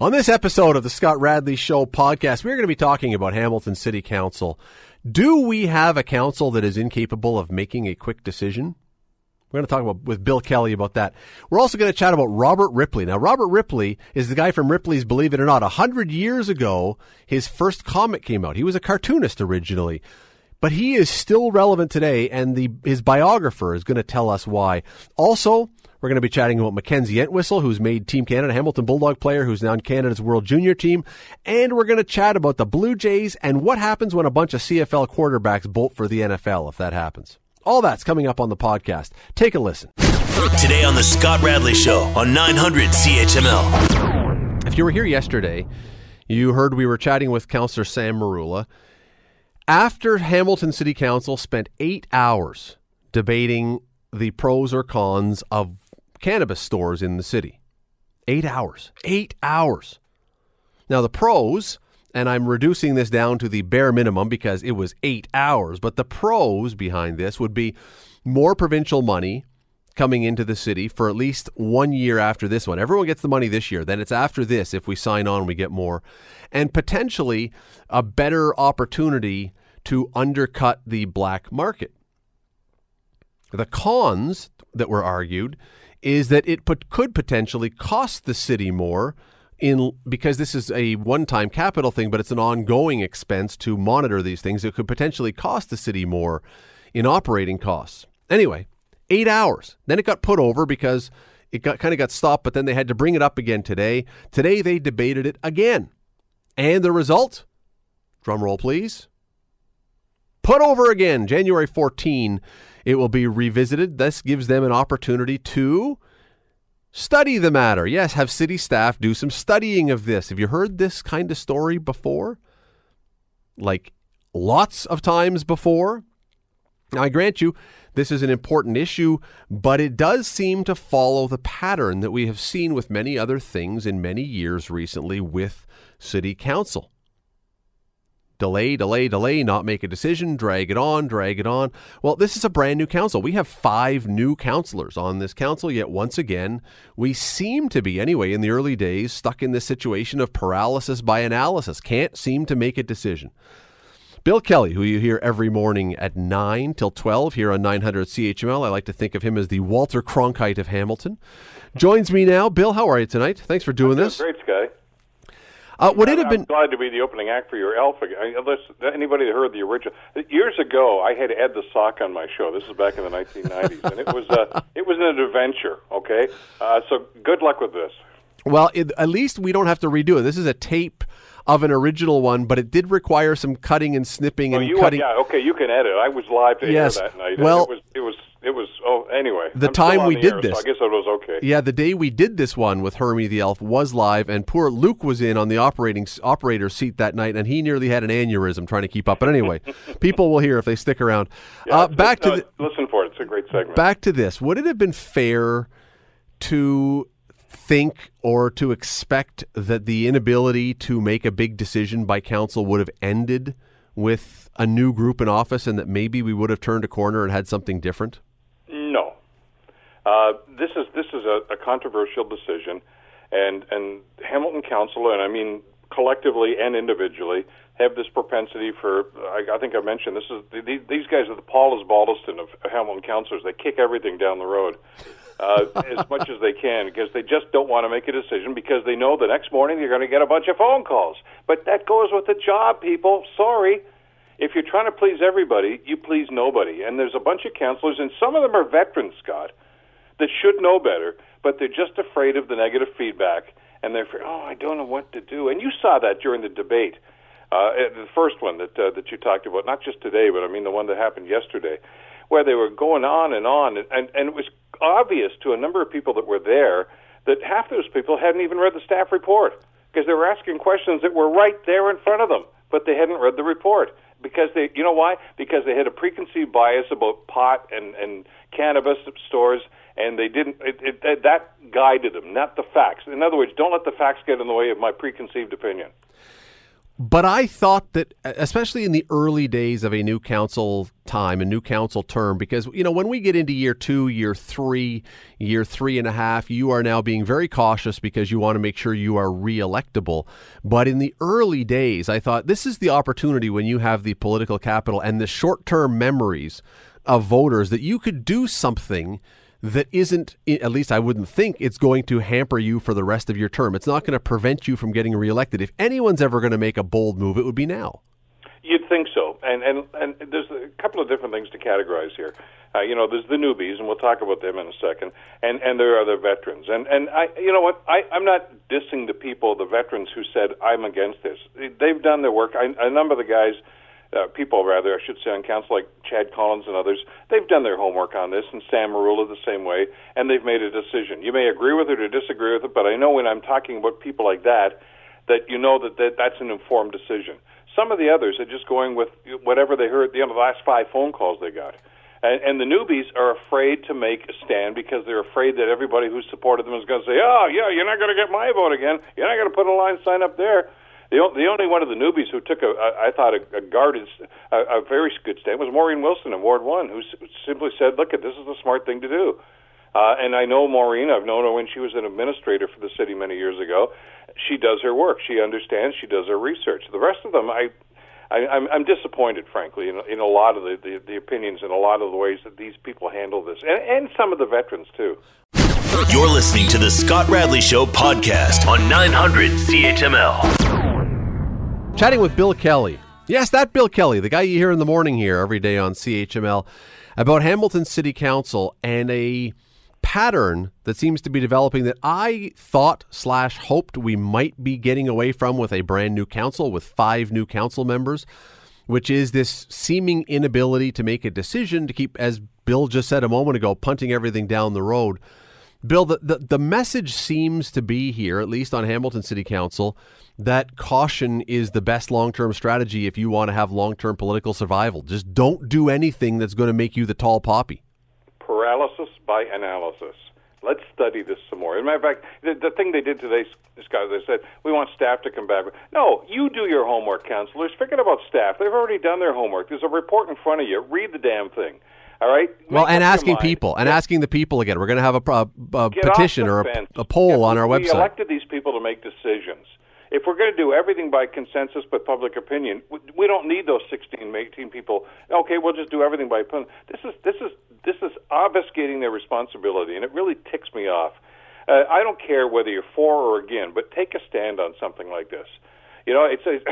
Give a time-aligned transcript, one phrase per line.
[0.00, 3.34] On this episode of the Scott Radley Show podcast, we're going to be talking about
[3.34, 4.56] Hamilton City Council.
[5.04, 8.76] Do we have a council that is incapable of making a quick decision?
[9.50, 11.14] We're going to talk about with Bill Kelly about that.
[11.50, 13.06] We're also going to chat about Robert Ripley.
[13.06, 15.64] Now, Robert Ripley is the guy from Ripley's Believe It or Not.
[15.64, 16.96] A hundred years ago,
[17.26, 18.54] his first comic came out.
[18.54, 20.00] He was a cartoonist originally,
[20.60, 24.46] but he is still relevant today, and the his biographer is going to tell us
[24.46, 24.84] why.
[25.16, 25.70] Also,
[26.00, 29.44] we're going to be chatting about Mackenzie Entwistle, who's made Team Canada, Hamilton Bulldog player
[29.44, 31.04] who's now in Canada's World Junior team.
[31.44, 34.54] And we're going to chat about the Blue Jays and what happens when a bunch
[34.54, 37.38] of CFL quarterbacks bolt for the NFL if that happens.
[37.64, 39.10] All that's coming up on the podcast.
[39.34, 39.90] Take a listen.
[40.60, 44.66] Today on the Scott Radley Show on 900 CHML.
[44.66, 45.66] If you were here yesterday,
[46.28, 48.66] you heard we were chatting with Councillor Sam Merulla.
[49.66, 52.76] After Hamilton City Council spent eight hours
[53.10, 53.80] debating
[54.12, 55.76] the pros or cons of
[56.20, 57.60] cannabis stores in the city.
[58.26, 58.92] Eight hours.
[59.04, 59.98] Eight hours.
[60.88, 61.78] Now, the pros,
[62.14, 65.96] and I'm reducing this down to the bare minimum because it was eight hours, but
[65.96, 67.74] the pros behind this would be
[68.24, 69.44] more provincial money
[69.98, 72.78] coming into the city for at least one year after this one.
[72.78, 73.84] Everyone gets the money this year.
[73.84, 76.02] Then it's after this, if we sign on, we get more.
[76.52, 77.52] And potentially
[77.90, 79.52] a better opportunity
[79.84, 81.92] to undercut the black market.
[83.50, 85.56] The cons that were argued
[86.02, 89.14] is that it put, could potentially cost the city more
[89.58, 94.22] in because this is a one-time capital thing, but it's an ongoing expense to monitor
[94.22, 94.64] these things.
[94.64, 96.42] It could potentially cost the city more
[96.94, 98.06] in operating costs.
[98.30, 98.68] Anyway,
[99.10, 99.76] eight hours.
[99.86, 101.10] Then it got put over because
[101.50, 103.62] it got kind of got stopped, but then they had to bring it up again
[103.62, 104.04] today.
[104.30, 105.90] Today they debated it again,
[106.56, 107.44] and the result,
[108.22, 109.08] drum roll please,
[110.42, 112.40] put over again, January 14.
[112.88, 113.98] It will be revisited.
[113.98, 115.98] This gives them an opportunity to
[116.90, 117.86] study the matter.
[117.86, 120.30] Yes, have city staff do some studying of this.
[120.30, 122.38] Have you heard this kind of story before?
[123.58, 123.92] Like
[124.32, 126.02] lots of times before?
[126.90, 127.54] Now, I grant you,
[127.92, 129.18] this is an important issue,
[129.50, 133.38] but it does seem to follow the pattern that we have seen with many other
[133.38, 135.66] things in many years recently with
[135.98, 136.90] city council
[138.38, 141.72] delay, delay, delay, not make a decision, drag it on, drag it on.
[142.02, 143.20] Well, this is a brand new council.
[143.20, 146.62] We have five new councillors on this council, yet once again,
[146.96, 151.02] we seem to be, anyway, in the early days, stuck in this situation of paralysis
[151.02, 151.80] by analysis.
[151.80, 153.30] Can't seem to make a decision.
[154.24, 158.64] Bill Kelly, who you hear every morning at 9 till 12 here on 900 CHML,
[158.64, 161.18] I like to think of him as the Walter Cronkite of Hamilton,
[161.76, 162.48] joins me now.
[162.48, 163.38] Bill, how are you tonight?
[163.38, 164.18] Thanks for doing this.
[164.18, 164.68] Great, Sky.
[165.78, 166.40] Uh, would it have been?
[166.40, 168.06] I'm glad to be the opening act for your Alpha.
[168.20, 168.58] Unless
[168.92, 169.94] anybody that heard the original
[170.28, 172.52] years ago, I had Ed the Sock on my show.
[172.52, 175.78] This is back in the 1990s, and it was uh, it was an adventure.
[175.92, 176.28] Okay,
[176.60, 177.92] uh, so good luck with this.
[178.44, 180.22] Well, it, at least we don't have to redo it.
[180.22, 181.04] This is a tape
[181.46, 184.78] of an original one, but it did require some cutting and snipping oh, and you,
[184.78, 185.00] cutting.
[185.00, 185.92] Yeah, okay, you can edit.
[185.98, 186.98] I was live to Yes.
[186.98, 187.38] that night.
[187.38, 188.68] Well- it was it was it was.
[188.86, 191.20] Oh, anyway, The I'm time we the did air, this- so I guess it was
[191.22, 191.38] okay.
[191.46, 194.70] Yeah, the day we did this one with Hermie the Elf was live, and poor
[194.70, 198.10] Luke was in on the operating operator seat that night, and he nearly had an
[198.10, 199.18] aneurysm trying to keep up.
[199.18, 199.60] But anyway,
[200.00, 201.28] people will hear if they stick around.
[201.66, 203.12] Yeah, uh, back to no, the, listen for it.
[203.12, 203.74] It's a great segment.
[203.76, 204.40] back to this.
[204.40, 205.68] Would it have been fair
[206.40, 207.08] to
[207.50, 212.78] think or to expect that the inability to make a big decision by council would
[212.78, 213.54] have ended
[213.94, 217.24] with a new group in office, and that maybe we would have turned a corner
[217.24, 218.20] and had something different?
[220.08, 222.80] Uh, this is this is a, a controversial decision,
[223.30, 225.60] and and Hamilton Council, and I mean
[225.90, 229.04] collectively and individually, have this propensity for.
[229.36, 232.48] I, I think I mentioned this is these, these guys are the Paul Osbaldiston of
[232.72, 233.42] Hamilton councilors.
[233.44, 234.76] They kick everything down the road.
[235.40, 238.54] Uh, as much as they can because they just don't want to make a decision
[238.54, 241.16] because they know the next morning you're going to get a bunch of phone calls.
[241.46, 243.22] But that goes with the job, people.
[243.36, 243.78] Sorry.
[244.40, 246.82] If you're trying to please everybody, you please nobody.
[246.82, 249.52] And there's a bunch of counselors, and some of them are veterans, Scott,
[250.18, 254.22] that should know better, but they're just afraid of the negative feedback, and they're afraid,
[254.24, 255.48] oh, I don't know what to do.
[255.48, 256.96] And you saw that during the debate,
[257.50, 260.48] uh, the first one that uh, that you talked about, not just today, but I
[260.48, 261.78] mean the one that happened yesterday,
[262.28, 264.44] where they were going on and on, and, and, and it was
[264.80, 266.88] obvious to a number of people that were there
[267.26, 269.62] that half those people hadn't even read the staff report
[269.92, 272.94] because they were asking questions that were right there in front of them, but they
[272.94, 275.16] hadn't read the report because they, you know why?
[275.36, 279.62] Because they had a preconceived bias about pot and and cannabis stores,
[279.96, 280.56] and they didn't.
[280.60, 283.04] It, it, that- that guided them, not the facts.
[283.06, 285.90] In other words, don't let the facts get in the way of my preconceived opinion.
[287.00, 291.44] But I thought that, especially in the early days of a new council time, a
[291.44, 295.04] new council term, because, you know, when we get into year two, year three,
[295.38, 298.60] year three and a half, you are now being very cautious because you want to
[298.60, 300.26] make sure you are reelectable.
[300.64, 304.14] But in the early days, I thought this is the opportunity when you have the
[304.14, 306.62] political capital and the short term memories
[307.06, 309.20] of voters that you could do something
[309.62, 313.28] that isn't, at least I wouldn't think, it's going to hamper you for the rest
[313.28, 313.74] of your term.
[313.74, 315.60] It's not going to prevent you from getting reelected.
[315.60, 318.00] If anyone's ever going to make a bold move, it would be now.
[318.62, 322.34] You'd think so, and and and there's a couple of different things to categorize here.
[322.74, 325.12] Uh, you know, there's the newbies, and we'll talk about them in a second,
[325.42, 328.50] and and there are the veterans, and and I, you know what, I I'm not
[328.68, 331.38] dissing the people, the veterans who said I'm against this.
[331.56, 332.52] They've done their work.
[332.54, 333.54] I, a number of the guys
[334.16, 336.98] uh, people rather, I should say, on council like Chad Collins and others,
[337.30, 340.62] they've done their homework on this, and Sam Merulla the same way, and they've made
[340.62, 341.22] a decision.
[341.22, 343.76] You may agree with it or disagree with it, but I know when I'm talking
[343.76, 344.80] about people like that,
[345.28, 347.36] that you know that, that that's an informed decision.
[347.76, 349.08] Some of the others are just going with
[349.44, 351.76] whatever they heard the, you know, the last five phone calls they got.
[352.22, 356.08] And, and the newbies are afraid to make a stand because they're afraid that everybody
[356.08, 358.50] who supported them is going to say, "Oh, yeah, you're not going to get my
[358.56, 358.98] vote again.
[359.14, 360.72] You're not going to put a line sign up there."
[361.10, 364.06] The, the only one of the newbies who took a, I thought, a, a guarded,
[364.52, 367.00] a, a very good stand was Maureen Wilson in Ward One, who
[367.46, 369.40] simply said, "Look, this is the smart thing to do."
[369.94, 371.08] Uh, and I know Maureen.
[371.08, 373.88] I've known her when she was an administrator for the city many years ago.
[374.36, 375.18] She does her work.
[375.26, 375.96] She understands.
[375.98, 376.84] She does her research.
[376.92, 377.68] The rest of them, I,
[378.30, 381.72] I I'm, I'm disappointed, frankly, in, in a lot of the, the, the opinions and
[381.72, 384.46] a lot of the ways that these people handle this, and, and some of the
[384.46, 385.16] veterans too.
[386.10, 390.77] You're listening to the Scott Radley Show podcast on 900 CHML.
[391.98, 392.96] Chatting with Bill Kelly.
[393.26, 395.94] Yes, that Bill Kelly, the guy you hear in the morning here every day on
[395.94, 396.64] CHML,
[397.16, 399.52] about Hamilton City Council and a
[400.00, 405.08] pattern that seems to be developing that I thought slash hoped we might be getting
[405.08, 408.26] away from with a brand new council with five new council members,
[408.86, 413.24] which is this seeming inability to make a decision to keep, as Bill just said
[413.24, 415.18] a moment ago, punting everything down the road.
[415.86, 419.96] Bill, the, the, the message seems to be here, at least on Hamilton City Council,
[420.36, 424.16] that caution is the best long term strategy if you want to have long term
[424.16, 425.02] political survival.
[425.02, 427.82] Just don't do anything that's going to make you the tall poppy.
[428.40, 430.16] Paralysis by analysis.
[430.64, 431.76] Let's study this some more.
[431.76, 433.44] As a matter of fact, the, the thing they did today,
[433.84, 435.66] Scott, they said, we want staff to come back.
[435.92, 437.70] No, you do your homework, counselors.
[437.78, 438.56] Forget about staff.
[438.58, 439.68] They've already done their homework.
[439.68, 440.80] There's a report in front of you.
[440.80, 441.78] Read the damn thing.
[442.20, 442.50] All right.
[442.70, 444.78] Well, and asking people, and asking the people again.
[444.78, 445.50] We're going to have a, a,
[445.84, 447.84] a petition or a, a, poll on our we website.
[447.84, 449.64] We elected these people to make decisions
[450.10, 452.82] if we're going to do everything by consensus but public opinion,
[453.16, 455.06] we don't need those 16, 18 people.
[455.30, 456.68] Okay, we'll just do everything by opinion.
[456.88, 457.50] This is this is
[457.84, 461.12] this is obfuscating their responsibility, and it really ticks me off.
[461.66, 465.10] Uh, I don't care whether you're for or against, but take a stand on something
[465.10, 465.46] like this.
[466.06, 466.58] You know, it's a.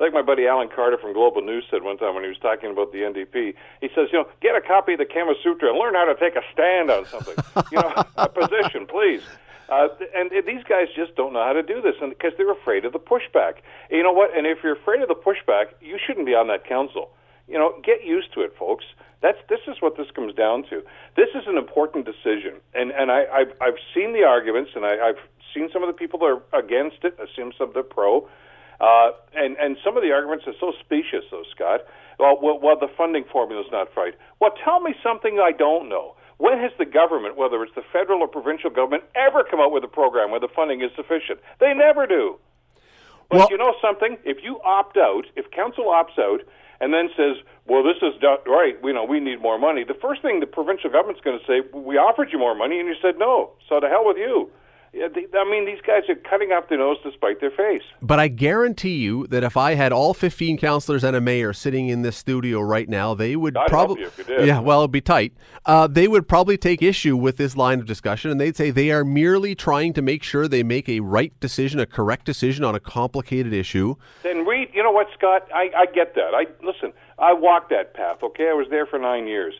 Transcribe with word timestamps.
like 0.00 0.14
my 0.14 0.22
buddy 0.22 0.46
Alan 0.46 0.68
Carter 0.74 0.96
from 0.96 1.12
Global 1.12 1.42
News 1.42 1.64
said 1.70 1.82
one 1.82 1.98
time 1.98 2.14
when 2.14 2.24
he 2.24 2.28
was 2.28 2.38
talking 2.38 2.70
about 2.70 2.90
the 2.90 3.00
NDP, 3.00 3.54
he 3.80 3.88
says, 3.94 4.08
you 4.10 4.18
know, 4.18 4.26
get 4.40 4.56
a 4.56 4.60
copy 4.60 4.94
of 4.94 4.98
the 4.98 5.04
Kama 5.04 5.34
Sutra 5.44 5.68
and 5.68 5.78
learn 5.78 5.94
how 5.94 6.06
to 6.06 6.16
take 6.18 6.34
a 6.36 6.42
stand 6.52 6.90
on 6.90 7.04
something. 7.04 7.36
you 7.70 7.78
know, 7.78 7.92
a 8.16 8.28
position, 8.28 8.86
please. 8.86 9.22
Uh, 9.68 9.88
and 10.16 10.32
these 10.46 10.64
guys 10.64 10.88
just 10.96 11.14
don't 11.14 11.32
know 11.32 11.44
how 11.44 11.52
to 11.52 11.62
do 11.62 11.80
this, 11.80 11.94
and 12.00 12.10
because 12.10 12.32
they're 12.36 12.50
afraid 12.50 12.84
of 12.84 12.92
the 12.92 12.98
pushback. 12.98 13.62
You 13.88 14.02
know 14.02 14.12
what? 14.12 14.36
And 14.36 14.46
if 14.46 14.58
you're 14.64 14.74
afraid 14.74 15.00
of 15.00 15.08
the 15.08 15.14
pushback, 15.14 15.66
you 15.80 15.96
shouldn't 16.04 16.26
be 16.26 16.34
on 16.34 16.48
that 16.48 16.66
council. 16.66 17.10
You 17.46 17.58
know, 17.58 17.74
get 17.84 18.04
used 18.04 18.32
to 18.34 18.40
it, 18.40 18.56
folks. 18.58 18.84
That's 19.22 19.38
this 19.48 19.60
is 19.68 19.76
what 19.80 19.96
this 19.96 20.10
comes 20.14 20.34
down 20.34 20.64
to. 20.70 20.82
This 21.14 21.28
is 21.34 21.46
an 21.46 21.56
important 21.56 22.06
decision, 22.06 22.58
and 22.74 22.90
and 22.90 23.12
I 23.12 23.26
I've, 23.32 23.52
I've 23.60 23.78
seen 23.94 24.12
the 24.12 24.24
arguments, 24.24 24.70
and 24.74 24.84
I, 24.84 25.08
I've 25.08 25.20
seen 25.54 25.68
some 25.72 25.82
of 25.82 25.88
the 25.88 25.92
people 25.92 26.18
that 26.20 26.26
are 26.26 26.58
against 26.58 27.04
it. 27.04 27.16
I've 27.20 27.28
seen 27.36 27.52
some 27.56 27.68
of 27.68 27.74
the 27.74 27.82
pro, 27.82 28.26
uh, 28.80 29.12
and 29.34 29.56
and 29.58 29.76
some 29.84 29.96
of 29.96 30.02
the 30.02 30.10
arguments 30.12 30.46
are 30.46 30.56
so 30.58 30.72
specious, 30.80 31.24
though, 31.30 31.44
Scott. 31.54 31.80
Well, 32.18 32.38
well, 32.42 32.58
well 32.58 32.78
the 32.78 32.88
funding 32.96 33.24
formula 33.30 33.62
is 33.62 33.70
not 33.70 33.88
right. 33.96 34.14
Well, 34.40 34.52
tell 34.64 34.80
me 34.80 34.94
something 35.02 35.38
I 35.38 35.52
don't 35.52 35.88
know. 35.88 36.16
When 36.38 36.58
has 36.58 36.72
the 36.78 36.86
government, 36.86 37.36
whether 37.36 37.62
it's 37.62 37.74
the 37.74 37.84
federal 37.92 38.20
or 38.20 38.28
provincial 38.28 38.70
government, 38.70 39.04
ever 39.14 39.44
come 39.44 39.60
out 39.60 39.72
with 39.72 39.84
a 39.84 39.88
program 39.92 40.30
where 40.30 40.40
the 40.40 40.48
funding 40.48 40.80
is 40.80 40.90
sufficient? 40.96 41.40
They 41.60 41.74
never 41.74 42.06
do. 42.06 42.38
But 43.28 43.38
well, 43.38 43.48
you 43.50 43.58
know 43.58 43.74
something? 43.82 44.16
If 44.24 44.38
you 44.42 44.58
opt 44.64 44.96
out, 44.96 45.26
if 45.36 45.50
council 45.50 45.84
opts 45.84 46.18
out, 46.18 46.40
and 46.80 46.94
then 46.94 47.10
says, 47.14 47.36
"Well, 47.66 47.84
this 47.84 48.00
is 48.00 48.20
not 48.22 48.48
right. 48.48 48.76
You 48.82 48.94
know, 48.94 49.04
we 49.04 49.20
need 49.20 49.42
more 49.42 49.58
money." 49.58 49.84
The 49.84 49.94
first 50.00 50.22
thing 50.22 50.40
the 50.40 50.46
provincial 50.46 50.88
government's 50.88 51.20
going 51.20 51.38
to 51.38 51.44
say, 51.44 51.60
"We 51.76 51.98
offered 51.98 52.32
you 52.32 52.38
more 52.38 52.54
money, 52.54 52.80
and 52.80 52.88
you 52.88 52.96
said 53.02 53.18
no. 53.18 53.52
So 53.68 53.78
to 53.78 53.88
hell 53.88 54.06
with 54.06 54.16
you." 54.16 54.50
I 54.92 55.48
mean, 55.48 55.66
these 55.66 55.80
guys 55.86 56.02
are 56.08 56.16
cutting 56.16 56.50
off 56.50 56.68
their 56.68 56.78
nose 56.78 56.96
to 57.04 57.12
spite 57.12 57.40
their 57.40 57.50
face. 57.50 57.82
But 58.02 58.18
I 58.18 58.26
guarantee 58.26 58.96
you 58.96 59.26
that 59.28 59.44
if 59.44 59.56
I 59.56 59.74
had 59.74 59.92
all 59.92 60.14
15 60.14 60.58
councilors 60.58 61.04
and 61.04 61.14
a 61.14 61.20
mayor 61.20 61.52
sitting 61.52 61.88
in 61.88 62.02
this 62.02 62.16
studio 62.16 62.60
right 62.60 62.88
now, 62.88 63.14
they 63.14 63.36
would 63.36 63.56
probably. 63.68 64.04
Yeah, 64.28 64.58
well, 64.58 64.80
it'd 64.80 64.90
be 64.90 65.00
tight. 65.00 65.32
Uh, 65.64 65.86
they 65.86 66.08
would 66.08 66.26
probably 66.26 66.56
take 66.56 66.82
issue 66.82 67.16
with 67.16 67.36
this 67.36 67.56
line 67.56 67.78
of 67.78 67.86
discussion, 67.86 68.30
and 68.30 68.40
they'd 68.40 68.56
say 68.56 68.70
they 68.70 68.90
are 68.90 69.04
merely 69.04 69.54
trying 69.54 69.92
to 69.92 70.02
make 70.02 70.24
sure 70.24 70.48
they 70.48 70.64
make 70.64 70.88
a 70.88 71.00
right 71.00 71.38
decision, 71.38 71.78
a 71.78 71.86
correct 71.86 72.26
decision 72.26 72.64
on 72.64 72.74
a 72.74 72.80
complicated 72.80 73.52
issue. 73.52 73.94
Then 74.24 74.44
read. 74.44 74.70
You 74.74 74.82
know 74.82 74.92
what, 74.92 75.06
Scott? 75.16 75.48
I, 75.54 75.70
I 75.76 75.86
get 75.86 76.14
that. 76.16 76.34
I 76.34 76.46
listen. 76.64 76.92
I 77.18 77.32
walked 77.32 77.70
that 77.70 77.94
path. 77.94 78.22
Okay, 78.22 78.48
I 78.48 78.54
was 78.54 78.66
there 78.70 78.86
for 78.86 78.98
nine 78.98 79.26
years 79.26 79.54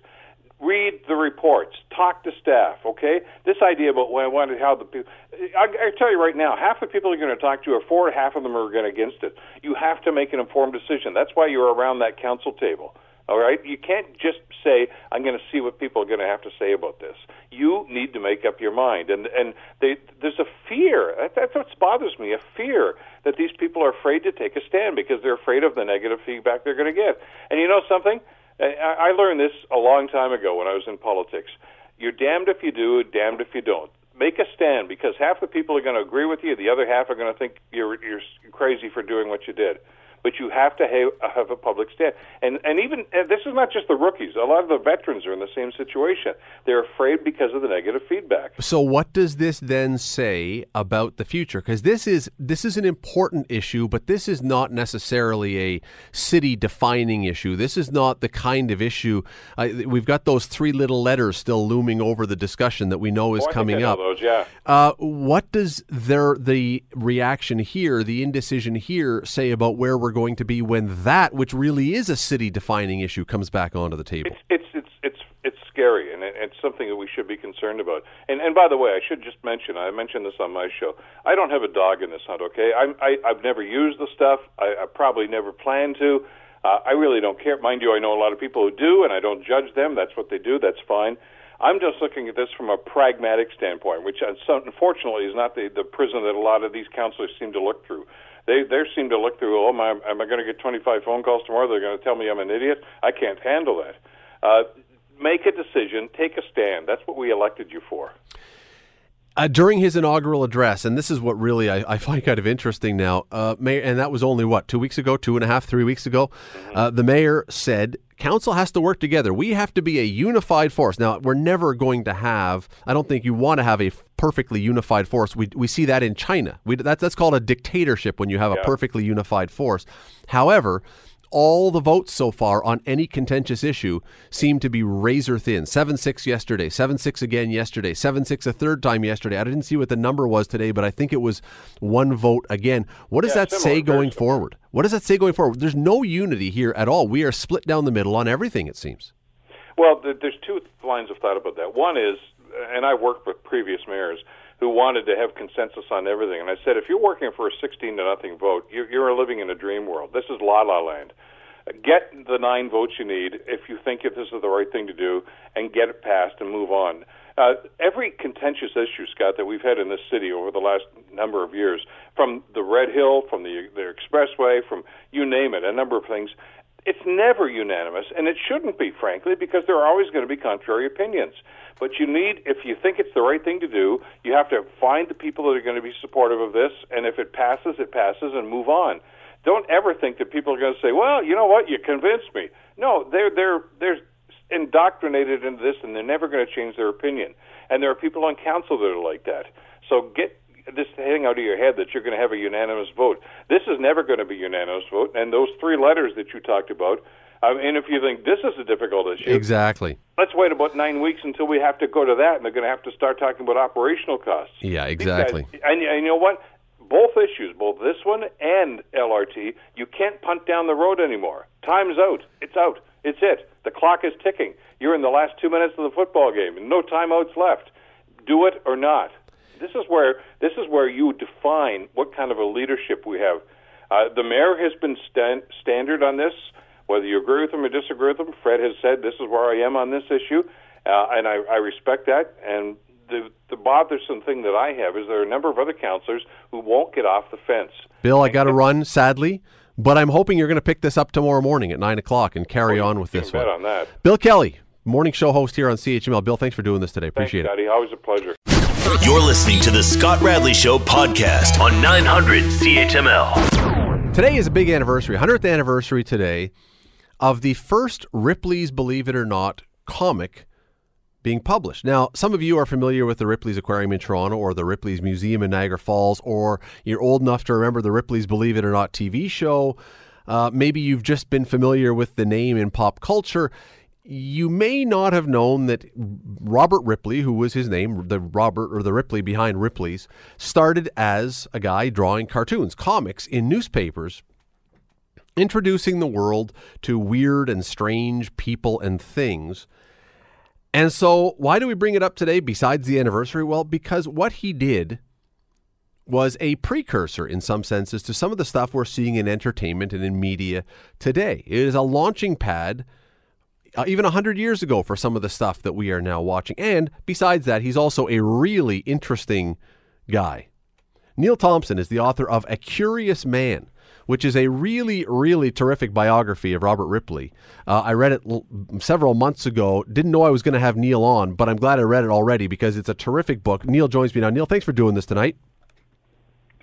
read 0.61 1.01
the 1.09 1.15
reports, 1.15 1.77
talk 1.95 2.23
to 2.25 2.31
staff. 2.41 2.77
Okay, 2.85 3.21
this 3.45 3.57
idea 3.63 3.91
about 3.91 4.13
when 4.13 4.25
I 4.25 4.29
wanted 4.29 4.61
how 4.61 4.75
the 4.75 4.85
people. 4.85 5.11
I, 5.59 5.65
I 5.65 5.91
tell 5.97 6.11
you 6.11 6.23
right 6.23 6.37
now, 6.37 6.57
half 6.57 6.81
the 6.81 6.87
people 6.87 7.17
you're 7.17 7.25
going 7.25 7.37
to 7.37 7.41
talk 7.41 7.65
to 7.65 7.73
are 7.73 7.83
for 7.89 8.09
it, 8.09 8.15
half 8.15 8.37
of 8.37 8.43
them 8.43 8.57
are 8.57 8.71
going 8.71 8.85
against 8.85 9.23
it. 9.23 9.37
You 9.63 9.75
have 9.75 10.03
to 10.03 10.13
make 10.13 10.33
an 10.33 10.41
informed 10.41 10.73
decision. 10.73 11.15
That's 11.15 11.31
why 11.35 11.47
you're 11.47 11.73
around 11.73 12.01
that 12.01 12.21
council 12.21 12.53
table. 12.53 12.95
All 13.29 13.39
right, 13.39 13.65
you 13.65 13.79
can't 13.79 14.19
just 14.19 14.41
say 14.65 14.89
I'm 15.13 15.23
going 15.23 15.39
to 15.39 15.45
see 15.53 15.61
what 15.61 15.79
people 15.79 16.03
are 16.03 16.05
going 16.05 16.19
to 16.19 16.27
have 16.27 16.43
to 16.43 16.51
say 16.59 16.73
about 16.73 16.99
this. 16.99 17.15
You 17.53 17.87
need 17.89 18.13
to 18.15 18.21
make 18.21 18.45
up 18.45 18.61
your 18.61 18.73
mind, 18.73 19.09
and 19.09 19.29
and 19.29 19.55
they, 19.81 19.97
there's 20.21 20.41
a 20.41 20.47
fear. 20.69 21.15
That, 21.17 21.35
that's 21.37 21.55
what 21.55 21.67
bothers 21.79 22.19
me. 22.19 22.33
A 22.33 22.41
fear 22.57 22.97
that 23.25 23.37
these 23.37 23.51
people 23.57 23.85
are 23.85 23.91
afraid 23.91 24.25
to 24.25 24.33
take 24.33 24.57
a 24.57 24.61
stand 24.67 24.97
because 24.97 25.23
they're 25.23 25.35
afraid 25.35 25.63
of 25.63 25.77
the 25.77 25.85
negative 25.85 26.19
feedback 26.27 26.65
they're 26.65 26.75
going 26.75 26.93
to 26.93 27.01
get. 27.01 27.21
And 27.51 27.61
you 27.61 27.69
know 27.69 27.83
something? 27.89 28.21
I 28.61 29.13
learned 29.13 29.41
this 29.41 29.53
a 29.71 29.77
long 29.79 30.09
time 30.09 30.33
ago 30.33 30.57
when 30.59 30.67
I 30.67 30.75
was 30.75 30.85
in 30.87 30.99
politics. 30.99 31.51
You're 31.99 32.13
damned 32.13 32.49
if 32.49 32.63
you 32.63 32.73
do, 32.73 33.03
damned 33.03 33.41
if 33.41 33.49
you 33.55 33.63
don't. 33.63 33.91
make 34.19 34.39
a 34.39 34.45
stand 34.55 34.89
because 34.89 35.15
half 35.19 35.41
the 35.41 35.47
people 35.47 35.77
are 35.77 35.81
going 35.81 35.97
to 35.97 36.03
agree 36.03 36.27
with 36.27 36.41
you, 36.43 36.55
the 36.55 36.69
other 36.69 36.87
half 36.87 37.09
are 37.11 37.15
going 37.15 37.33
to 37.33 37.39
think 37.39 37.57
you're 37.73 38.03
you're 38.05 38.21
crazy 38.53 38.89
for 38.93 39.03
doing 39.03 39.29
what 39.29 39.47
you 39.47 39.53
did 39.53 39.79
but 40.23 40.35
you 40.39 40.51
have 40.51 40.77
to 40.77 40.85
have, 40.87 41.33
have 41.35 41.51
a 41.51 41.57
public 41.57 41.89
stand. 41.95 42.15
And 42.43 42.59
and 42.65 42.79
even 42.81 43.05
and 43.13 43.29
this 43.29 43.41
is 43.47 43.55
not 43.55 43.73
just 43.73 43.89
the 43.89 43.95
rookies. 43.95 44.35
A 44.37 44.45
lot 44.45 44.63
of 44.63 44.69
the 44.69 44.79
veterans 44.79 45.27
are 45.27 45.33
in 45.33 45.41
the 45.41 45.49
same 45.55 45.73
situation. 45.77 46.33
They're 46.67 46.83
afraid 46.83 47.25
because 47.25 47.55
of 47.55 47.63
the 47.63 47.69
negative 47.69 48.03
feedback. 48.09 48.53
So 48.61 48.81
what 48.81 49.13
does 49.13 49.37
this 49.37 49.61
then 49.61 49.99
say 49.99 50.65
about 50.75 51.17
the 51.17 51.25
future? 51.25 51.61
Because 51.61 51.83
this 51.83 52.07
is 52.07 52.31
this 52.39 52.65
is 52.65 52.77
an 52.77 52.85
important 52.85 53.47
issue, 53.49 53.89
but 53.89 54.07
this 54.07 54.29
is 54.29 54.43
not 54.43 54.73
necessarily 54.73 55.77
a 55.77 55.81
city 56.13 56.57
defining 56.57 57.25
issue. 57.25 57.57
This 57.57 57.77
is 57.77 57.91
not 57.91 58.21
the 58.21 58.29
kind 58.29 58.71
of 58.71 58.83
issue. 58.83 59.23
Uh, 59.57 59.69
we've 59.87 60.05
got 60.05 60.25
those 60.25 60.47
three 60.47 60.73
little 60.73 61.03
letters 61.03 61.37
still 61.37 61.67
looming 61.67 62.01
over 62.01 62.27
the 62.27 62.37
discussion 62.37 62.89
that 62.91 62.99
we 62.99 63.11
know 63.11 63.35
is 63.35 63.47
oh, 63.49 63.53
coming 63.53 63.83
up. 63.83 63.99
Those, 63.99 64.21
yeah. 64.21 64.45
Uh, 64.67 64.93
what 64.99 65.51
does 65.53 65.83
their 65.89 66.37
the 66.39 66.83
reaction 66.95 67.59
here, 67.59 68.03
the 68.03 68.23
indecision 68.23 68.75
here, 68.75 69.25
say 69.25 69.51
about 69.51 69.77
where 69.77 69.97
we're 69.99 70.10
going 70.11 70.37
to 70.37 70.45
be 70.45 70.63
when 70.63 71.05
that, 71.05 71.35
which 71.35 71.53
really 71.53 71.95
is 71.95 72.09
a 72.09 72.17
city-defining 72.17 73.01
issue, 73.01 73.25
comes 73.25 73.51
back 73.51 73.75
onto 73.75 73.97
the 73.97 74.05
table? 74.05 74.31
It's 74.31 74.65
it's 74.73 74.87
it's 75.03 75.19
it's, 75.43 75.57
scary, 75.71 76.13
and 76.13 76.23
it's 76.23 76.57
something 76.61 76.89
that 76.89 76.97
we 76.97 77.09
should 77.15 77.29
be 77.29 77.37
concerned 77.37 77.81
about. 77.81 78.03
And 78.29 78.41
and 78.41 78.55
by 78.55 78.67
the 78.69 78.77
way, 78.77 78.91
I 78.91 79.01
should 79.07 79.23
just 79.23 79.39
mention, 79.45 79.77
I 79.77 79.91
mentioned 79.91 80.27
this 80.27 80.35
on 80.41 80.53
my 80.53 80.69
show. 80.79 80.95
I 81.25 81.35
don't 81.35 81.51
have 81.51 81.63
a 81.63 81.73
dog 81.73 82.03
in 82.03 82.11
this 82.11 82.21
hunt. 82.27 82.43
Okay, 82.43 82.73
I'm, 82.77 82.95
I 83.01 83.17
I've 83.25 83.43
never 83.43 83.63
used 83.63 83.99
the 83.99 84.09
stuff. 84.15 84.41
I, 84.59 84.75
I 84.83 84.87
probably 84.87 85.27
never 85.27 85.53
plan 85.53 85.95
to. 85.99 86.27
Uh, 86.63 86.79
I 86.85 86.91
really 86.91 87.21
don't 87.21 87.41
care. 87.43 87.59
Mind 87.61 87.81
you, 87.81 87.95
I 87.95 87.99
know 87.99 88.13
a 88.13 88.21
lot 88.21 88.33
of 88.33 88.41
people 88.41 88.69
who 88.69 88.77
do, 88.77 89.05
and 89.05 89.13
I 89.13 89.21
don't 89.21 89.43
judge 89.47 89.75
them. 89.75 89.95
That's 89.95 90.15
what 90.17 90.29
they 90.29 90.39
do. 90.39 90.59
That's 90.59 90.83
fine. 90.87 91.17
I'm 91.61 91.79
just 91.79 92.01
looking 92.01 92.29
at 92.29 92.37
this 92.37 92.49
from 92.57 92.71
a 92.71 92.79
pragmatic 92.79 93.49
standpoint, 93.57 94.05
which 94.05 94.19
unfortunately 94.49 95.25
is 95.25 95.35
not 95.35 95.55
the, 95.55 95.71
the 95.75 95.85
prism 95.85 96.23
that 96.23 96.35
a 96.35 96.41
lot 96.41 96.65
of 96.65 96.73
these 96.73 96.87
counselors 96.95 97.31
seem 97.39 97.53
to 97.53 97.63
look 97.63 97.87
through. 97.87 98.07
They 98.47 98.63
they 98.69 98.83
seem 98.97 99.11
to 99.11 99.19
look 99.19 99.39
through. 99.39 99.65
Oh, 99.65 99.69
am 99.69 99.81
I, 99.81 99.91
am 100.09 100.21
I 100.21 100.27
going 100.27 100.39
to 100.39 100.45
get 100.45 100.59
25 100.59 101.05
phone 101.05 101.23
calls 101.23 101.43
tomorrow? 101.45 101.69
They're 101.69 101.81
going 101.81 101.99
to 101.99 102.03
tell 102.03 102.17
me 102.17 102.31
I'm 102.31 102.39
an 102.39 102.51
idiot. 102.51 102.83
I 103.03 103.13
can't 103.13 103.39
handle 103.41 103.85
that. 103.85 103.97
Uh, 104.43 104.63
make 105.21 105.45
a 105.45 105.53
decision. 105.53 106.09
Take 106.17 106.39
a 106.39 106.43
stand. 106.51 106.89
That's 106.89 107.03
what 107.07 107.17
we 107.17 107.31
elected 107.31 107.71
you 107.71 107.83
for. 107.89 108.13
Uh, 109.37 109.47
during 109.47 109.79
his 109.79 109.95
inaugural 109.95 110.43
address, 110.43 110.85
and 110.85 110.99
this 110.99 111.11
is 111.11 111.21
what 111.21 111.39
really 111.39 111.71
I, 111.71 111.95
I 111.95 111.99
find 111.99 112.25
kind 112.25 112.39
of 112.39 112.47
interesting 112.47 112.97
now, 112.97 113.25
uh, 113.31 113.55
mayor, 113.59 113.81
and 113.83 113.99
that 113.99 114.11
was 114.11 114.23
only 114.23 114.45
what 114.45 114.67
two 114.67 114.79
weeks 114.79 114.99
ago, 114.99 115.17
two 115.17 115.37
and 115.37 115.45
a 115.45 115.47
half, 115.47 115.67
three 115.67 115.85
weeks 115.85 116.05
ago. 116.05 116.29
Mm-hmm. 116.29 116.77
Uh, 116.77 116.91
the 116.91 117.05
mayor 117.05 117.45
said 117.49 117.99
council 118.21 118.53
has 118.53 118.71
to 118.73 118.81
work 118.81 119.01
together. 119.01 119.33
We 119.33 119.51
have 119.51 119.75
to 119.75 119.83
be 119.83 119.99
a 119.99 120.05
unified 120.05 120.73
force. 120.73 120.99
Now, 120.99 121.19
we're 121.19 121.35
never 121.35 121.75
going 121.75 122.05
to 122.05 122.15
have. 122.15 122.69
I 122.87 122.95
don't 122.95 123.09
think 123.09 123.25
you 123.25 123.35
want 123.35 123.59
to 123.59 123.65
have 123.65 123.81
a 123.81 123.91
perfectly 124.17 124.61
unified 124.61 125.09
force. 125.09 125.35
We 125.35 125.49
we 125.57 125.67
see 125.67 125.87
that 125.87 126.03
in 126.03 126.15
China. 126.15 126.61
We, 126.65 126.77
that's 126.77 127.01
that's 127.01 127.15
called 127.15 127.35
a 127.35 127.41
dictatorship 127.41 128.21
when 128.21 128.31
you 128.31 128.39
have 128.39 128.53
yeah. 128.53 128.61
a 128.61 128.65
perfectly 128.65 129.05
unified 129.05 129.51
force. 129.51 129.87
However 130.29 130.83
all 131.31 131.71
the 131.71 131.81
votes 131.81 132.13
so 132.13 132.31
far 132.31 132.63
on 132.65 132.81
any 132.87 133.07
contentious 133.07 133.63
issue 133.65 134.01
seem 134.31 134.59
to 134.61 134.69
be 134.69 134.83
razor 134.83 135.39
thin. 135.39 135.67
7 135.67 135.97
6 135.97 136.27
yesterday, 136.27 136.69
7 136.69 136.99
6 136.99 137.23
again 137.23 137.51
yesterday, 137.51 137.95
7 137.95 138.25
6 138.25 138.47
a 138.47 138.53
third 138.53 138.83
time 138.83 139.05
yesterday. 139.05 139.39
I 139.39 139.45
didn't 139.45 139.63
see 139.63 139.77
what 139.77 139.89
the 139.89 139.97
number 139.97 140.27
was 140.27 140.47
today, 140.47 140.71
but 140.71 140.85
I 140.85 140.91
think 140.91 141.13
it 141.13 141.21
was 141.21 141.41
one 141.81 142.15
vote 142.15 142.47
again. 142.51 142.87
What 143.09 143.23
does 143.23 143.35
yeah, 143.35 143.47
that 143.47 143.53
say 143.53 143.83
going 143.83 144.11
forward? 144.11 144.57
What 144.71 144.83
does 144.83 144.93
that 144.93 145.03
say 145.03 145.19
going 145.19 145.33
forward? 145.33 145.61
There's 145.61 145.75
no 145.75 146.03
unity 146.03 146.51
here 146.51 146.73
at 146.77 146.89
all. 146.89 147.09
We 147.09 147.25
are 147.25 147.33
split 147.33 147.67
down 147.67 147.85
the 147.85 147.93
middle 147.93 148.17
on 148.17 148.29
everything, 148.29 148.67
it 148.67 148.77
seems. 148.77 149.13
Well, 149.79 150.01
there's 150.03 150.35
two 150.47 150.61
lines 150.85 151.11
of 151.11 151.19
thought 151.19 151.37
about 151.37 151.57
that. 151.57 151.75
One 151.75 151.97
is, 151.97 152.19
and 152.75 152.85
I 152.85 152.95
worked 152.95 153.27
with 153.27 153.43
previous 153.45 153.81
mayors 153.89 154.19
who 154.61 154.69
wanted 154.69 155.07
to 155.07 155.17
have 155.17 155.35
consensus 155.35 155.85
on 155.91 156.07
everything. 156.07 156.41
And 156.41 156.51
I 156.51 156.57
said, 156.65 156.77
if 156.77 156.85
you're 156.89 157.01
working 157.01 157.31
for 157.35 157.49
a 157.49 157.51
16 157.61 157.97
to 157.97 158.05
nothing 158.05 158.37
vote, 158.39 158.69
you're, 158.71 158.89
you're 158.91 159.17
living 159.17 159.41
in 159.41 159.49
a 159.49 159.55
dream 159.55 159.87
world. 159.87 160.11
This 160.13 160.29
is 160.29 160.37
la 160.41 160.61
la 160.63 160.81
land. 160.81 161.13
Get 161.83 162.13
the 162.27 162.39
nine 162.39 162.69
votes 162.69 162.95
you 162.99 163.05
need 163.05 163.41
if 163.47 163.69
you 163.69 163.79
think 163.85 164.03
if 164.05 164.15
this 164.15 164.29
is 164.33 164.43
the 164.43 164.49
right 164.49 164.71
thing 164.71 164.87
to 164.87 164.93
do, 164.93 165.23
and 165.57 165.73
get 165.73 165.89
it 165.89 166.03
passed 166.03 166.35
and 166.41 166.51
move 166.51 166.71
on. 166.71 167.05
Uh, 167.39 167.55
every 167.79 168.11
contentious 168.11 168.73
issue, 168.77 169.07
Scott, 169.15 169.35
that 169.37 169.47
we've 169.47 169.63
had 169.63 169.79
in 169.79 169.89
this 169.89 170.01
city 170.11 170.33
over 170.33 170.51
the 170.51 170.59
last 170.59 170.85
number 171.13 171.45
of 171.45 171.55
years, 171.55 171.81
from 172.17 172.43
the 172.55 172.63
Red 172.63 172.91
Hill, 172.93 173.23
from 173.31 173.45
the, 173.45 173.69
the 173.75 173.93
expressway, 173.93 174.61
from 174.69 174.83
you 175.11 175.25
name 175.25 175.55
it, 175.55 175.65
a 175.65 175.73
number 175.73 175.97
of 175.97 176.05
things, 176.07 176.31
it's 176.87 177.01
never 177.07 177.49
unanimous, 177.49 178.07
and 178.17 178.27
it 178.27 178.37
shouldn't 178.49 178.79
be, 178.79 178.91
frankly, 178.91 179.35
because 179.35 179.65
there 179.67 179.77
are 179.77 179.87
always 179.87 180.11
going 180.11 180.27
to 180.27 180.29
be 180.29 180.41
contrary 180.41 180.87
opinions. 180.87 181.35
But 181.79 181.99
you 181.99 182.07
need, 182.07 182.43
if 182.47 182.59
you 182.65 182.77
think 182.81 182.99
it's 182.99 183.13
the 183.15 183.23
right 183.23 183.43
thing 183.43 183.61
to 183.61 183.69
do, 183.69 184.01
you 184.25 184.33
have 184.33 184.49
to 184.51 184.65
find 184.81 185.09
the 185.09 185.15
people 185.15 185.45
that 185.45 185.57
are 185.57 185.63
going 185.63 185.77
to 185.77 185.83
be 185.83 185.95
supportive 186.01 186.41
of 186.41 186.53
this, 186.53 186.73
and 186.91 187.07
if 187.07 187.19
it 187.19 187.33
passes, 187.33 187.77
it 187.79 187.93
passes, 187.93 188.33
and 188.35 188.49
move 188.49 188.69
on. 188.69 189.01
Don't 189.45 189.69
ever 189.71 189.95
think 189.95 190.19
that 190.19 190.31
people 190.31 190.55
are 190.55 190.61
going 190.61 190.75
to 190.75 190.81
say, 190.81 190.93
"Well, 190.93 191.25
you 191.25 191.35
know 191.35 191.47
what? 191.47 191.69
You 191.69 191.79
convinced 191.79 192.35
me." 192.35 192.49
No, 192.77 193.09
they're 193.11 193.31
they're 193.31 193.65
they're 193.79 193.99
indoctrinated 194.51 195.45
into 195.45 195.63
this, 195.63 195.77
and 195.83 195.97
they're 195.97 196.03
never 196.03 196.29
going 196.29 196.45
to 196.45 196.53
change 196.53 196.77
their 196.77 196.89
opinion. 196.89 197.35
And 197.71 197.83
there 197.83 197.91
are 197.91 197.95
people 197.95 198.25
on 198.25 198.37
council 198.37 198.77
that 198.79 198.87
are 198.87 199.03
like 199.03 199.25
that. 199.25 199.47
So 199.89 200.11
get 200.15 200.39
this 200.67 200.87
thing 200.97 201.27
out 201.27 201.39
of 201.39 201.45
your 201.45 201.57
head 201.57 201.77
that 201.77 201.93
you're 201.93 202.03
going 202.03 202.17
to 202.17 202.21
have 202.21 202.33
a 202.33 202.37
unanimous 202.37 202.89
vote. 202.97 203.21
This 203.49 203.63
is 203.67 203.79
never 203.81 204.03
going 204.03 204.19
to 204.19 204.25
be 204.25 204.37
a 204.37 204.39
unanimous 204.39 204.85
vote. 204.91 205.13
And 205.15 205.33
those 205.33 205.49
three 205.59 205.77
letters 205.77 206.13
that 206.17 206.33
you 206.33 206.41
talked 206.41 206.71
about, 206.71 206.99
um, 207.43 207.57
I 207.57 207.63
mean, 207.63 207.77
if 207.77 207.85
you 207.89 208.01
think 208.01 208.25
this 208.25 208.39
is 208.45 208.59
a 208.59 208.65
difficult 208.65 209.07
issue, 209.09 209.31
exactly. 209.31 209.99
Let's 210.19 210.35
wait 210.35 210.53
about 210.53 210.77
nine 210.77 211.01
weeks 211.01 211.21
until 211.25 211.47
we 211.47 211.59
have 211.59 211.79
to 211.79 211.89
go 211.89 212.05
to 212.05 212.15
that, 212.15 212.37
and 212.37 212.45
they're 212.45 212.53
going 212.53 212.65
to 212.65 212.71
have 212.71 212.83
to 212.83 212.93
start 212.93 213.19
talking 213.19 213.43
about 213.43 213.57
operational 213.57 214.19
costs. 214.19 214.55
Yeah, 214.61 214.85
exactly. 214.85 215.43
Guys, 215.43 215.61
and, 215.65 215.83
and 215.83 216.03
you 216.03 216.09
know 216.09 216.17
what? 216.17 216.43
Both 216.79 217.13
issues, 217.17 217.55
both 217.57 217.79
this 217.79 217.97
one 218.05 218.25
and 218.41 218.83
LRT, 218.95 219.55
you 219.77 219.87
can't 219.87 220.21
punt 220.23 220.47
down 220.47 220.67
the 220.67 220.75
road 220.75 221.01
anymore. 221.01 221.47
Time's 221.65 221.99
out. 221.99 222.25
It's 222.43 222.57
out. 222.57 222.81
It's 223.05 223.19
it. 223.23 223.49
The 223.65 223.71
clock 223.71 224.01
is 224.05 224.13
ticking. 224.23 224.55
You're 224.81 224.95
in 224.95 225.03
the 225.03 225.09
last 225.09 225.35
two 225.41 225.49
minutes 225.49 225.75
of 225.79 225.85
the 225.85 225.95
football 225.95 226.33
game, 226.33 226.57
and 226.57 226.69
no 226.69 226.83
timeouts 226.83 227.37
left. 227.37 227.71
Do 228.27 228.47
it 228.47 228.61
or 228.67 228.77
not. 228.77 229.11
This 229.61 229.71
is 229.71 229.85
where 229.89 230.15
this 230.41 230.53
is 230.53 230.69
where 230.69 230.89
you 230.89 231.13
define 231.13 231.89
what 231.95 232.15
kind 232.17 232.33
of 232.33 232.39
a 232.39 232.45
leadership 232.45 233.05
we 233.07 233.19
have. 233.21 233.43
Uh, 233.91 234.13
the 234.15 234.23
mayor 234.23 234.57
has 234.57 234.73
been 234.81 234.97
stand, 235.11 235.43
standard 235.61 236.03
on 236.03 236.17
this. 236.17 236.33
Whether 236.87 237.07
you 237.07 237.21
agree 237.21 237.43
with 237.43 237.53
him 237.53 237.65
or 237.65 237.69
disagree 237.69 238.09
with 238.09 238.21
him, 238.21 238.35
Fred 238.43 238.61
has 238.61 238.73
said 238.83 239.03
this 239.03 239.15
is 239.15 239.29
where 239.29 239.51
I 239.51 239.65
am 239.65 239.77
on 239.77 239.91
this 239.91 240.03
issue, 240.07 240.43
uh, 240.87 241.07
and 241.11 241.29
I, 241.29 241.39
I 241.51 241.57
respect 241.57 242.07
that. 242.07 242.35
And 242.45 242.77
the 243.09 243.31
the 243.49 243.57
bothersome 243.57 244.23
thing 244.23 244.43
that 244.43 244.55
I 244.55 244.73
have 244.73 244.97
is 244.97 245.07
there 245.07 245.21
are 245.21 245.25
a 245.25 245.29
number 245.29 245.51
of 245.51 245.59
other 245.59 245.73
counselors 245.73 246.23
who 246.51 246.61
won't 246.61 246.95
get 246.95 247.05
off 247.05 247.31
the 247.31 247.39
fence. 247.47 247.73
Bill, 248.03 248.23
I 248.23 248.29
got 248.29 248.45
to 248.45 248.53
run, 248.53 248.85
sadly. 248.85 249.43
But 249.79 249.97
I'm 249.97 250.09
hoping 250.09 250.37
you're 250.37 250.49
going 250.49 250.57
to 250.57 250.63
pick 250.63 250.83
this 250.83 250.99
up 250.99 251.11
tomorrow 251.11 251.41
morning 251.41 251.73
at 251.73 251.79
9 251.79 251.99
o'clock 251.99 252.37
and 252.37 252.47
carry 252.47 252.79
on 252.79 253.01
with 253.01 253.13
this 253.13 253.33
one. 253.33 253.49
on 253.49 253.63
that. 253.63 253.89
Bill 254.03 254.19
Kelly, 254.19 254.61
morning 254.85 255.13
show 255.13 255.33
host 255.33 255.57
here 255.57 255.71
on 255.71 255.77
CHML. 255.77 256.23
Bill, 256.23 256.37
thanks 256.37 256.55
for 256.55 256.61
doing 256.61 256.83
this 256.83 256.93
today. 256.93 257.07
Appreciate 257.07 257.47
thanks, 257.47 257.55
it. 257.55 257.57
Daddy. 257.57 257.69
Always 257.69 257.91
a 257.91 257.97
pleasure. 257.97 258.37
You're 259.03 259.21
listening 259.21 259.61
to 259.61 259.71
the 259.71 259.83
Scott 259.83 260.23
Radley 260.23 260.55
Show 260.55 260.79
podcast 260.79 261.61
on 261.61 261.83
900 261.83 262.45
CHML. 262.45 264.15
Today 264.15 264.37
is 264.37 264.47
a 264.47 264.51
big 264.51 264.71
anniversary, 264.71 265.19
100th 265.19 265.49
anniversary 265.51 266.03
today 266.03 266.51
of 267.21 267.43
the 267.43 267.53
first 267.55 268.07
Ripley's 268.13 268.71
Believe 268.71 269.07
It 269.07 269.15
or 269.15 269.27
Not 269.27 269.63
comic 269.85 270.47
being 271.23 271.41
published. 271.41 271.85
Now, 271.85 272.09
some 272.15 272.33
of 272.33 272.43
you 272.43 272.57
are 272.59 272.65
familiar 272.65 273.05
with 273.05 273.19
the 273.19 273.27
Ripley's 273.27 273.59
Aquarium 273.59 273.93
in 273.93 273.99
Toronto 274.01 274.39
or 274.39 274.55
the 274.55 274.65
Ripley's 274.65 275.03
Museum 275.03 275.43
in 275.43 275.51
Niagara 275.51 275.79
Falls, 275.79 276.21
or 276.25 276.59
you're 276.83 277.03
old 277.03 277.21
enough 277.21 277.45
to 277.45 277.55
remember 277.55 277.83
the 277.83 277.93
Ripley's 277.93 278.27
Believe 278.27 278.57
It 278.57 278.65
or 278.65 278.73
Not 278.73 278.95
TV 278.95 279.31
show. 279.31 279.77
Uh, 280.27 280.51
maybe 280.53 280.81
you've 280.81 281.03
just 281.03 281.29
been 281.29 281.45
familiar 281.45 281.93
with 281.93 282.17
the 282.17 282.25
name 282.25 282.57
in 282.57 282.71
pop 282.71 283.01
culture. 283.01 283.51
You 284.03 284.49
may 284.49 284.85
not 284.85 285.13
have 285.13 285.29
known 285.29 285.67
that 285.67 285.85
Robert 285.95 286.81
Ripley, 286.85 287.21
who 287.21 287.33
was 287.33 287.53
his 287.53 287.69
name, 287.69 288.09
the 288.09 288.19
Robert 288.19 288.75
or 288.75 288.83
the 288.83 288.93
Ripley 288.93 289.21
behind 289.21 289.61
Ripley's, 289.61 290.09
started 290.37 290.89
as 290.97 291.47
a 291.53 291.61
guy 291.61 291.91
drawing 291.91 292.27
cartoons, 292.27 292.75
comics 292.75 293.27
in 293.27 293.49
newspapers 293.49 294.23
introducing 295.37 296.01
the 296.01 296.07
world 296.07 296.53
to 296.83 296.99
weird 296.99 297.49
and 297.49 297.65
strange 297.65 298.35
people 298.37 298.81
and 298.81 299.01
things 299.01 299.67
and 300.73 300.93
so, 300.93 301.35
why 301.37 301.59
do 301.59 301.67
we 301.67 301.75
bring 301.75 301.95
it 301.95 302.03
up 302.03 302.15
today 302.15 302.41
besides 302.41 302.87
the 302.87 303.01
anniversary? 303.01 303.43
Well, 303.43 303.65
because 303.65 304.07
what 304.07 304.35
he 304.35 304.53
did 304.53 305.01
was 306.07 306.37
a 306.41 306.57
precursor 306.57 307.27
in 307.27 307.41
some 307.41 307.65
senses 307.65 308.03
to 308.05 308.15
some 308.15 308.33
of 308.33 308.39
the 308.39 308.45
stuff 308.45 308.73
we're 308.73 308.85
seeing 308.85 309.17
in 309.17 309.29
entertainment 309.29 309.93
and 309.93 310.05
in 310.05 310.19
media 310.19 310.65
today. 310.99 311.43
It 311.47 311.59
is 311.59 311.75
a 311.75 311.83
launching 311.83 312.37
pad 312.37 312.85
uh, 313.77 313.85
even 313.87 314.05
100 314.05 314.39
years 314.39 314.63
ago 314.63 314.83
for 314.83 314.97
some 314.97 315.17
of 315.17 315.23
the 315.23 315.29
stuff 315.29 315.63
that 315.63 315.75
we 315.75 315.91
are 315.91 316.01
now 316.01 316.21
watching. 316.21 316.57
And 316.59 316.91
besides 317.07 317.47
that, 317.47 317.63
he's 317.63 317.77
also 317.77 318.09
a 318.09 318.21
really 318.21 318.79
interesting 318.79 319.57
guy. 320.11 320.49
Neal 321.17 321.37
Thompson 321.37 321.79
is 321.79 321.89
the 321.89 322.01
author 322.01 322.29
of 322.29 322.45
A 322.49 322.57
Curious 322.57 323.27
Man 323.27 323.71
which 324.11 324.25
is 324.25 324.37
a 324.37 324.49
really, 324.49 325.07
really 325.09 325.53
terrific 325.53 325.95
biography 325.95 326.53
of 326.53 326.65
Robert 326.65 326.87
Ripley. 326.87 327.33
Uh, 327.65 327.83
I 327.83 327.93
read 327.93 328.11
it 328.11 328.21
l- 328.29 328.45
several 328.81 329.15
months 329.15 329.47
ago. 329.47 329.85
Didn't 329.85 330.11
know 330.11 330.23
I 330.23 330.31
was 330.31 330.43
going 330.43 330.55
to 330.55 330.59
have 330.59 330.77
Neal 330.77 331.05
on, 331.05 331.35
but 331.35 331.49
I'm 331.49 331.59
glad 331.59 331.79
I 331.79 331.83
read 331.83 332.03
it 332.03 332.11
already 332.11 332.49
because 332.49 332.77
it's 332.77 332.89
a 332.89 332.95
terrific 332.95 333.45
book. 333.45 333.65
Neal 333.65 333.87
joins 333.87 334.13
me 334.13 334.21
now. 334.21 334.31
Neal, 334.31 334.47
thanks 334.47 334.65
for 334.65 334.73
doing 334.73 334.97
this 334.97 335.07
tonight. 335.07 335.37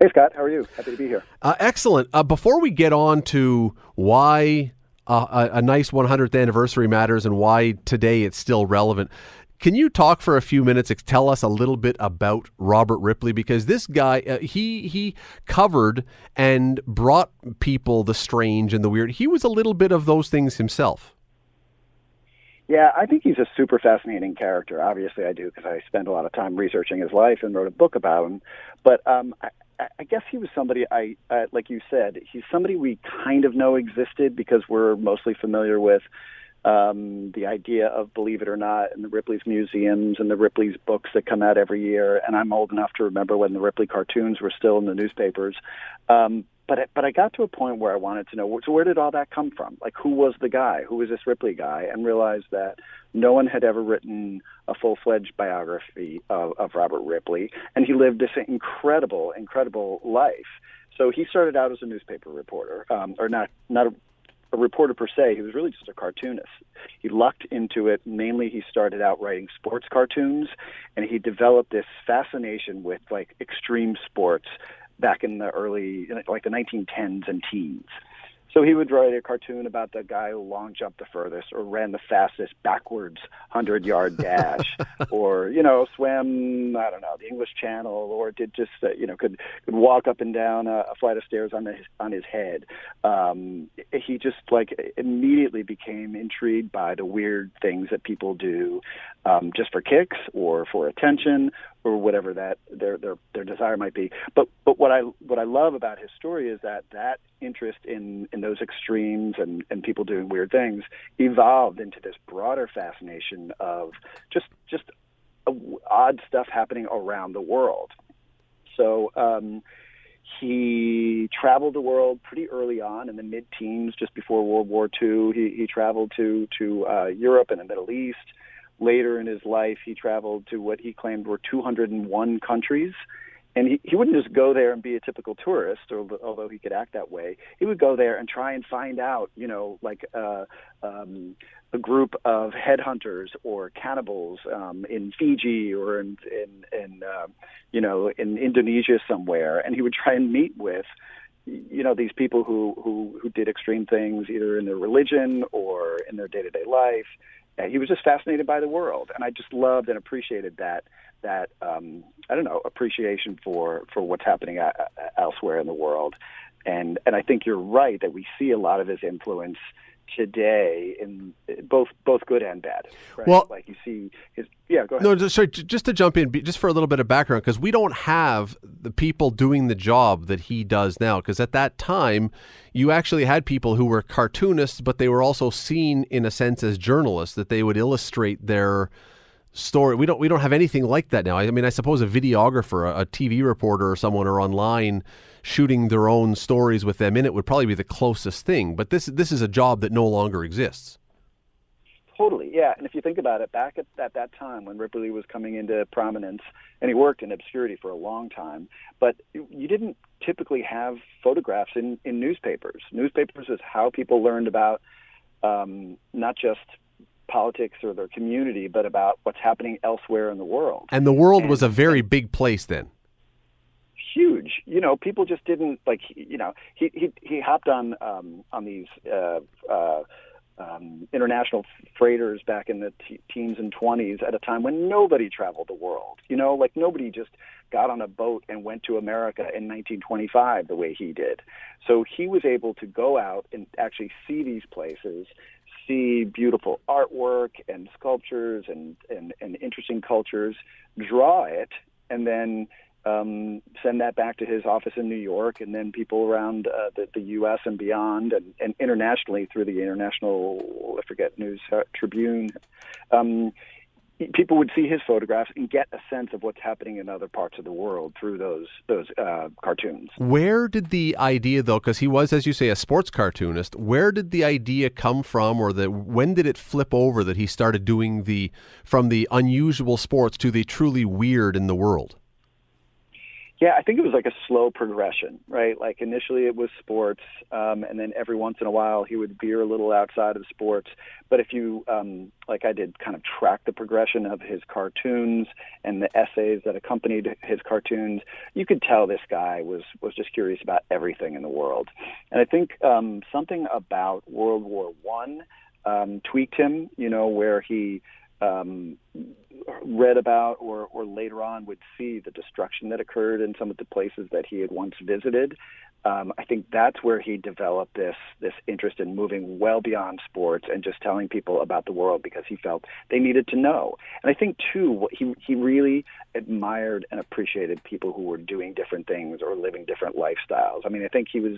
Hey, 0.02 0.10
Scott. 0.10 0.34
How 0.36 0.44
are 0.44 0.50
you? 0.50 0.68
Happy 0.76 0.92
to 0.92 0.98
be 0.98 1.08
here. 1.08 1.24
Uh, 1.42 1.56
excellent. 1.58 2.10
Uh, 2.14 2.22
before 2.22 2.60
we 2.60 2.70
get 2.70 2.92
on 2.92 3.22
to 3.22 3.74
why 3.96 4.74
a, 5.08 5.50
a 5.54 5.62
nice 5.62 5.92
100th 5.92 6.40
anniversary 6.40 6.88
matters 6.88 7.26
and 7.26 7.38
why 7.38 7.74
today 7.86 8.24
it's 8.24 8.38
still 8.38 8.66
relevant, 8.66 9.10
can 9.60 9.74
you 9.74 9.90
talk 9.90 10.22
for 10.22 10.38
a 10.38 10.42
few 10.42 10.64
minutes? 10.64 10.92
Tell 11.06 11.30
us 11.30 11.42
a 11.42 11.48
little 11.48 11.78
bit 11.78 11.96
about 12.00 12.50
Robert 12.60 13.00
Ripley 13.00 13.32
because 13.32 13.66
this 13.66 13.88
guy 13.88 14.22
uh, 14.22 14.38
he 14.38 14.88
he 14.88 15.16
covered 15.46 16.04
and 16.36 16.80
brought 16.86 17.32
people 17.60 18.04
the 18.04 18.14
strange 18.14 18.74
and 18.74 18.84
the 18.84 18.90
weird. 18.90 19.14
He 19.14 19.26
was 19.26 19.44
a 19.44 19.50
little 19.50 19.74
bit 19.74 19.92
of 19.92 20.06
those 20.06 20.30
things 20.30 20.58
himself. 20.58 21.16
Yeah, 22.68 22.92
I 22.96 23.06
think 23.06 23.24
he's 23.24 23.40
a 23.40 23.48
super 23.56 23.80
fascinating 23.80 24.36
character. 24.36 24.82
Obviously, 24.82 25.26
I 25.26 25.34
do 25.34 25.46
because 25.46 25.66
I 25.66 25.82
spent 25.88 26.08
a 26.08 26.12
lot 26.12 26.26
of 26.26 26.34
time 26.34 26.56
researching 26.56 27.00
his 27.00 27.14
life 27.14 27.40
and 27.42 27.56
wrote 27.56 27.68
a 27.68 27.72
book 27.72 27.96
about 27.96 28.26
him. 28.26 28.42
But 28.84 29.06
um, 29.08 29.34
I, 29.80 30.04
guess 30.04 30.24
he 30.32 30.38
was 30.38 30.50
somebody 30.56 30.86
I, 30.90 31.16
uh, 31.30 31.46
like 31.52 31.70
you 31.70 31.82
said, 31.90 32.20
he's 32.32 32.44
somebody 32.52 32.76
we 32.76 33.00
kind 33.24 33.46
of 33.46 33.56
know 33.56 33.76
existed 33.76 34.36
because 34.36 34.64
we're 34.68 34.96
mostly 34.96 35.34
familiar 35.34 35.80
with 35.80 36.02
um, 36.66 37.32
the 37.34 37.46
idea 37.46 37.88
of 37.88 38.14
Believe 38.14 38.42
It 38.42 38.50
or 38.50 38.58
Not 38.58 38.94
and 38.94 39.04
the 39.04 39.08
Ripley's 39.08 39.46
museums 39.46 40.18
and 40.20 40.30
the 40.30 40.36
Ripley's 40.36 40.76
books 40.86 41.10
that 41.14 41.26
come 41.26 41.42
out 41.42 41.58
every 41.58 41.82
year. 41.82 42.22
And 42.26 42.36
I'm 42.36 42.52
old 42.52 42.72
enough 42.72 42.92
to 42.98 43.04
remember 43.04 43.38
when 43.38 43.54
the 43.54 43.60
Ripley 43.60 43.88
cartoons 43.88 44.42
were 44.42 44.52
still 44.56 44.78
in 44.78 44.86
the 44.86 44.96
newspapers. 44.96 45.56
Um, 46.10 46.46
but 46.68 46.90
but 46.94 47.06
I 47.06 47.12
got 47.12 47.34
to 47.34 47.44
a 47.44 47.48
point 47.48 47.78
where 47.78 47.94
I 47.94 47.96
wanted 47.96 48.28
to 48.30 48.36
know 48.36 48.60
so 48.66 48.72
where 48.72 48.84
did 48.84 48.98
all 48.98 49.12
that 49.12 49.32
come 49.32 49.52
from? 49.52 49.78
Like 49.82 49.94
who 49.96 50.10
was 50.10 50.34
the 50.42 50.50
guy? 50.50 50.84
Who 50.88 50.98
was 50.98 51.10
this 51.10 51.26
Ripley 51.26 51.54
guy? 51.54 51.88
And 51.92 52.06
realized 52.06 52.48
that 52.52 52.80
no 53.14 53.34
one 53.34 53.48
had 53.48 53.64
ever 53.64 53.82
written 53.82 54.42
a 54.68 54.76
full-fledged 54.76 55.34
biography 55.38 56.22
of, 56.30 56.54
of 56.58 56.76
Robert 56.76 57.02
Ripley, 57.02 57.50
and 57.76 57.86
he 57.86 57.94
lived 57.94 58.20
this 58.20 58.32
incredible, 58.48 59.32
incredible 59.32 60.02
life. 60.04 60.46
So 60.98 61.12
he 61.12 61.26
started 61.30 61.56
out 61.56 61.72
as 61.72 61.78
a 61.82 61.86
newspaper 61.86 62.30
reporter, 62.30 62.86
um, 62.90 63.16
or 63.20 63.30
not 63.30 63.50
not 63.70 63.88
a, 63.88 63.94
a 64.52 64.58
reporter 64.58 64.94
per 64.94 65.08
se. 65.08 65.36
He 65.36 65.42
was 65.42 65.54
really 65.54 65.72
just 65.72 65.88
a 65.88 65.94
cartoonist. 65.94 66.50
He 67.00 67.10
lucked 67.10 67.46
into 67.52 67.88
it. 67.88 68.02
Mainly, 68.06 68.50
he 68.50 68.64
started 68.70 69.02
out 69.02 69.22
writing 69.22 69.48
sports 69.56 69.88
cartoons, 69.90 70.50
and 70.96 71.06
he 71.06 71.20
developed 71.20 71.72
this 71.72 71.86
fascination 72.06 72.84
with 72.84 73.02
like 73.10 73.36
extreme 73.40 73.96
sports 74.06 74.48
back 75.00 75.24
in 75.24 75.38
the 75.38 75.50
early, 75.50 76.08
like 76.28 76.44
the 76.44 76.50
1910s 76.50 77.28
and 77.28 77.44
teens. 77.52 77.88
So 78.54 78.64
he 78.64 78.74
would 78.74 78.92
write 78.92 79.14
a 79.14 79.22
cartoon 79.22 79.66
about 79.66 79.92
the 79.92 80.04
guy 80.04 80.32
who 80.32 80.40
long 80.40 80.74
jumped 80.74 81.00
the 81.00 81.06
furthest 81.12 81.48
or 81.52 81.64
ran 81.64 81.92
the 81.92 82.00
fastest 82.10 82.54
backwards 82.64 83.18
100 83.52 83.86
yard 83.86 84.18
dash 84.18 84.78
or, 85.12 85.50
you 85.50 85.62
know, 85.62 85.86
swam, 85.96 86.76
I 86.76 86.90
don't 86.90 87.02
know, 87.02 87.18
the 87.20 87.28
English 87.28 87.50
Channel 87.60 87.92
or 87.92 88.32
did 88.32 88.54
just, 88.54 88.72
uh, 88.84 88.90
you 88.98 89.06
know, 89.06 89.18
could, 89.18 89.40
could 89.66 89.76
walk 89.76 90.08
up 90.08 90.22
and 90.22 90.34
down 90.34 90.68
a, 90.68 90.86
a 90.92 90.96
flight 91.00 91.18
of 91.18 91.24
stairs 91.24 91.52
on, 91.54 91.66
his 91.66 91.86
on 92.00 92.12
his 92.12 92.24
head. 92.24 92.66
Um, 93.04 93.70
he 93.92 94.18
just 94.18 94.38
like 94.50 94.94
immediately 94.98 95.64
became 95.64 96.16
intrigued 96.16 96.72
by 96.72 96.96
the 96.96 97.06
weird 97.06 97.52
things 97.62 97.90
that 97.92 98.04
people 98.04 98.34
do 98.34 98.82
um, 99.28 99.52
just 99.56 99.72
for 99.72 99.82
kicks 99.82 100.18
or 100.34 100.66
for 100.72 100.88
attention 100.88 101.52
or 101.84 101.98
whatever 101.98 102.34
that 102.34 102.58
their 102.72 102.98
their 102.98 103.16
their 103.34 103.44
desire 103.44 103.78
might 103.78 103.94
be. 103.94 104.12
But 104.36 104.48
but 104.66 104.78
what 104.80 104.92
I 104.92 105.02
what 105.02 105.40
I 105.40 105.44
love 105.44 105.74
about 105.74 106.00
his 106.00 106.10
story 106.16 106.50
is 106.50 106.60
that 106.62 106.84
that 106.92 107.20
interest 107.42 107.80
in 107.86 108.28
in 108.38 108.42
those 108.42 108.62
extremes 108.62 109.36
and 109.38 109.64
and 109.70 109.84
people 109.84 110.04
doing 110.04 110.30
weird 110.30 110.52
things 110.52 110.84
evolved 111.18 111.80
into 111.80 112.00
this 112.02 112.16
broader 112.28 112.70
fascination 112.74 113.52
of 113.60 113.92
just 114.32 114.46
just 114.70 114.84
odd 115.90 116.22
stuff 116.28 116.48
happening 116.52 116.88
around 116.92 117.34
the 117.34 117.42
world. 117.42 117.92
So. 118.76 119.12
Um, 119.16 119.64
he 120.42 121.30
traveled 121.32 121.74
the 121.74 121.82
world 121.82 122.22
pretty 122.22 122.50
early 122.50 122.82
on 122.82 123.08
in 123.08 123.16
the 123.16 123.24
mid-teens, 123.24 123.94
just 123.98 124.14
before 124.14 124.46
World 124.46 124.68
War 124.68 124.90
II. 125.02 125.32
He, 125.34 125.56
he 125.56 125.68
traveled 125.68 126.12
to 126.18 126.50
to 126.60 126.86
uh, 126.86 127.06
Europe 127.06 127.50
and 127.50 127.62
the 127.62 127.64
Middle 127.64 127.90
East. 127.90 128.18
Later 128.80 129.20
in 129.20 129.26
his 129.26 129.44
life, 129.46 129.80
he 129.86 129.96
traveled 129.96 130.46
to 130.48 130.58
what 130.58 130.80
he 130.80 130.94
claimed 130.94 131.26
were 131.28 131.40
201 131.50 132.40
countries. 132.42 132.94
And 133.58 133.68
he, 133.68 133.82
he 133.84 133.96
wouldn't 133.96 134.16
just 134.16 134.32
go 134.32 134.54
there 134.54 134.72
and 134.72 134.84
be 134.84 134.96
a 134.96 135.00
typical 135.00 135.34
tourist, 135.34 135.92
or, 135.92 136.08
although 136.24 136.48
he 136.48 136.60
could 136.60 136.72
act 136.72 136.94
that 136.94 137.10
way. 137.12 137.38
He 137.58 137.66
would 137.66 137.80
go 137.80 137.96
there 137.96 138.16
and 138.16 138.30
try 138.30 138.54
and 138.54 138.64
find 138.64 139.00
out, 139.00 139.32
you 139.36 139.48
know, 139.48 139.80
like 139.82 140.06
uh, 140.14 140.46
um, 140.84 141.36
a 141.74 141.80
group 141.80 142.14
of 142.24 142.52
headhunters 142.52 143.30
or 143.44 143.72
cannibals 143.72 144.42
um, 144.54 144.86
in 144.88 145.12
Fiji 145.18 145.74
or 145.74 146.00
in, 146.00 146.18
in, 146.32 146.66
in 146.72 147.02
uh, 147.02 147.26
you 147.72 147.82
know, 147.82 148.12
in 148.16 148.38
Indonesia 148.38 149.00
somewhere. 149.08 149.58
And 149.58 149.74
he 149.74 149.82
would 149.82 149.94
try 149.94 150.14
and 150.14 150.32
meet 150.32 150.56
with 150.56 150.86
you 151.48 151.82
know 151.82 151.96
these 151.96 152.12
people 152.16 152.44
who 152.44 152.76
who 152.84 153.18
who 153.24 153.30
did 153.30 153.48
extreme 153.48 153.86
things 153.88 154.30
either 154.30 154.60
in 154.60 154.66
their 154.66 154.76
religion 154.76 155.46
or 155.54 155.98
in 156.10 156.18
their 156.18 156.28
day-to-day 156.28 156.66
life 156.68 157.08
and 157.58 157.72
he 157.72 157.78
was 157.78 157.88
just 157.88 158.04
fascinated 158.04 158.46
by 158.46 158.60
the 158.60 158.68
world, 158.68 159.12
and 159.14 159.24
I 159.24 159.32
just 159.32 159.52
loved 159.52 159.90
and 159.90 159.98
appreciated 159.98 160.58
that 160.58 160.84
that 161.22 161.50
um, 161.62 162.04
I 162.30 162.36
don't 162.36 162.44
know 162.44 162.62
appreciation 162.66 163.40
for 163.44 163.84
for 163.94 164.02
what's 164.02 164.26
happening 164.26 164.58
a, 164.58 164.74
a, 164.78 165.22
elsewhere 165.22 165.60
in 165.60 165.68
the 165.68 165.74
world, 165.74 166.16
and 166.66 167.00
and 167.06 167.16
I 167.16 167.22
think 167.22 167.46
you're 167.46 167.60
right 167.60 168.00
that 168.02 168.14
we 168.14 168.26
see 168.38 168.52
a 168.52 168.58
lot 168.58 168.80
of 168.80 168.88
his 168.88 169.00
influence 169.04 169.58
today 170.16 170.96
in 171.00 171.34
both 171.64 171.88
both 172.06 172.26
good 172.26 172.42
and 172.42 172.62
bad. 172.62 172.88
Right? 173.16 173.28
Well, 173.28 173.48
like 173.50 173.68
you 173.68 173.76
see 173.84 174.12
his 174.34 174.46
yeah. 174.70 174.86
Go 174.86 174.98
ahead. 174.98 175.04
No, 175.04 175.16
just, 175.16 175.36
sorry, 175.36 175.48
just 175.48 175.86
to 175.86 175.94
jump 175.94 176.18
in, 176.18 176.32
just 176.44 176.58
for 176.58 176.68
a 176.68 176.74
little 176.74 176.88
bit 176.88 177.00
of 177.00 177.08
background, 177.08 177.44
because 177.44 177.60
we 177.60 177.72
don't 177.72 177.94
have 177.94 178.58
the 178.64 178.92
people 178.92 179.30
doing 179.30 179.68
the 179.68 179.76
job 179.76 180.28
that 180.28 180.42
he 180.42 180.64
does 180.64 181.00
now. 181.00 181.20
Because 181.20 181.40
at 181.40 181.52
that 181.54 181.78
time, 181.78 182.32
you 182.74 182.92
actually 182.92 183.26
had 183.26 183.46
people 183.46 183.76
who 183.76 183.86
were 183.86 184.02
cartoonists, 184.02 184.82
but 184.82 184.98
they 184.98 185.08
were 185.08 185.22
also 185.22 185.50
seen 185.50 186.04
in 186.10 186.26
a 186.26 186.32
sense 186.32 186.64
as 186.64 186.78
journalists 186.78 187.36
that 187.36 187.50
they 187.50 187.64
would 187.64 187.78
illustrate 187.78 188.46
their 188.46 188.90
story. 189.58 189.96
We 189.96 190.06
don't 190.06 190.20
we 190.20 190.28
don't 190.28 190.40
have 190.40 190.54
anything 190.54 190.84
like 190.84 191.10
that 191.10 191.26
now. 191.26 191.38
I 191.38 191.50
mean, 191.52 191.66
I 191.66 191.70
suppose 191.70 192.02
a 192.02 192.08
videographer, 192.08 192.90
a, 192.90 193.02
a 193.02 193.06
TV 193.06 193.44
reporter, 193.44 193.92
or 193.92 193.96
someone 193.96 194.28
or 194.28 194.40
online 194.40 195.04
shooting 195.42 195.88
their 195.88 196.10
own 196.10 196.36
stories 196.36 196.84
with 196.84 196.98
them 196.98 197.16
in 197.16 197.26
it 197.26 197.34
would 197.34 197.46
probably 197.46 197.66
be 197.66 197.74
the 197.74 197.84
closest 197.84 198.46
thing. 198.46 198.76
But 198.76 198.90
this 198.90 199.08
this 199.08 199.32
is 199.32 199.42
a 199.42 199.48
job 199.48 199.82
that 199.82 199.92
no 199.92 200.08
longer 200.08 200.44
exists. 200.44 200.98
Totally, 202.18 202.50
yeah. 202.52 202.74
And 202.76 202.86
if 202.88 202.96
you 202.96 203.02
think 203.02 203.20
about 203.20 203.42
it, 203.42 203.52
back 203.52 203.78
at, 203.78 203.86
at 204.00 204.16
that 204.16 204.32
time 204.34 204.66
when 204.66 204.80
Ripley 204.80 205.12
was 205.12 205.24
coming 205.32 205.54
into 205.54 205.86
prominence, 205.92 206.42
and 206.82 206.90
he 206.90 206.96
worked 206.96 207.22
in 207.22 207.32
obscurity 207.32 207.78
for 207.80 207.92
a 207.92 207.96
long 207.96 208.30
time, 208.30 208.68
but 209.00 209.16
you 209.34 209.68
didn't 209.68 209.98
typically 210.26 210.64
have 210.64 210.98
photographs 211.24 211.74
in, 211.76 212.00
in 212.06 212.20
newspapers. 212.20 212.82
Newspapers 212.92 213.46
is 213.50 213.60
how 213.62 213.92
people 213.92 214.24
learned 214.24 214.48
about 214.48 214.82
um, 215.44 215.98
not 216.12 216.36
just 216.36 216.60
politics 217.28 217.78
or 217.84 217.94
their 217.94 218.08
community, 218.08 218.68
but 218.68 218.86
about 218.86 219.20
what's 219.24 219.40
happening 219.42 219.78
elsewhere 219.84 220.30
in 220.30 220.38
the 220.38 220.46
world. 220.46 220.88
And 220.92 221.06
the 221.06 221.14
world 221.14 221.44
and, 221.44 221.50
was 221.50 221.62
a 221.62 221.70
very 221.70 222.02
big 222.02 222.32
place 222.32 222.66
then 222.66 222.90
huge. 224.18 224.62
You 224.66 224.82
know, 224.82 224.96
people 224.96 225.26
just 225.26 225.46
didn't 225.46 225.80
like. 225.86 226.02
You 226.16 226.38
know, 226.38 226.54
he 226.76 226.92
he 226.94 227.12
he 227.22 227.42
hopped 227.42 227.68
on 227.68 227.96
um, 228.02 228.44
on 228.52 228.66
these 228.66 228.88
uh, 229.12 229.40
uh, 229.72 230.04
um, 230.58 231.08
international 231.14 231.66
freighters 231.98 232.42
back 232.46 232.70
in 232.70 232.80
the 232.80 232.94
t- 233.08 233.20
teens 233.32 233.58
and 233.60 233.72
twenties 233.72 234.20
at 234.26 234.34
a 234.34 234.40
time 234.40 234.64
when 234.64 234.90
nobody 234.90 235.30
traveled 235.30 235.68
the 235.68 235.74
world. 235.74 236.20
You 236.30 236.36
know, 236.36 236.56
like 236.56 236.72
nobody 236.76 237.12
just 237.12 237.30
got 237.72 237.90
on 237.90 238.02
a 238.02 238.08
boat 238.08 238.44
and 238.48 238.64
went 238.64 238.84
to 238.84 238.98
America 238.98 239.42
in 239.42 239.68
1925 239.68 240.68
the 240.68 240.76
way 240.76 240.96
he 240.98 241.12
did. 241.12 241.42
So 241.86 242.06
he 242.16 242.26
was 242.26 242.46
able 242.46 242.74
to 242.76 242.86
go 242.86 243.18
out 243.18 243.46
and 243.52 243.68
actually 243.78 244.12
see 244.26 244.42
these 244.42 244.64
places, 244.72 245.28
see 245.88 246.24
beautiful 246.24 246.80
artwork 246.88 247.52
and 247.68 247.90
sculptures 247.98 248.66
and, 248.68 248.96
and, 249.10 249.34
and 249.42 249.58
interesting 249.62 250.02
cultures, 250.02 250.56
draw 250.98 251.46
it, 251.46 251.70
and 252.10 252.28
then 252.28 252.68
um, 253.06 253.62
send 253.82 254.02
that 254.02 254.16
back 254.16 254.38
to 254.38 254.46
his 254.46 254.66
office 254.66 254.94
in 254.98 255.08
New 255.08 255.16
York, 255.16 255.62
and 255.62 255.74
then 255.74 255.92
people 255.92 256.26
around 256.26 256.68
uh, 256.68 256.90
the, 256.96 257.08
the 257.14 257.22
U.S. 257.22 257.60
and 257.66 257.78
beyond, 257.78 258.34
and, 258.34 258.54
and 258.60 258.76
internationally 258.80 259.48
through 259.52 259.66
the 259.66 259.82
International, 259.82 260.98
I 261.00 261.06
forget, 261.08 261.38
News 261.40 261.62
uh, 261.72 261.82
Tribune. 261.94 262.50
Um, 263.12 263.54
people 264.34 264.58
would 264.58 264.72
see 264.76 264.88
his 264.88 265.02
photographs 265.06 265.52
and 265.56 265.70
get 265.70 265.88
a 265.92 265.98
sense 266.10 266.30
of 266.34 266.44
what's 266.44 266.60
happening 266.62 266.98
in 266.98 267.10
other 267.10 267.28
parts 267.28 267.58
of 267.58 267.66
the 267.66 267.72
world 267.72 268.14
through 268.20 268.38
those 268.38 268.68
those 268.88 269.08
uh, 269.18 269.50
cartoons. 269.64 270.10
Where 270.18 270.68
did 270.68 270.90
the 270.90 271.16
idea, 271.18 271.64
though, 271.64 271.80
because 271.80 272.00
he 272.00 272.08
was, 272.08 272.34
as 272.34 272.46
you 272.46 272.54
say, 272.54 272.70
a 272.70 272.76
sports 272.76 273.10
cartoonist, 273.10 273.76
where 273.76 274.12
did 274.12 274.32
the 274.32 274.44
idea 274.44 274.90
come 274.90 275.24
from, 275.24 275.60
or 275.60 275.74
the 275.74 275.90
when 275.90 276.34
did 276.34 276.46
it 276.46 276.58
flip 276.58 276.94
over 276.94 277.24
that 277.24 277.38
he 277.38 277.48
started 277.48 277.86
doing 277.86 278.24
the 278.24 278.52
from 278.84 279.10
the 279.10 279.28
unusual 279.32 279.98
sports 279.98 280.38
to 280.38 280.52
the 280.52 280.64
truly 280.64 281.06
weird 281.06 281.56
in 281.56 281.68
the 281.68 281.76
world? 281.76 282.16
Yeah, 283.60 283.74
I 283.76 283.82
think 283.82 283.98
it 283.98 284.04
was 284.04 284.14
like 284.14 284.28
a 284.28 284.36
slow 284.48 284.70
progression, 284.70 285.40
right? 285.48 285.80
Like 285.80 286.00
initially 286.00 286.46
it 286.46 286.56
was 286.56 286.70
sports, 286.80 287.22
um, 287.52 287.84
and 287.84 288.00
then 288.00 288.14
every 288.16 288.36
once 288.36 288.58
in 288.62 288.68
a 288.68 288.72
while 288.72 289.04
he 289.04 289.16
would 289.16 289.38
veer 289.42 289.62
a 289.62 289.66
little 289.66 289.92
outside 289.92 290.36
of 290.36 290.46
sports. 290.48 290.90
But 291.28 291.40
if 291.40 291.52
you, 291.52 291.84
um, 291.88 292.32
like 292.48 292.66
I 292.66 292.74
did, 292.74 293.00
kind 293.00 293.16
of 293.16 293.24
track 293.24 293.62
the 293.66 293.74
progression 293.74 294.28
of 294.28 294.42
his 294.42 294.62
cartoons 294.68 295.48
and 295.84 296.04
the 296.04 296.10
essays 296.16 296.62
that 296.66 296.76
accompanied 296.76 297.36
his 297.42 297.60
cartoons, 297.68 298.22
you 298.54 298.66
could 298.68 298.84
tell 298.84 299.08
this 299.08 299.22
guy 299.28 299.64
was 299.64 299.82
was 300.02 300.14
just 300.14 300.34
curious 300.34 300.60
about 300.62 300.84
everything 300.92 301.34
in 301.34 301.42
the 301.42 301.50
world. 301.50 301.90
And 302.32 302.40
I 302.40 302.46
think 302.46 302.72
um, 302.84 303.24
something 303.32 303.66
about 303.74 304.30
World 304.30 304.64
War 304.66 304.94
One 305.02 305.42
um, 305.84 306.22
tweaked 306.30 306.56
him, 306.56 306.92
you 306.96 307.10
know, 307.10 307.28
where 307.28 307.62
he 307.62 308.04
um, 308.42 308.98
read 309.84 310.18
about 310.18 310.58
or, 310.60 310.88
or 310.92 311.06
later 311.06 311.44
on 311.44 311.66
would 311.66 311.80
see 311.98 312.20
the 312.20 312.32
destruction 312.32 312.90
that 312.90 313.00
occurred 313.00 313.42
in 313.42 313.56
some 313.58 313.70
of 313.72 313.78
the 313.78 313.86
places 313.86 314.28
that 314.32 314.46
he 314.46 314.60
had 314.60 314.72
once 314.72 314.94
visited. 315.02 315.58
Um, 316.06 316.32
I 316.38 316.46
think 316.46 316.68
that's 316.72 317.04
where 317.04 317.20
he 317.20 317.36
developed 317.38 317.96
this 317.96 318.16
this 318.40 318.54
interest 318.66 319.00
in 319.00 319.16
moving 319.16 319.60
well 319.60 319.82
beyond 319.82 320.22
sports 320.24 320.66
and 320.72 320.84
just 320.84 321.02
telling 321.02 321.28
people 321.28 321.62
about 321.62 321.86
the 321.86 321.92
world 321.92 322.22
because 322.24 322.44
he 322.48 322.56
felt 322.56 322.86
they 323.10 323.20
needed 323.20 323.48
to 323.50 323.58
know. 323.58 323.98
And 324.24 324.34
I 324.34 324.38
think 324.38 324.58
too, 324.72 324.92
what 324.92 325.12
he 325.14 325.34
he 325.46 325.56
really 325.56 326.06
admired 326.34 327.06
and 327.12 327.20
appreciated 327.20 327.84
people 327.84 328.14
who 328.14 328.22
were 328.22 328.38
doing 328.38 328.74
different 328.74 329.08
things 329.08 329.40
or 329.42 329.56
living 329.56 329.86
different 329.86 330.16
lifestyles. 330.16 330.82
I 330.86 330.90
mean, 330.90 331.04
I 331.04 331.10
think 331.10 331.28
he 331.30 331.42
was 331.42 331.58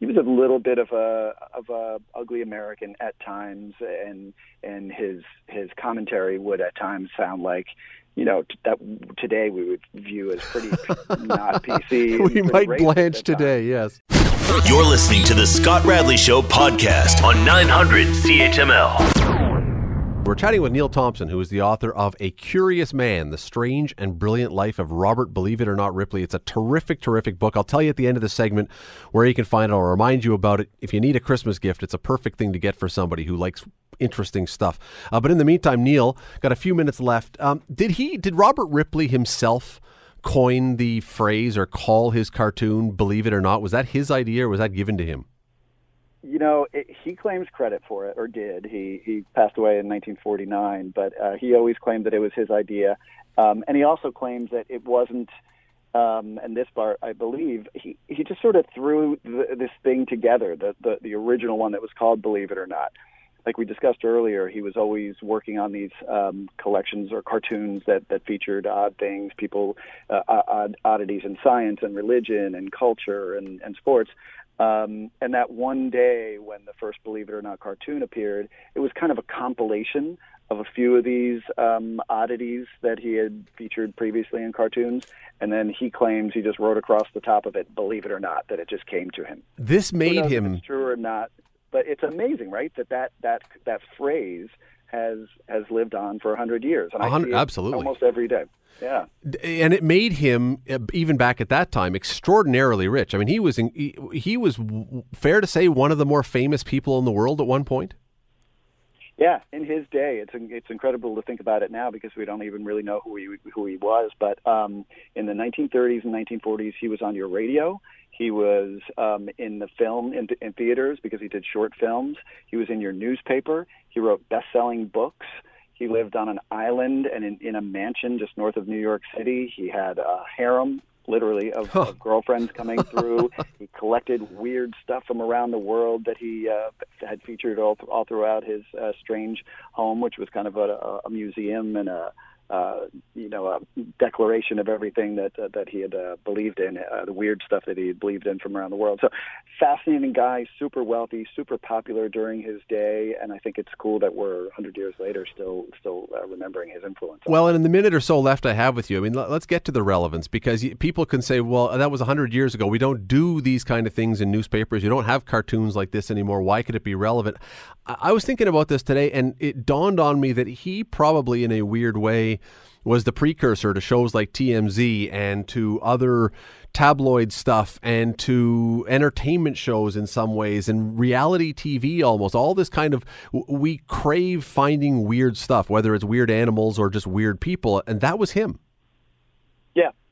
he 0.00 0.06
was 0.06 0.16
a 0.16 0.22
little 0.22 0.58
bit 0.58 0.78
of 0.78 0.90
a 0.92 1.34
of 1.54 1.68
a 1.68 2.00
ugly 2.18 2.40
American 2.42 2.96
at 3.00 3.18
times, 3.20 3.74
and 3.80 4.32
and 4.62 4.90
his 4.90 5.22
his 5.46 5.68
commentary 5.76 6.38
would 6.38 6.60
at 6.62 6.74
times 6.74 7.10
sound 7.16 7.42
like, 7.42 7.66
you 8.14 8.24
know, 8.24 8.42
t- 8.42 8.58
that 8.64 8.78
today 9.18 9.50
we 9.50 9.68
would 9.68 9.80
view 9.94 10.32
as 10.32 10.40
pretty 10.40 10.68
not 11.26 11.62
PC. 11.62 12.34
we 12.34 12.42
might 12.42 12.78
blanch 12.78 13.22
today, 13.22 13.64
yes. 13.64 14.00
You're 14.66 14.84
listening 14.84 15.22
to 15.24 15.34
the 15.34 15.46
Scott 15.46 15.84
Radley 15.84 16.16
Show 16.16 16.42
podcast 16.42 17.22
on 17.22 17.44
900 17.44 18.08
CHML. 18.08 19.19
We're 20.26 20.34
chatting 20.34 20.60
with 20.60 20.70
Neal 20.70 20.88
Thompson, 20.88 21.28
who 21.28 21.40
is 21.40 21.48
the 21.48 21.62
author 21.62 21.90
of 21.92 22.14
A 22.20 22.30
Curious 22.30 22.92
Man 22.92 23.30
The 23.30 23.38
Strange 23.38 23.94
and 23.98 24.18
Brilliant 24.18 24.52
Life 24.52 24.78
of 24.78 24.92
Robert 24.92 25.34
Believe 25.34 25.60
It 25.60 25.66
or 25.66 25.74
Not 25.74 25.94
Ripley. 25.94 26.22
It's 26.22 26.34
a 26.34 26.38
terrific, 26.40 27.00
terrific 27.00 27.38
book. 27.38 27.56
I'll 27.56 27.64
tell 27.64 27.82
you 27.82 27.88
at 27.88 27.96
the 27.96 28.06
end 28.06 28.16
of 28.16 28.20
the 28.20 28.28
segment 28.28 28.70
where 29.10 29.26
you 29.26 29.34
can 29.34 29.46
find 29.46 29.72
it. 29.72 29.74
I'll 29.74 29.80
remind 29.80 30.24
you 30.24 30.34
about 30.34 30.60
it. 30.60 30.70
If 30.80 30.92
you 30.94 31.00
need 31.00 31.16
a 31.16 31.20
Christmas 31.20 31.58
gift, 31.58 31.82
it's 31.82 31.94
a 31.94 31.98
perfect 31.98 32.38
thing 32.38 32.52
to 32.52 32.58
get 32.58 32.76
for 32.76 32.88
somebody 32.88 33.24
who 33.24 33.34
likes 33.34 33.64
interesting 33.98 34.46
stuff. 34.46 34.78
Uh, 35.10 35.20
but 35.20 35.30
in 35.30 35.38
the 35.38 35.44
meantime, 35.44 35.82
Neal, 35.82 36.16
got 36.40 36.52
a 36.52 36.56
few 36.56 36.74
minutes 36.74 37.00
left. 37.00 37.40
Um, 37.40 37.62
did 37.74 37.92
he, 37.92 38.16
did 38.16 38.36
Robert 38.36 38.66
Ripley 38.66 39.08
himself 39.08 39.80
coin 40.22 40.76
the 40.76 41.00
phrase 41.00 41.56
or 41.56 41.66
call 41.66 42.10
his 42.10 42.30
cartoon 42.30 42.92
Believe 42.92 43.26
It 43.26 43.32
or 43.32 43.40
Not? 43.40 43.62
Was 43.62 43.72
that 43.72 43.88
his 43.88 44.10
idea 44.10 44.46
or 44.46 44.50
was 44.50 44.60
that 44.60 44.74
given 44.74 44.96
to 44.98 45.04
him? 45.04 45.24
You 46.22 46.38
know, 46.38 46.66
it, 46.72 46.86
he 47.02 47.16
claims 47.16 47.46
credit 47.52 47.82
for 47.88 48.06
it, 48.06 48.14
or 48.16 48.28
did. 48.28 48.66
He 48.66 49.00
he 49.04 49.24
passed 49.34 49.56
away 49.56 49.78
in 49.78 49.88
1949, 49.88 50.92
but 50.94 51.12
uh, 51.20 51.36
he 51.40 51.54
always 51.54 51.76
claimed 51.78 52.06
that 52.06 52.14
it 52.14 52.18
was 52.18 52.32
his 52.34 52.50
idea, 52.50 52.96
um, 53.38 53.64
and 53.66 53.76
he 53.76 53.84
also 53.84 54.10
claims 54.10 54.50
that 54.50 54.66
it 54.68 54.84
wasn't. 54.84 55.30
Um, 55.92 56.38
and 56.40 56.56
this 56.56 56.68
part, 56.72 56.98
I 57.02 57.14
believe, 57.14 57.66
he 57.74 57.96
he 58.06 58.22
just 58.22 58.40
sort 58.40 58.54
of 58.54 58.64
threw 58.72 59.18
this 59.24 59.70
thing 59.82 60.06
together, 60.06 60.54
the, 60.54 60.76
the 60.80 60.98
the 61.02 61.14
original 61.14 61.58
one 61.58 61.72
that 61.72 61.82
was 61.82 61.90
called 61.98 62.22
Believe 62.22 62.52
It 62.52 62.58
or 62.58 62.66
Not. 62.66 62.92
Like 63.46 63.56
we 63.58 63.64
discussed 63.64 64.04
earlier, 64.04 64.48
he 64.48 64.60
was 64.60 64.76
always 64.76 65.14
working 65.22 65.58
on 65.58 65.72
these 65.72 65.90
um, 66.08 66.48
collections 66.58 67.10
or 67.10 67.22
cartoons 67.22 67.82
that, 67.86 68.06
that 68.08 68.24
featured 68.26 68.66
odd 68.66 68.96
things, 68.98 69.32
people, 69.36 69.76
uh, 70.10 70.20
odd 70.28 70.76
oddities 70.84 71.22
in 71.24 71.38
science 71.42 71.80
and 71.82 71.96
religion 71.96 72.54
and 72.54 72.70
culture 72.70 73.34
and, 73.34 73.60
and 73.62 73.76
sports. 73.76 74.10
Um, 74.60 75.10
and 75.22 75.32
that 75.32 75.50
one 75.50 75.88
day 75.88 76.36
when 76.38 76.66
the 76.66 76.74
first 76.78 77.02
Believe 77.02 77.30
It 77.30 77.32
or 77.32 77.40
Not 77.40 77.60
cartoon 77.60 78.02
appeared, 78.02 78.50
it 78.74 78.80
was 78.80 78.92
kind 78.92 79.10
of 79.10 79.16
a 79.16 79.22
compilation 79.22 80.18
of 80.50 80.60
a 80.60 80.64
few 80.64 80.96
of 80.96 81.04
these 81.04 81.40
um, 81.56 82.00
oddities 82.10 82.66
that 82.82 82.98
he 82.98 83.14
had 83.14 83.46
featured 83.56 83.96
previously 83.96 84.42
in 84.42 84.52
cartoons. 84.52 85.06
And 85.40 85.50
then 85.50 85.70
he 85.70 85.90
claims 85.90 86.34
he 86.34 86.42
just 86.42 86.58
wrote 86.58 86.76
across 86.76 87.08
the 87.14 87.22
top 87.22 87.46
of 87.46 87.56
it, 87.56 87.74
Believe 87.74 88.04
It 88.04 88.12
or 88.12 88.20
Not, 88.20 88.48
that 88.48 88.60
it 88.60 88.68
just 88.68 88.84
came 88.84 89.10
to 89.12 89.24
him. 89.24 89.42
This 89.56 89.94
made 89.94 90.26
him. 90.26 90.60
true 90.60 90.86
or 90.86 90.96
not. 90.96 91.30
But 91.70 91.86
it's 91.86 92.02
amazing, 92.02 92.50
right? 92.50 92.72
That 92.76 92.90
that, 92.90 93.12
that, 93.22 93.42
that 93.64 93.80
phrase 93.96 94.48
has 94.90 95.18
has 95.48 95.64
lived 95.70 95.94
on 95.94 96.18
for 96.18 96.32
a 96.32 96.36
hundred 96.36 96.64
years, 96.64 96.90
and 96.92 97.02
I 97.02 97.22
see 97.22 97.32
absolutely 97.32 97.78
almost 97.78 98.02
every 98.02 98.28
day. 98.28 98.44
Yeah, 98.80 99.06
and 99.42 99.74
it 99.74 99.82
made 99.82 100.14
him 100.14 100.58
uh, 100.68 100.78
even 100.92 101.16
back 101.16 101.40
at 101.40 101.48
that 101.50 101.70
time 101.70 101.94
extraordinarily 101.94 102.88
rich. 102.88 103.14
I 103.14 103.18
mean, 103.18 103.28
he 103.28 103.38
was 103.38 103.58
in, 103.58 103.70
he, 103.74 103.94
he 104.12 104.36
was 104.36 104.58
fair 105.14 105.40
to 105.40 105.46
say 105.46 105.68
one 105.68 105.92
of 105.92 105.98
the 105.98 106.06
more 106.06 106.22
famous 106.22 106.62
people 106.62 106.98
in 106.98 107.04
the 107.04 107.12
world 107.12 107.40
at 107.40 107.46
one 107.46 107.64
point. 107.64 107.94
Yeah, 109.20 109.40
in 109.52 109.66
his 109.66 109.84
day, 109.92 110.22
it's 110.22 110.32
it's 110.32 110.70
incredible 110.70 111.14
to 111.14 111.20
think 111.20 111.40
about 111.40 111.62
it 111.62 111.70
now 111.70 111.90
because 111.90 112.10
we 112.16 112.24
don't 112.24 112.42
even 112.42 112.64
really 112.64 112.82
know 112.82 113.02
who 113.04 113.16
he 113.16 113.28
who 113.54 113.66
he 113.66 113.76
was. 113.76 114.10
But 114.18 114.44
um, 114.46 114.86
in 115.14 115.26
the 115.26 115.34
1930s 115.34 116.04
and 116.04 116.14
1940s, 116.14 116.72
he 116.80 116.88
was 116.88 117.02
on 117.02 117.14
your 117.14 117.28
radio. 117.28 117.82
He 118.10 118.30
was 118.30 118.80
um, 118.96 119.28
in 119.36 119.58
the 119.58 119.68
film 119.78 120.14
in, 120.14 120.28
in 120.40 120.54
theaters 120.54 120.98
because 121.02 121.20
he 121.20 121.28
did 121.28 121.44
short 121.52 121.72
films. 121.78 122.16
He 122.46 122.56
was 122.56 122.70
in 122.70 122.80
your 122.80 122.92
newspaper. 122.92 123.66
He 123.90 124.00
wrote 124.00 124.26
best-selling 124.30 124.86
books. 124.86 125.26
He 125.74 125.86
lived 125.86 126.16
on 126.16 126.30
an 126.30 126.38
island 126.50 127.04
and 127.04 127.22
in, 127.22 127.38
in 127.42 127.56
a 127.56 127.62
mansion 127.62 128.18
just 128.18 128.38
north 128.38 128.56
of 128.56 128.68
New 128.68 128.80
York 128.80 129.02
City. 129.16 129.52
He 129.54 129.68
had 129.68 129.98
a 129.98 130.22
harem, 130.34 130.80
literally, 131.06 131.52
of, 131.52 131.74
of 131.76 131.98
girlfriends 131.98 132.52
coming 132.52 132.82
through. 132.84 133.30
he 133.58 133.68
collected 133.78 134.36
weird 134.36 134.74
stuff 134.82 135.04
from 135.06 135.20
around 135.20 135.50
the 135.50 135.58
world 135.58 136.04
that 136.04 136.16
he 136.18 136.48
uh, 136.48 136.70
had 137.06 137.22
featured 137.22 137.58
all, 137.58 137.76
all 137.90 138.04
throughout 138.04 138.44
his 138.44 138.62
uh, 138.80 138.92
strange 139.00 139.44
home, 139.72 140.00
which 140.00 140.18
was 140.18 140.28
kind 140.28 140.46
of 140.46 140.56
a, 140.56 141.00
a 141.04 141.10
museum 141.10 141.76
and 141.76 141.88
a 141.88 142.12
uh, 142.50 142.86
you 143.14 143.28
know, 143.28 143.46
a 143.46 143.60
declaration 144.00 144.58
of 144.58 144.68
everything 144.68 145.16
that 145.16 145.38
uh, 145.38 145.48
that 145.54 145.68
he 145.68 145.80
had 145.80 145.94
uh, 145.94 146.16
believed 146.24 146.58
in, 146.58 146.78
uh, 146.78 147.04
the 147.04 147.12
weird 147.12 147.42
stuff 147.46 147.64
that 147.66 147.78
he 147.78 147.86
had 147.86 148.00
believed 148.00 148.26
in 148.26 148.40
from 148.40 148.56
around 148.56 148.70
the 148.70 148.76
world. 148.76 148.98
So, 149.00 149.08
fascinating 149.58 150.12
guy, 150.12 150.46
super 150.58 150.82
wealthy, 150.82 151.26
super 151.36 151.58
popular 151.58 152.08
during 152.08 152.42
his 152.42 152.60
day, 152.68 153.14
and 153.22 153.32
I 153.32 153.38
think 153.38 153.56
it's 153.56 153.70
cool 153.78 154.00
that 154.00 154.14
we're 154.16 154.44
100 154.44 154.76
years 154.76 154.94
later 154.98 155.26
still 155.32 155.66
still 155.78 156.08
uh, 156.12 156.26
remembering 156.26 156.70
his 156.70 156.82
influence. 156.82 157.22
Well, 157.26 157.46
and 157.46 157.54
in 157.54 157.62
the 157.62 157.68
minute 157.68 157.94
or 157.94 158.00
so 158.00 158.18
left 158.18 158.44
I 158.44 158.54
have 158.54 158.74
with 158.74 158.90
you, 158.90 158.98
I 158.98 159.00
mean, 159.00 159.12
let's 159.12 159.46
get 159.46 159.64
to 159.66 159.72
the 159.72 159.84
relevance 159.84 160.26
because 160.26 160.64
people 160.80 161.06
can 161.06 161.22
say, 161.22 161.40
well, 161.40 161.78
that 161.78 161.90
was 161.90 162.00
100 162.00 162.34
years 162.34 162.54
ago. 162.54 162.66
We 162.66 162.78
don't 162.78 163.06
do 163.06 163.40
these 163.40 163.62
kind 163.62 163.86
of 163.86 163.94
things 163.94 164.20
in 164.20 164.32
newspapers. 164.32 164.82
You 164.82 164.88
don't 164.88 165.04
have 165.04 165.24
cartoons 165.24 165.76
like 165.76 165.92
this 165.92 166.10
anymore. 166.10 166.42
Why 166.42 166.62
could 166.62 166.74
it 166.74 166.82
be 166.82 166.96
relevant? 166.96 167.36
I 167.86 168.12
was 168.12 168.24
thinking 168.24 168.48
about 168.48 168.68
this 168.68 168.82
today, 168.82 169.10
and 169.10 169.34
it 169.38 169.64
dawned 169.64 169.98
on 169.98 170.20
me 170.20 170.32
that 170.32 170.46
he 170.46 170.84
probably, 170.84 171.44
in 171.44 171.52
a 171.52 171.62
weird 171.62 171.96
way, 171.96 172.39
was 172.84 173.04
the 173.04 173.12
precursor 173.12 173.74
to 173.74 173.80
shows 173.80 174.14
like 174.14 174.32
TMZ 174.32 175.12
and 175.12 175.46
to 175.48 175.80
other 175.80 176.32
tabloid 176.72 177.32
stuff 177.32 177.78
and 177.82 178.16
to 178.18 178.86
entertainment 178.88 179.56
shows 179.56 179.96
in 179.96 180.06
some 180.06 180.34
ways 180.34 180.68
and 180.68 180.98
reality 180.98 181.52
TV 181.52 182.02
almost. 182.02 182.34
All 182.34 182.54
this 182.54 182.68
kind 182.68 182.94
of, 182.94 183.04
we 183.48 183.78
crave 183.88 184.44
finding 184.44 185.04
weird 185.04 185.36
stuff, 185.36 185.68
whether 185.68 185.94
it's 185.94 186.04
weird 186.04 186.30
animals 186.30 186.78
or 186.78 186.88
just 186.90 187.06
weird 187.06 187.40
people. 187.40 187.82
And 187.86 188.00
that 188.00 188.18
was 188.18 188.32
him. 188.32 188.60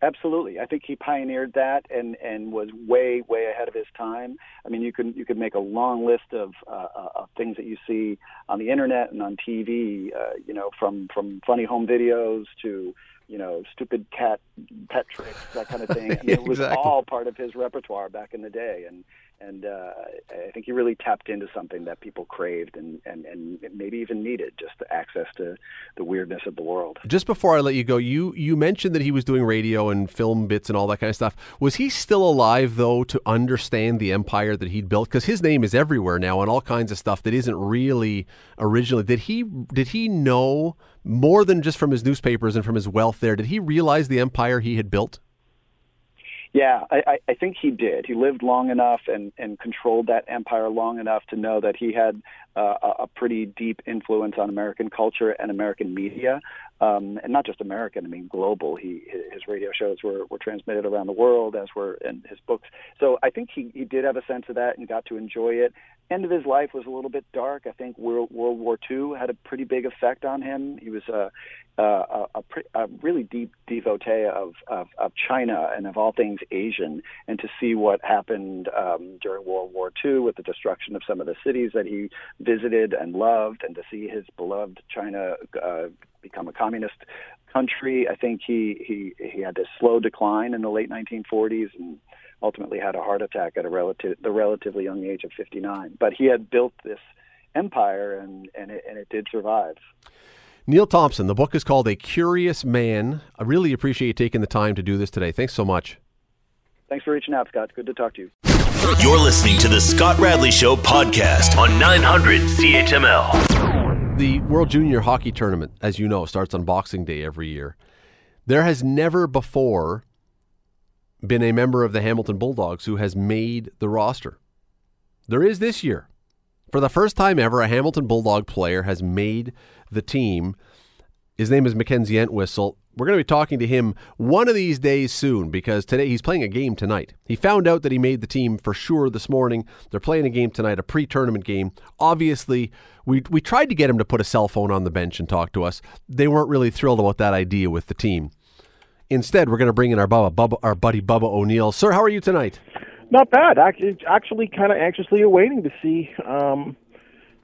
Absolutely. 0.00 0.60
I 0.60 0.66
think 0.66 0.84
he 0.86 0.94
pioneered 0.94 1.54
that 1.54 1.86
and 1.90 2.16
and 2.22 2.52
was 2.52 2.68
way 2.86 3.22
way 3.26 3.46
ahead 3.52 3.66
of 3.66 3.74
his 3.74 3.86
time. 3.96 4.36
I 4.64 4.68
mean, 4.68 4.80
you 4.80 4.92
can 4.92 5.12
you 5.14 5.24
could 5.24 5.38
make 5.38 5.54
a 5.54 5.60
long 5.60 6.06
list 6.06 6.32
of 6.32 6.52
uh, 6.68 6.86
of 7.16 7.28
things 7.36 7.56
that 7.56 7.66
you 7.66 7.76
see 7.86 8.18
on 8.48 8.60
the 8.60 8.70
internet 8.70 9.10
and 9.10 9.20
on 9.20 9.36
TV. 9.36 10.14
Uh, 10.14 10.34
you 10.46 10.54
know, 10.54 10.70
from 10.78 11.08
from 11.12 11.40
funny 11.44 11.64
home 11.64 11.86
videos 11.86 12.44
to 12.62 12.94
you 13.26 13.38
know 13.38 13.64
stupid 13.72 14.06
cat 14.16 14.40
pet 14.88 15.06
tricks, 15.08 15.44
that 15.54 15.68
kind 15.68 15.82
of 15.82 15.88
thing. 15.96 16.12
I 16.12 16.22
mean, 16.22 16.30
it 16.30 16.44
was 16.44 16.60
all 16.60 17.02
part 17.02 17.26
of 17.26 17.36
his 17.36 17.56
repertoire 17.56 18.08
back 18.08 18.34
in 18.34 18.42
the 18.42 18.50
day, 18.50 18.84
and 18.86 19.02
and 19.40 19.64
uh, 19.64 19.92
I 20.30 20.50
think 20.52 20.66
he 20.66 20.72
really 20.72 20.96
tapped 20.96 21.28
into 21.28 21.46
something 21.54 21.84
that 21.84 22.00
people 22.00 22.24
craved 22.24 22.76
and, 22.76 23.00
and, 23.06 23.24
and 23.24 23.58
maybe 23.74 23.98
even 23.98 24.22
needed, 24.22 24.54
just 24.58 24.72
the 24.78 24.92
access 24.92 25.26
to 25.36 25.56
the 25.96 26.04
weirdness 26.04 26.42
of 26.46 26.56
the 26.56 26.62
world. 26.62 26.98
Just 27.06 27.26
before 27.26 27.56
I 27.56 27.60
let 27.60 27.74
you 27.74 27.84
go, 27.84 27.98
you 27.98 28.34
you 28.34 28.56
mentioned 28.56 28.94
that 28.94 29.02
he 29.02 29.10
was 29.10 29.24
doing 29.24 29.44
radio 29.44 29.90
and 29.90 30.10
film 30.10 30.48
bits 30.48 30.68
and 30.68 30.76
all 30.76 30.86
that 30.88 30.98
kind 30.98 31.08
of 31.08 31.16
stuff. 31.16 31.36
Was 31.60 31.76
he 31.76 31.88
still 31.88 32.28
alive 32.28 32.76
though 32.76 33.04
to 33.04 33.20
understand 33.26 34.00
the 34.00 34.12
empire 34.12 34.56
that 34.56 34.70
he'd 34.70 34.88
built? 34.88 35.08
Because 35.08 35.26
his 35.26 35.42
name 35.42 35.62
is 35.62 35.74
everywhere 35.74 36.18
now 36.18 36.40
on 36.40 36.48
all 36.48 36.60
kinds 36.60 36.90
of 36.90 36.98
stuff 36.98 37.22
that 37.22 37.34
isn't 37.34 37.56
really 37.56 38.26
originally. 38.58 39.04
Did 39.04 39.20
he 39.20 39.44
did 39.44 39.88
he 39.88 40.08
know 40.08 40.76
more 41.04 41.44
than 41.44 41.62
just 41.62 41.78
from 41.78 41.92
his 41.92 42.04
newspapers 42.04 42.56
and 42.56 42.64
from 42.64 42.74
his 42.74 42.88
wealth 42.88 43.20
there? 43.20 43.36
Did 43.36 43.46
he 43.46 43.60
realize 43.60 44.08
the 44.08 44.20
empire 44.20 44.60
he 44.60 44.76
had 44.76 44.90
built? 44.90 45.20
Yeah, 46.58 46.86
I, 46.90 47.18
I 47.28 47.34
think 47.34 47.56
he 47.62 47.70
did. 47.70 48.04
He 48.04 48.14
lived 48.14 48.42
long 48.42 48.68
enough 48.68 49.02
and, 49.06 49.32
and 49.38 49.60
controlled 49.60 50.08
that 50.08 50.24
empire 50.26 50.68
long 50.68 50.98
enough 50.98 51.24
to 51.28 51.36
know 51.36 51.60
that 51.60 51.76
he 51.76 51.92
had 51.92 52.20
uh, 52.58 53.04
a 53.04 53.06
pretty 53.06 53.46
deep 53.46 53.80
influence 53.86 54.34
on 54.38 54.48
American 54.48 54.90
culture 54.90 55.30
and 55.30 55.50
American 55.50 55.94
media. 55.94 56.40
um, 56.80 57.18
and 57.22 57.32
not 57.32 57.44
just 57.44 57.60
American. 57.60 58.04
I 58.04 58.08
mean, 58.08 58.28
global. 58.28 58.76
He 58.76 59.02
his 59.32 59.42
radio 59.48 59.70
shows 59.76 59.98
were, 60.02 60.26
were 60.30 60.38
transmitted 60.38 60.86
around 60.86 61.06
the 61.06 61.12
world, 61.12 61.56
as 61.56 61.68
were 61.74 61.98
his 62.28 62.38
books. 62.46 62.68
So 63.00 63.18
I 63.22 63.30
think 63.30 63.50
he 63.54 63.70
he 63.74 63.84
did 63.84 64.04
have 64.04 64.16
a 64.16 64.24
sense 64.26 64.44
of 64.48 64.54
that 64.56 64.78
and 64.78 64.86
got 64.86 65.06
to 65.06 65.16
enjoy 65.16 65.54
it. 65.54 65.72
End 66.10 66.24
of 66.24 66.30
his 66.30 66.46
life 66.46 66.70
was 66.72 66.86
a 66.86 66.90
little 66.90 67.10
bit 67.10 67.24
dark. 67.34 67.66
I 67.66 67.72
think 67.72 67.98
World 67.98 68.30
World 68.30 68.58
War 68.58 68.78
II 68.90 69.18
had 69.18 69.28
a 69.30 69.34
pretty 69.34 69.64
big 69.64 69.86
effect 69.86 70.24
on 70.24 70.40
him. 70.40 70.78
He 70.78 70.90
was 70.90 71.02
a 71.08 71.30
a, 71.78 72.26
a, 72.34 72.42
a 72.74 72.86
really 73.02 73.22
deep 73.24 73.52
devotee 73.66 74.26
of, 74.32 74.54
of 74.68 74.88
of 74.98 75.12
China 75.28 75.70
and 75.76 75.86
of 75.86 75.96
all 75.96 76.12
things 76.12 76.40
Asian, 76.50 77.02
and 77.26 77.38
to 77.40 77.48
see 77.60 77.74
what 77.74 78.00
happened 78.04 78.68
um, 78.76 79.18
during 79.20 79.44
World 79.44 79.72
War 79.74 79.92
II 80.04 80.20
with 80.20 80.36
the 80.36 80.42
destruction 80.42 80.94
of 80.96 81.02
some 81.06 81.20
of 81.20 81.26
the 81.26 81.36
cities 81.44 81.72
that 81.74 81.86
he 81.86 82.10
visited 82.48 82.94
and 82.94 83.14
loved, 83.14 83.62
and 83.62 83.74
to 83.74 83.82
see 83.90 84.08
his 84.08 84.24
beloved 84.36 84.80
China 84.88 85.34
uh, 85.62 85.88
become 86.22 86.48
a 86.48 86.52
communist 86.52 86.94
country. 87.52 88.08
I 88.08 88.16
think 88.16 88.40
he, 88.46 88.82
he, 88.86 89.12
he 89.18 89.42
had 89.42 89.54
this 89.54 89.66
slow 89.78 90.00
decline 90.00 90.54
in 90.54 90.62
the 90.62 90.70
late 90.70 90.90
1940s 90.90 91.68
and 91.78 91.98
ultimately 92.42 92.78
had 92.78 92.94
a 92.94 93.02
heart 93.02 93.22
attack 93.22 93.54
at 93.56 93.64
a 93.64 93.68
relative, 93.68 94.16
the 94.22 94.30
relatively 94.30 94.84
young 94.84 95.04
age 95.04 95.24
of 95.24 95.32
59. 95.36 95.96
But 95.98 96.12
he 96.14 96.26
had 96.26 96.50
built 96.50 96.72
this 96.84 97.00
empire 97.54 98.18
and, 98.18 98.48
and, 98.58 98.70
it, 98.70 98.84
and 98.88 98.98
it 98.98 99.08
did 99.10 99.26
survive. 99.30 99.76
Neal 100.66 100.86
Thompson, 100.86 101.26
the 101.26 101.34
book 101.34 101.54
is 101.54 101.64
called 101.64 101.88
A 101.88 101.96
Curious 101.96 102.64
Man. 102.64 103.22
I 103.38 103.42
really 103.42 103.72
appreciate 103.72 104.08
you 104.08 104.12
taking 104.12 104.40
the 104.42 104.46
time 104.46 104.74
to 104.74 104.82
do 104.82 104.98
this 104.98 105.10
today. 105.10 105.32
Thanks 105.32 105.54
so 105.54 105.64
much. 105.64 105.98
Thanks 106.88 107.04
for 107.04 107.12
reaching 107.12 107.34
out, 107.34 107.48
Scott. 107.48 107.70
Good 107.74 107.86
to 107.86 107.94
talk 107.94 108.14
to 108.14 108.22
you. 108.22 108.47
You're 108.80 109.18
listening 109.18 109.58
to 109.58 109.68
the 109.68 109.80
Scott 109.80 110.18
Radley 110.20 110.52
Show 110.52 110.76
podcast 110.76 111.58
on 111.58 111.78
900 111.80 112.42
CHML. 112.42 114.16
The 114.16 114.38
World 114.40 114.70
Junior 114.70 115.00
Hockey 115.00 115.32
Tournament, 115.32 115.72
as 115.82 115.98
you 115.98 116.06
know, 116.06 116.24
starts 116.26 116.54
on 116.54 116.62
Boxing 116.62 117.04
Day 117.04 117.24
every 117.24 117.48
year. 117.48 117.76
There 118.46 118.62
has 118.62 118.84
never 118.84 119.26
before 119.26 120.04
been 121.26 121.42
a 121.42 121.50
member 121.50 121.82
of 121.82 121.92
the 121.92 122.00
Hamilton 122.02 122.38
Bulldogs 122.38 122.84
who 122.84 122.96
has 122.96 123.16
made 123.16 123.70
the 123.80 123.88
roster. 123.88 124.38
There 125.26 125.42
is 125.42 125.58
this 125.58 125.82
year. 125.82 126.08
For 126.70 126.78
the 126.80 126.88
first 126.88 127.16
time 127.16 127.40
ever, 127.40 127.60
a 127.60 127.68
Hamilton 127.68 128.06
Bulldog 128.06 128.46
player 128.46 128.84
has 128.84 129.02
made 129.02 129.52
the 129.90 130.02
team. 130.02 130.54
His 131.36 131.50
name 131.50 131.66
is 131.66 131.74
Mackenzie 131.74 132.18
Entwistle. 132.18 132.78
We're 132.98 133.06
going 133.06 133.16
to 133.16 133.20
be 133.20 133.28
talking 133.28 133.60
to 133.60 133.66
him 133.66 133.94
one 134.16 134.48
of 134.48 134.56
these 134.56 134.80
days 134.80 135.12
soon 135.12 135.50
because 135.50 135.84
today 135.84 136.08
he's 136.08 136.20
playing 136.20 136.42
a 136.42 136.48
game 136.48 136.74
tonight. 136.74 137.14
He 137.24 137.36
found 137.36 137.68
out 137.68 137.82
that 137.82 137.92
he 137.92 137.98
made 137.98 138.20
the 138.20 138.26
team 138.26 138.58
for 138.58 138.74
sure 138.74 139.08
this 139.08 139.28
morning. 139.28 139.64
They're 139.90 140.00
playing 140.00 140.26
a 140.26 140.30
game 140.30 140.50
tonight, 140.50 140.80
a 140.80 140.82
pre-tournament 140.82 141.44
game. 141.44 141.70
Obviously, 142.00 142.72
we 143.06 143.22
we 143.30 143.40
tried 143.40 143.68
to 143.68 143.76
get 143.76 143.88
him 143.88 143.98
to 143.98 144.04
put 144.04 144.20
a 144.20 144.24
cell 144.24 144.48
phone 144.48 144.72
on 144.72 144.82
the 144.82 144.90
bench 144.90 145.20
and 145.20 145.28
talk 145.28 145.52
to 145.52 145.62
us. 145.62 145.80
They 146.08 146.26
weren't 146.26 146.48
really 146.48 146.70
thrilled 146.70 146.98
about 146.98 147.18
that 147.18 147.34
idea 147.34 147.70
with 147.70 147.86
the 147.86 147.94
team. 147.94 148.32
Instead, 149.08 149.48
we're 149.48 149.58
going 149.58 149.68
to 149.68 149.72
bring 149.72 149.92
in 149.92 150.00
our 150.00 150.08
Bubba, 150.08 150.34
Bubba 150.34 150.58
our 150.64 150.74
buddy 150.74 151.00
Bubba 151.00 151.22
O'Neil. 151.22 151.70
Sir, 151.70 151.92
how 151.92 152.02
are 152.02 152.08
you 152.08 152.20
tonight? 152.20 152.58
Not 153.12 153.30
bad. 153.30 153.58
Actually, 153.58 153.96
actually 154.08 154.48
kind 154.48 154.72
of 154.72 154.78
anxiously 154.78 155.22
awaiting 155.22 155.62
to 155.62 155.70
see 155.80 156.10
um, 156.26 156.76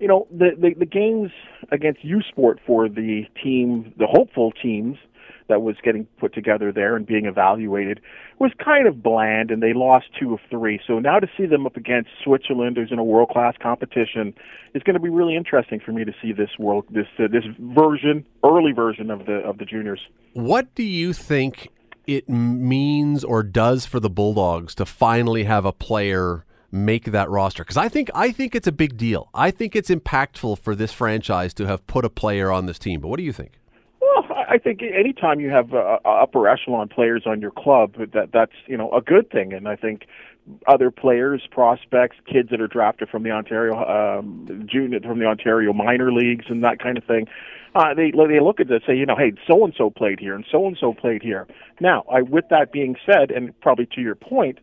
you 0.01 0.09
know 0.09 0.27
the, 0.33 0.51
the 0.59 0.75
the 0.81 0.87
games 0.87 1.31
against 1.71 2.03
U 2.03 2.23
Sport 2.29 2.59
for 2.67 2.88
the 2.88 3.23
team, 3.40 3.95
the 3.97 4.09
hopeful 4.09 4.51
teams 4.51 4.99
that 5.48 5.62
was 5.62 5.76
getting 5.83 6.07
put 6.18 6.35
together 6.35 6.72
there 6.72 6.96
and 6.96 7.07
being 7.07 7.26
evaluated 7.26 8.00
was 8.38 8.50
kind 8.62 8.87
of 8.87 9.02
bland, 9.02 9.50
and 9.50 9.62
they 9.62 9.72
lost 9.72 10.07
two 10.18 10.35
of 10.35 10.40
three. 10.50 10.80
So 10.87 10.98
now 10.98 11.20
to 11.20 11.28
see 11.37 11.46
them 11.46 11.66
up 11.66 11.76
against 11.76 12.11
Switzerland, 12.22 12.76
who's 12.76 12.90
in 12.90 12.98
a 12.98 13.04
world 13.04 13.28
class 13.28 13.54
competition, 13.62 14.35
is 14.74 14.83
going 14.83 14.94
to 14.94 15.00
be 15.00 15.09
really 15.09 15.37
interesting 15.37 15.80
for 15.80 15.92
me 15.92 16.04
to 16.04 16.12
see 16.20 16.33
this 16.33 16.50
world 16.59 16.85
this 16.90 17.07
uh, 17.18 17.28
this 17.30 17.44
version, 17.59 18.24
early 18.44 18.72
version 18.72 19.11
of 19.11 19.26
the 19.26 19.35
of 19.35 19.59
the 19.59 19.64
juniors. 19.64 20.00
What 20.33 20.74
do 20.74 20.83
you 20.83 21.12
think 21.12 21.68
it 22.07 22.28
means 22.28 23.24
or 23.24 23.42
does 23.42 23.87
for 23.87 24.00
the 24.00 24.11
Bulldogs 24.11 24.74
to 24.76 24.87
finally 24.87 25.44
have 25.44 25.64
a 25.64 25.72
player? 25.72 26.44
make 26.74 27.04
that 27.04 27.30
roster 27.30 27.62
because 27.62 27.76
I 27.76 27.88
think 27.88 28.11
I 28.16 28.33
think 28.33 28.57
it's 28.57 28.66
a 28.66 28.72
big 28.72 28.96
deal. 28.96 29.30
I 29.33 29.52
think 29.52 29.76
it's 29.76 29.90
impactful 29.90 30.59
for 30.59 30.74
this 30.74 30.92
franchise 30.92 31.54
to 31.54 31.66
have 31.66 31.87
put 31.87 32.04
a 32.04 32.11
player 32.11 32.50
on 32.50 32.66
this 32.66 32.80
team. 32.80 33.00
But 33.00 33.07
what 33.07 33.18
do 33.18 33.22
you 33.22 33.33
think? 33.33 33.61
I 34.48 34.59
think 34.59 34.83
anytime 34.83 35.40
you 35.40 35.50
have 35.50 35.74
uh, 35.74 35.98
upper 36.04 36.48
echelon 36.48 36.88
players 36.88 37.22
on 37.26 37.40
your 37.40 37.50
club, 37.50 37.94
that 38.12 38.30
that's 38.33 38.52
you 38.66 38.76
know 38.76 38.90
a 38.92 39.00
good 39.00 39.30
thing, 39.30 39.52
and 39.52 39.68
I 39.68 39.76
think 39.76 40.07
other 40.66 40.90
players, 40.90 41.46
prospects, 41.50 42.16
kids 42.26 42.50
that 42.50 42.61
are 42.61 42.66
drafted 42.66 43.09
from 43.09 43.22
the 43.22 43.30
Ontario 43.30 43.74
um, 43.76 44.66
junior 44.70 45.00
from 45.00 45.18
the 45.18 45.26
Ontario 45.26 45.72
minor 45.72 46.12
leagues 46.12 46.46
and 46.48 46.62
that 46.64 46.78
kind 46.78 46.98
of 46.98 47.04
thing. 47.04 47.26
Uh, 47.74 47.92
they 47.94 48.11
they 48.11 48.40
look 48.40 48.61
at 48.61 48.68
this 48.68 48.83
say, 48.87 48.96
you 48.96 49.07
know, 49.07 49.16
hey, 49.16 49.33
so 49.46 49.64
and 49.64 49.74
so 49.76 49.90
played 49.90 50.20
here 50.20 50.35
and 50.35 50.44
so 50.50 50.66
and 50.66 50.76
so 50.78 50.92
played 50.92 51.22
here. 51.22 51.46
Now, 51.80 52.04
I, 52.12 52.22
with 52.22 52.48
that 52.50 52.72
being 52.72 52.96
said, 53.04 53.30
and 53.30 53.59
probably 53.61 53.87
to 53.94 54.00
your 54.00 54.14
point, 54.14 54.59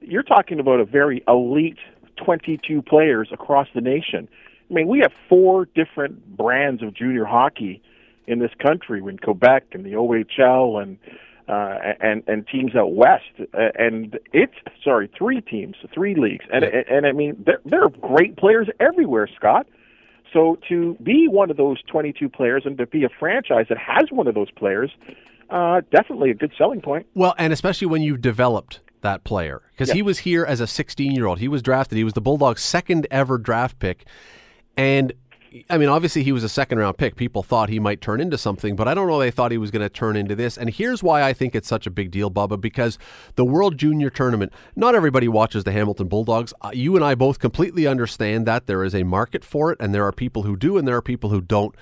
you're 0.00 0.22
talking 0.22 0.60
about 0.60 0.80
a 0.80 0.84
very 0.84 1.22
elite 1.28 1.78
22 2.16 2.82
players 2.82 3.28
across 3.32 3.68
the 3.74 3.80
nation. 3.80 4.28
I 4.70 4.74
mean, 4.74 4.86
we 4.88 5.00
have 5.00 5.12
four 5.28 5.66
different 5.66 6.36
brands 6.36 6.82
of 6.82 6.94
junior 6.94 7.24
hockey 7.24 7.82
in 8.28 8.38
this 8.38 8.52
country, 8.60 9.00
in 9.00 9.18
Quebec 9.18 9.64
and 9.72 9.84
the 9.84 9.92
OHL 9.92 10.82
and 10.82 10.98
uh, 11.48 11.94
and 12.00 12.22
and 12.26 12.46
teams 12.46 12.76
out 12.76 12.94
west, 12.94 13.24
and 13.54 14.18
it's 14.32 14.54
sorry, 14.84 15.10
three 15.16 15.40
teams, 15.40 15.76
three 15.94 16.14
leagues, 16.14 16.44
and 16.52 16.62
yeah. 16.62 16.70
and, 16.70 16.88
and 16.88 17.06
I 17.06 17.12
mean 17.12 17.42
there 17.44 17.60
there 17.64 17.82
are 17.82 17.88
great 17.88 18.36
players 18.36 18.68
everywhere, 18.78 19.28
Scott. 19.34 19.66
So 20.32 20.58
to 20.68 20.94
be 21.02 21.26
one 21.26 21.50
of 21.50 21.56
those 21.56 21.78
22 21.90 22.28
players 22.28 22.64
and 22.66 22.76
to 22.76 22.86
be 22.86 23.02
a 23.04 23.08
franchise 23.08 23.64
that 23.70 23.78
has 23.78 24.10
one 24.10 24.26
of 24.26 24.34
those 24.34 24.50
players, 24.50 24.90
uh, 25.48 25.80
definitely 25.90 26.30
a 26.30 26.34
good 26.34 26.52
selling 26.58 26.82
point. 26.82 27.06
Well, 27.14 27.34
and 27.38 27.50
especially 27.50 27.86
when 27.86 28.02
you've 28.02 28.20
developed 28.20 28.80
that 29.00 29.24
player 29.24 29.62
because 29.70 29.92
he 29.92 30.02
was 30.02 30.18
here 30.18 30.44
as 30.44 30.60
a 30.60 30.66
16 30.66 31.12
year 31.12 31.26
old. 31.26 31.38
He 31.38 31.48
was 31.48 31.62
drafted. 31.62 31.96
He 31.96 32.04
was 32.04 32.12
the 32.12 32.20
Bulldogs' 32.20 32.62
second 32.62 33.06
ever 33.10 33.38
draft 33.38 33.78
pick, 33.78 34.04
and 34.76 35.14
I 35.70 35.78
mean, 35.78 35.88
obviously 35.88 36.22
he 36.22 36.32
was 36.32 36.44
a 36.44 36.48
second 36.48 36.78
round 36.78 36.98
pick. 36.98 37.16
People 37.16 37.42
thought 37.42 37.68
he 37.68 37.78
might 37.78 38.00
turn 38.00 38.20
into 38.20 38.36
something, 38.36 38.76
but 38.76 38.86
I 38.86 38.94
don't 38.94 39.08
know 39.08 39.18
they 39.18 39.30
thought 39.30 39.50
he 39.50 39.58
was 39.58 39.70
going 39.70 39.82
to 39.82 39.88
turn 39.88 40.16
into 40.16 40.34
this. 40.34 40.58
And 40.58 40.70
here's 40.70 41.02
why 41.02 41.22
I 41.22 41.32
think 41.32 41.54
it's 41.54 41.68
such 41.68 41.86
a 41.86 41.90
big 41.90 42.10
deal, 42.10 42.30
Bubba, 42.30 42.60
because 42.60 42.98
the 43.36 43.44
World 43.44 43.78
Junior 43.78 44.10
Tournament, 44.10 44.52
not 44.76 44.94
everybody 44.94 45.28
watches 45.28 45.64
the 45.64 45.72
Hamilton 45.72 46.08
Bulldogs. 46.08 46.52
Uh, 46.60 46.70
you 46.74 46.96
and 46.96 47.04
I 47.04 47.14
both 47.14 47.38
completely 47.38 47.86
understand 47.86 48.46
that 48.46 48.66
there 48.66 48.84
is 48.84 48.94
a 48.94 49.04
market 49.04 49.44
for 49.44 49.72
it, 49.72 49.78
and 49.80 49.94
there 49.94 50.04
are 50.04 50.12
people 50.12 50.42
who 50.42 50.56
do, 50.56 50.76
and 50.76 50.86
there 50.86 50.96
are 50.96 51.02
people 51.02 51.30
who 51.30 51.40
don't. 51.40 51.74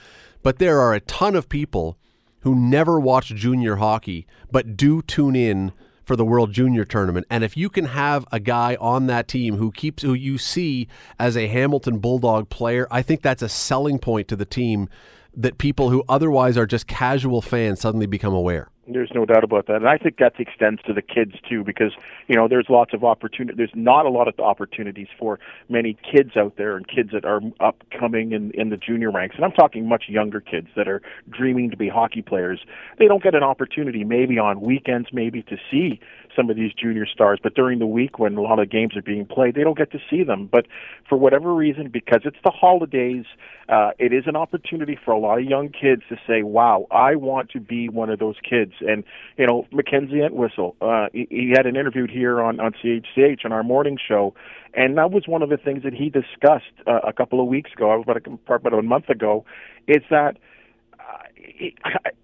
But 0.42 0.58
there 0.58 0.80
are 0.80 0.94
a 0.94 1.00
ton 1.00 1.34
of 1.34 1.48
people 1.48 1.98
who 2.40 2.54
never 2.54 3.00
watch 3.00 3.34
junior 3.34 3.76
hockey, 3.76 4.26
but 4.50 4.76
do 4.76 5.02
tune 5.02 5.34
in 5.34 5.72
for 6.06 6.14
the 6.14 6.24
World 6.24 6.52
Junior 6.52 6.84
Tournament. 6.84 7.26
And 7.28 7.42
if 7.42 7.56
you 7.56 7.68
can 7.68 7.86
have 7.86 8.24
a 8.30 8.38
guy 8.38 8.76
on 8.80 9.08
that 9.08 9.26
team 9.26 9.56
who 9.56 9.72
keeps 9.72 10.04
who 10.04 10.14
you 10.14 10.38
see 10.38 10.86
as 11.18 11.36
a 11.36 11.48
Hamilton 11.48 11.98
Bulldog 11.98 12.48
player, 12.48 12.86
I 12.90 13.02
think 13.02 13.22
that's 13.22 13.42
a 13.42 13.48
selling 13.48 13.98
point 13.98 14.28
to 14.28 14.36
the 14.36 14.44
team 14.44 14.88
that 15.36 15.58
people 15.58 15.90
who 15.90 16.02
otherwise 16.08 16.56
are 16.56 16.66
just 16.66 16.86
casual 16.86 17.42
fans 17.42 17.80
suddenly 17.80 18.06
become 18.06 18.32
aware. 18.32 18.68
There's 18.88 19.10
no 19.12 19.26
doubt 19.26 19.42
about 19.42 19.66
that, 19.66 19.76
and 19.76 19.88
I 19.88 19.98
think 19.98 20.18
that 20.18 20.34
extends 20.38 20.80
to 20.82 20.92
the 20.92 21.02
kids 21.02 21.32
too, 21.48 21.64
because 21.64 21.92
you 22.28 22.36
know 22.36 22.46
there's 22.46 22.66
lots 22.68 22.94
of 22.94 23.02
opportunity. 23.02 23.56
There's 23.56 23.72
not 23.74 24.06
a 24.06 24.10
lot 24.10 24.28
of 24.28 24.38
opportunities 24.38 25.08
for 25.18 25.40
many 25.68 25.98
kids 26.08 26.36
out 26.36 26.54
there, 26.56 26.76
and 26.76 26.86
kids 26.86 27.10
that 27.12 27.24
are 27.24 27.40
upcoming 27.58 28.30
in 28.30 28.52
in 28.52 28.68
the 28.68 28.76
junior 28.76 29.10
ranks. 29.10 29.34
And 29.34 29.44
I'm 29.44 29.50
talking 29.50 29.88
much 29.88 30.04
younger 30.06 30.40
kids 30.40 30.68
that 30.76 30.86
are 30.86 31.02
dreaming 31.28 31.68
to 31.72 31.76
be 31.76 31.88
hockey 31.88 32.22
players. 32.22 32.60
They 32.96 33.08
don't 33.08 33.24
get 33.24 33.34
an 33.34 33.42
opportunity, 33.42 34.04
maybe 34.04 34.38
on 34.38 34.60
weekends, 34.60 35.08
maybe 35.12 35.42
to 35.42 35.56
see 35.68 35.98
some 36.36 36.50
of 36.50 36.56
these 36.56 36.72
junior 36.72 37.06
stars. 37.06 37.38
But 37.42 37.54
during 37.54 37.78
the 37.78 37.86
week, 37.86 38.18
when 38.18 38.36
a 38.36 38.42
lot 38.42 38.58
of 38.58 38.70
games 38.70 38.96
are 38.96 39.02
being 39.02 39.26
played, 39.26 39.54
they 39.54 39.64
don't 39.64 39.76
get 39.76 39.90
to 39.92 39.98
see 40.10 40.22
them. 40.22 40.48
But 40.50 40.66
for 41.08 41.16
whatever 41.16 41.54
reason, 41.54 41.88
because 41.88 42.20
it's 42.24 42.36
the 42.44 42.50
holidays, 42.50 43.24
uh, 43.68 43.90
it 43.98 44.12
is 44.12 44.24
an 44.26 44.36
opportunity 44.36 44.98
for 45.04 45.12
a 45.12 45.18
lot 45.18 45.38
of 45.38 45.44
young 45.44 45.70
kids 45.70 46.02
to 46.08 46.16
say, 46.26 46.42
"Wow, 46.42 46.86
I 46.90 47.16
want 47.16 47.50
to 47.50 47.60
be 47.60 47.88
one 47.88 48.10
of 48.10 48.18
those 48.18 48.36
kids." 48.48 48.72
And 48.80 49.04
you 49.36 49.46
know, 49.46 49.66
Mackenzie 49.72 50.22
Entwistle, 50.22 50.76
uh, 50.80 51.08
he, 51.12 51.26
he 51.30 51.52
had 51.56 51.66
an 51.66 51.76
interview 51.76 52.06
here 52.06 52.40
on 52.40 52.60
on 52.60 52.72
CHCH 52.72 53.44
on 53.44 53.52
our 53.52 53.62
morning 53.62 53.98
show, 54.06 54.34
and 54.74 54.96
that 54.98 55.10
was 55.10 55.24
one 55.26 55.42
of 55.42 55.48
the 55.48 55.56
things 55.56 55.82
that 55.82 55.94
he 55.94 56.10
discussed 56.10 56.72
uh, 56.86 57.00
a 57.06 57.12
couple 57.12 57.40
of 57.40 57.46
weeks 57.46 57.70
ago, 57.72 58.00
about 58.00 58.18
a, 58.18 58.54
about 58.54 58.74
a 58.74 58.82
month 58.82 59.08
ago, 59.08 59.44
is 59.88 60.02
that 60.10 60.36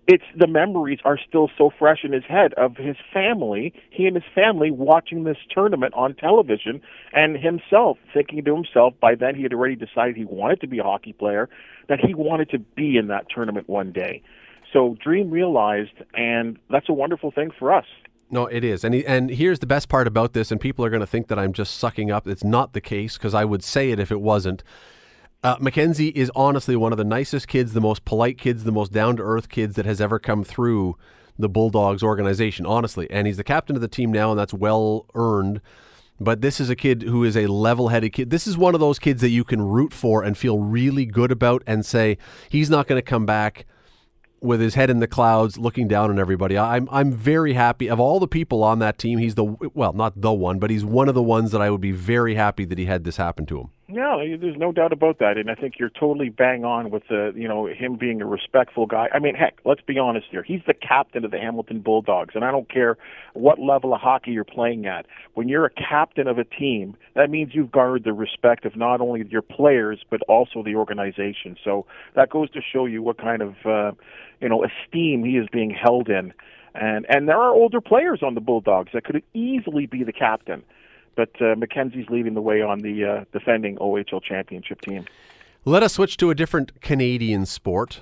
it's 0.06 0.24
the 0.36 0.46
memories 0.46 0.98
are 1.04 1.18
still 1.18 1.50
so 1.56 1.70
fresh 1.78 2.00
in 2.04 2.12
his 2.12 2.24
head 2.24 2.52
of 2.54 2.76
his 2.76 2.96
family, 3.12 3.72
he 3.90 4.06
and 4.06 4.16
his 4.16 4.24
family 4.34 4.70
watching 4.70 5.24
this 5.24 5.36
tournament 5.50 5.94
on 5.94 6.14
television, 6.14 6.80
and 7.12 7.36
himself 7.36 7.98
thinking 8.12 8.44
to 8.44 8.54
himself 8.54 8.94
by 9.00 9.14
then 9.14 9.34
he 9.34 9.42
had 9.42 9.52
already 9.52 9.76
decided 9.76 10.16
he 10.16 10.24
wanted 10.24 10.60
to 10.60 10.66
be 10.66 10.78
a 10.78 10.82
hockey 10.82 11.12
player, 11.12 11.48
that 11.88 12.00
he 12.00 12.14
wanted 12.14 12.50
to 12.50 12.58
be 12.58 12.96
in 12.96 13.08
that 13.08 13.26
tournament 13.32 13.68
one 13.68 13.92
day. 13.92 14.22
So 14.72 14.96
dream 15.02 15.30
realized, 15.30 15.92
and 16.14 16.58
that's 16.70 16.88
a 16.88 16.94
wonderful 16.94 17.30
thing 17.30 17.50
for 17.58 17.72
us. 17.72 17.86
No, 18.30 18.46
it 18.46 18.64
is, 18.64 18.82
and 18.82 18.94
he, 18.94 19.04
and 19.04 19.28
here's 19.28 19.58
the 19.58 19.66
best 19.66 19.90
part 19.90 20.06
about 20.06 20.32
this, 20.32 20.50
and 20.50 20.58
people 20.58 20.84
are 20.84 20.90
going 20.90 21.00
to 21.00 21.06
think 21.06 21.28
that 21.28 21.38
I'm 21.38 21.52
just 21.52 21.76
sucking 21.76 22.10
up. 22.10 22.26
It's 22.26 22.42
not 22.42 22.72
the 22.72 22.80
case 22.80 23.18
because 23.18 23.34
I 23.34 23.44
would 23.44 23.62
say 23.62 23.90
it 23.90 24.00
if 24.00 24.10
it 24.10 24.22
wasn't 24.22 24.64
Uh, 25.44 25.56
Mackenzie 25.58 26.10
is 26.10 26.30
honestly 26.36 26.76
one 26.76 26.92
of 26.92 26.98
the 26.98 27.04
nicest 27.04 27.48
kids, 27.48 27.72
the 27.72 27.80
most 27.80 28.04
polite 28.04 28.38
kids, 28.38 28.62
the 28.62 28.70
most 28.70 28.92
down 28.92 29.16
to 29.16 29.22
earth 29.24 29.48
kids 29.48 29.74
that 29.74 29.84
has 29.84 30.00
ever 30.00 30.20
come 30.20 30.44
through 30.44 30.96
the 31.36 31.48
Bulldogs 31.48 32.02
organization, 32.02 32.64
honestly. 32.64 33.10
And 33.10 33.26
he's 33.26 33.38
the 33.38 33.44
captain 33.44 33.74
of 33.74 33.82
the 33.82 33.88
team 33.88 34.12
now, 34.12 34.30
and 34.30 34.38
that's 34.38 34.54
well 34.54 35.06
earned. 35.14 35.60
But 36.20 36.42
this 36.42 36.60
is 36.60 36.70
a 36.70 36.76
kid 36.76 37.02
who 37.02 37.24
is 37.24 37.36
a 37.36 37.48
level 37.48 37.88
headed 37.88 38.12
kid. 38.12 38.30
This 38.30 38.46
is 38.46 38.56
one 38.56 38.74
of 38.74 38.80
those 38.80 39.00
kids 39.00 39.20
that 39.22 39.30
you 39.30 39.42
can 39.42 39.60
root 39.60 39.92
for 39.92 40.22
and 40.22 40.38
feel 40.38 40.60
really 40.60 41.06
good 41.06 41.32
about 41.32 41.64
and 41.66 41.84
say, 41.84 42.18
he's 42.48 42.70
not 42.70 42.86
going 42.86 42.98
to 42.98 43.02
come 43.02 43.26
back 43.26 43.66
with 44.40 44.60
his 44.60 44.74
head 44.74 44.90
in 44.90 45.00
the 45.00 45.08
clouds 45.08 45.58
looking 45.58 45.88
down 45.88 46.10
on 46.10 46.18
everybody. 46.18 46.58
I'm 46.58 46.88
I'm 46.90 47.12
very 47.12 47.54
happy 47.54 47.88
of 47.88 48.00
all 48.00 48.18
the 48.20 48.28
people 48.28 48.62
on 48.62 48.80
that 48.80 48.98
team. 48.98 49.18
He's 49.18 49.36
the 49.36 49.44
well, 49.44 49.92
not 49.92 50.20
the 50.20 50.32
one, 50.32 50.58
but 50.58 50.70
he's 50.70 50.84
one 50.84 51.08
of 51.08 51.14
the 51.14 51.22
ones 51.22 51.52
that 51.52 51.62
I 51.62 51.70
would 51.70 51.80
be 51.80 51.92
very 51.92 52.34
happy 52.34 52.64
that 52.64 52.76
he 52.76 52.86
had 52.86 53.04
this 53.04 53.16
happen 53.16 53.46
to 53.46 53.60
him. 53.60 53.70
No, 53.92 54.22
there's 54.38 54.56
no 54.56 54.72
doubt 54.72 54.94
about 54.94 55.18
that, 55.18 55.36
and 55.36 55.50
I 55.50 55.54
think 55.54 55.74
you're 55.78 55.90
totally 55.90 56.30
bang 56.30 56.64
on 56.64 56.90
with 56.90 57.02
the 57.10 57.30
you 57.36 57.46
know 57.46 57.66
him 57.66 57.96
being 57.96 58.22
a 58.22 58.26
respectful 58.26 58.86
guy. 58.86 59.08
I 59.12 59.18
mean, 59.18 59.34
heck, 59.34 59.58
let's 59.66 59.82
be 59.82 59.98
honest 59.98 60.28
here. 60.30 60.42
He's 60.42 60.62
the 60.66 60.72
captain 60.72 61.26
of 61.26 61.30
the 61.30 61.38
Hamilton 61.38 61.80
Bulldogs, 61.80 62.34
and 62.34 62.42
I 62.42 62.50
don't 62.50 62.70
care 62.72 62.96
what 63.34 63.58
level 63.58 63.92
of 63.92 64.00
hockey 64.00 64.30
you're 64.30 64.44
playing 64.44 64.86
at. 64.86 65.04
When 65.34 65.46
you're 65.46 65.66
a 65.66 65.70
captain 65.70 66.26
of 66.26 66.38
a 66.38 66.44
team, 66.44 66.96
that 67.16 67.28
means 67.28 67.50
you've 67.52 67.70
garnered 67.70 68.04
the 68.04 68.14
respect 68.14 68.64
of 68.64 68.76
not 68.76 69.02
only 69.02 69.26
your 69.28 69.42
players 69.42 70.00
but 70.08 70.22
also 70.22 70.62
the 70.62 70.74
organization. 70.74 71.58
So 71.62 71.84
that 72.16 72.30
goes 72.30 72.50
to 72.52 72.60
show 72.62 72.86
you 72.86 73.02
what 73.02 73.18
kind 73.18 73.42
of 73.42 73.54
uh, 73.66 73.92
you 74.40 74.48
know 74.48 74.64
esteem 74.64 75.22
he 75.22 75.32
is 75.32 75.48
being 75.52 75.70
held 75.70 76.08
in. 76.08 76.32
And 76.74 77.04
and 77.10 77.28
there 77.28 77.36
are 77.36 77.50
older 77.50 77.82
players 77.82 78.20
on 78.22 78.36
the 78.36 78.40
Bulldogs 78.40 78.92
that 78.94 79.04
could 79.04 79.22
easily 79.34 79.84
be 79.84 80.02
the 80.02 80.14
captain 80.14 80.62
but 81.16 81.30
uh, 81.40 81.54
Mackenzie's 81.56 82.08
leading 82.08 82.34
the 82.34 82.40
way 82.40 82.62
on 82.62 82.80
the 82.80 83.04
uh, 83.04 83.24
defending 83.32 83.76
OHL 83.76 84.22
championship 84.22 84.80
team. 84.80 85.04
Let 85.64 85.82
us 85.82 85.94
switch 85.94 86.16
to 86.18 86.30
a 86.30 86.34
different 86.34 86.80
Canadian 86.80 87.46
sport 87.46 88.00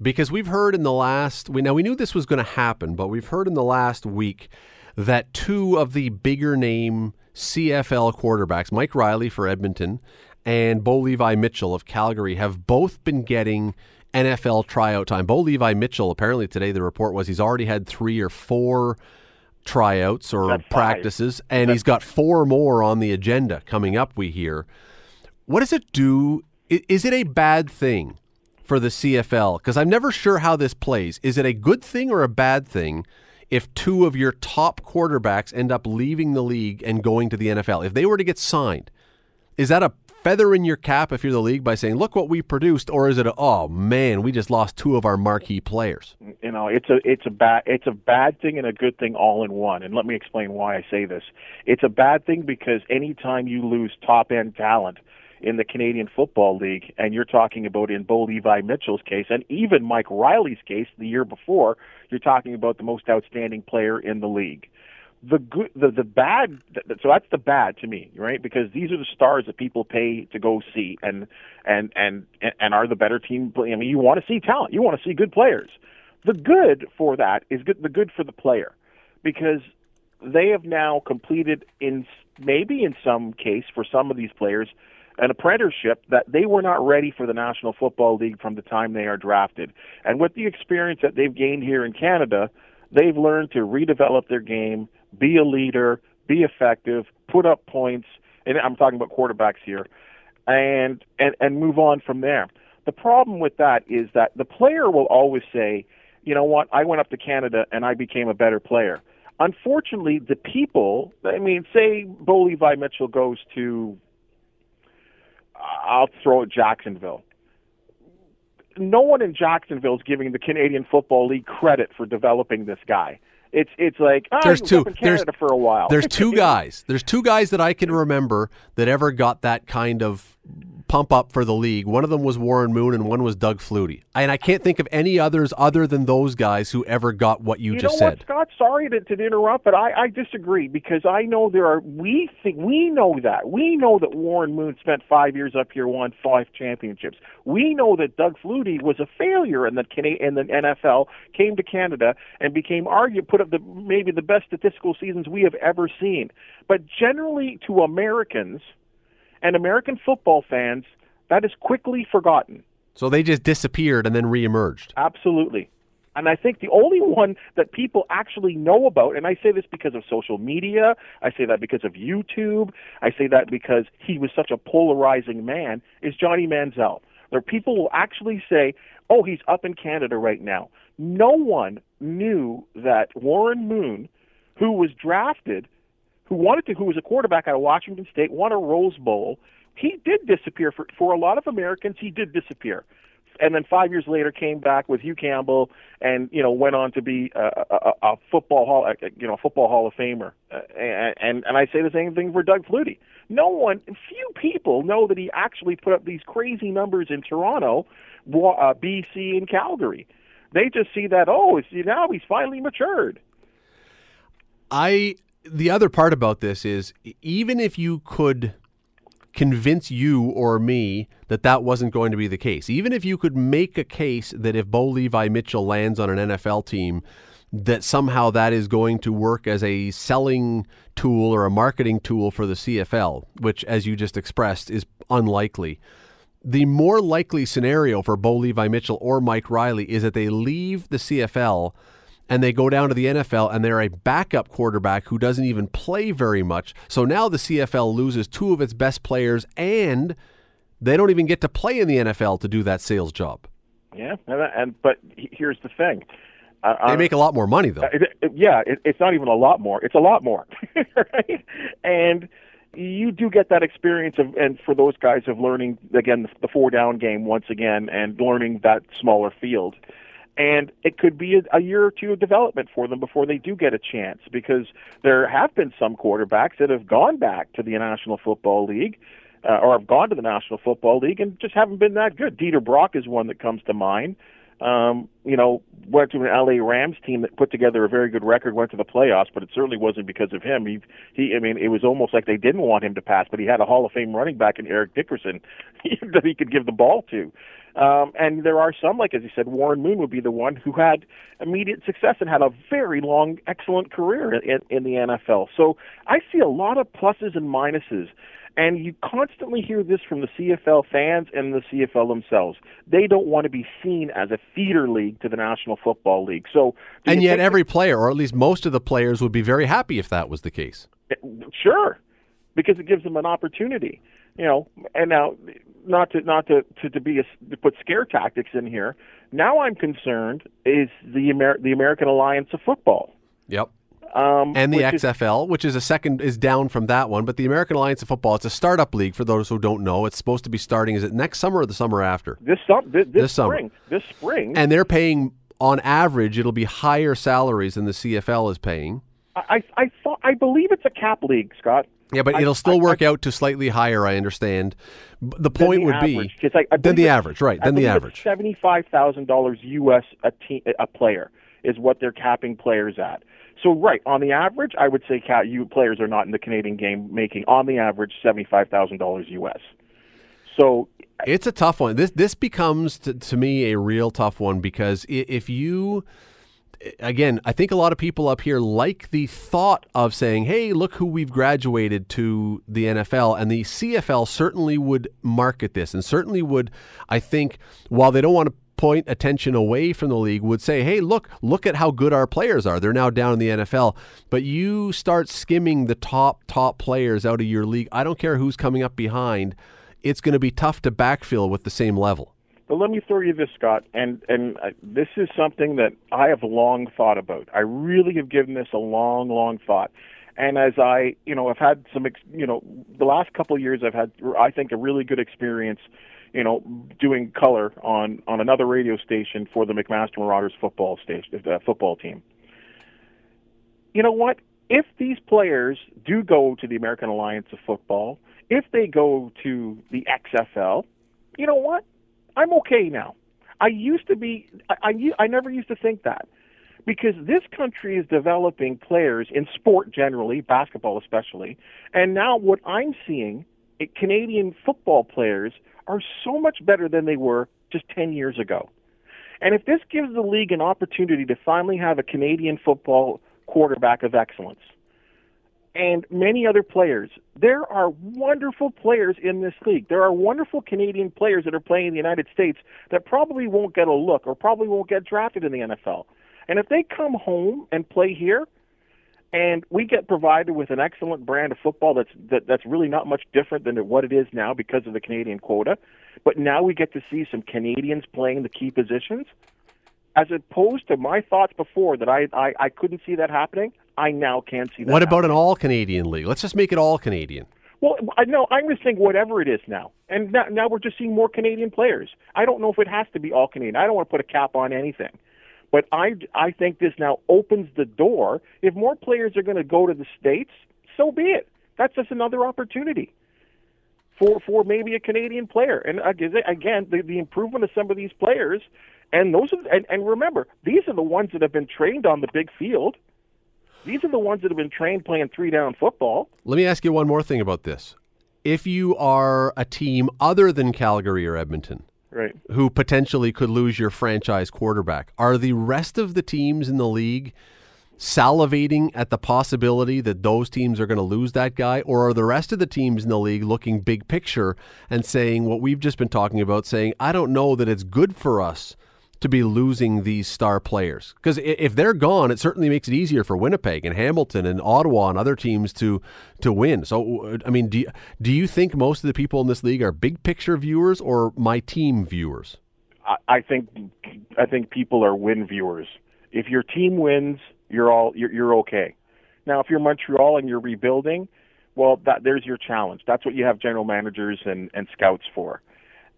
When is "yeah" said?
253.96-254.14, 258.34-258.62, 352.12-352.22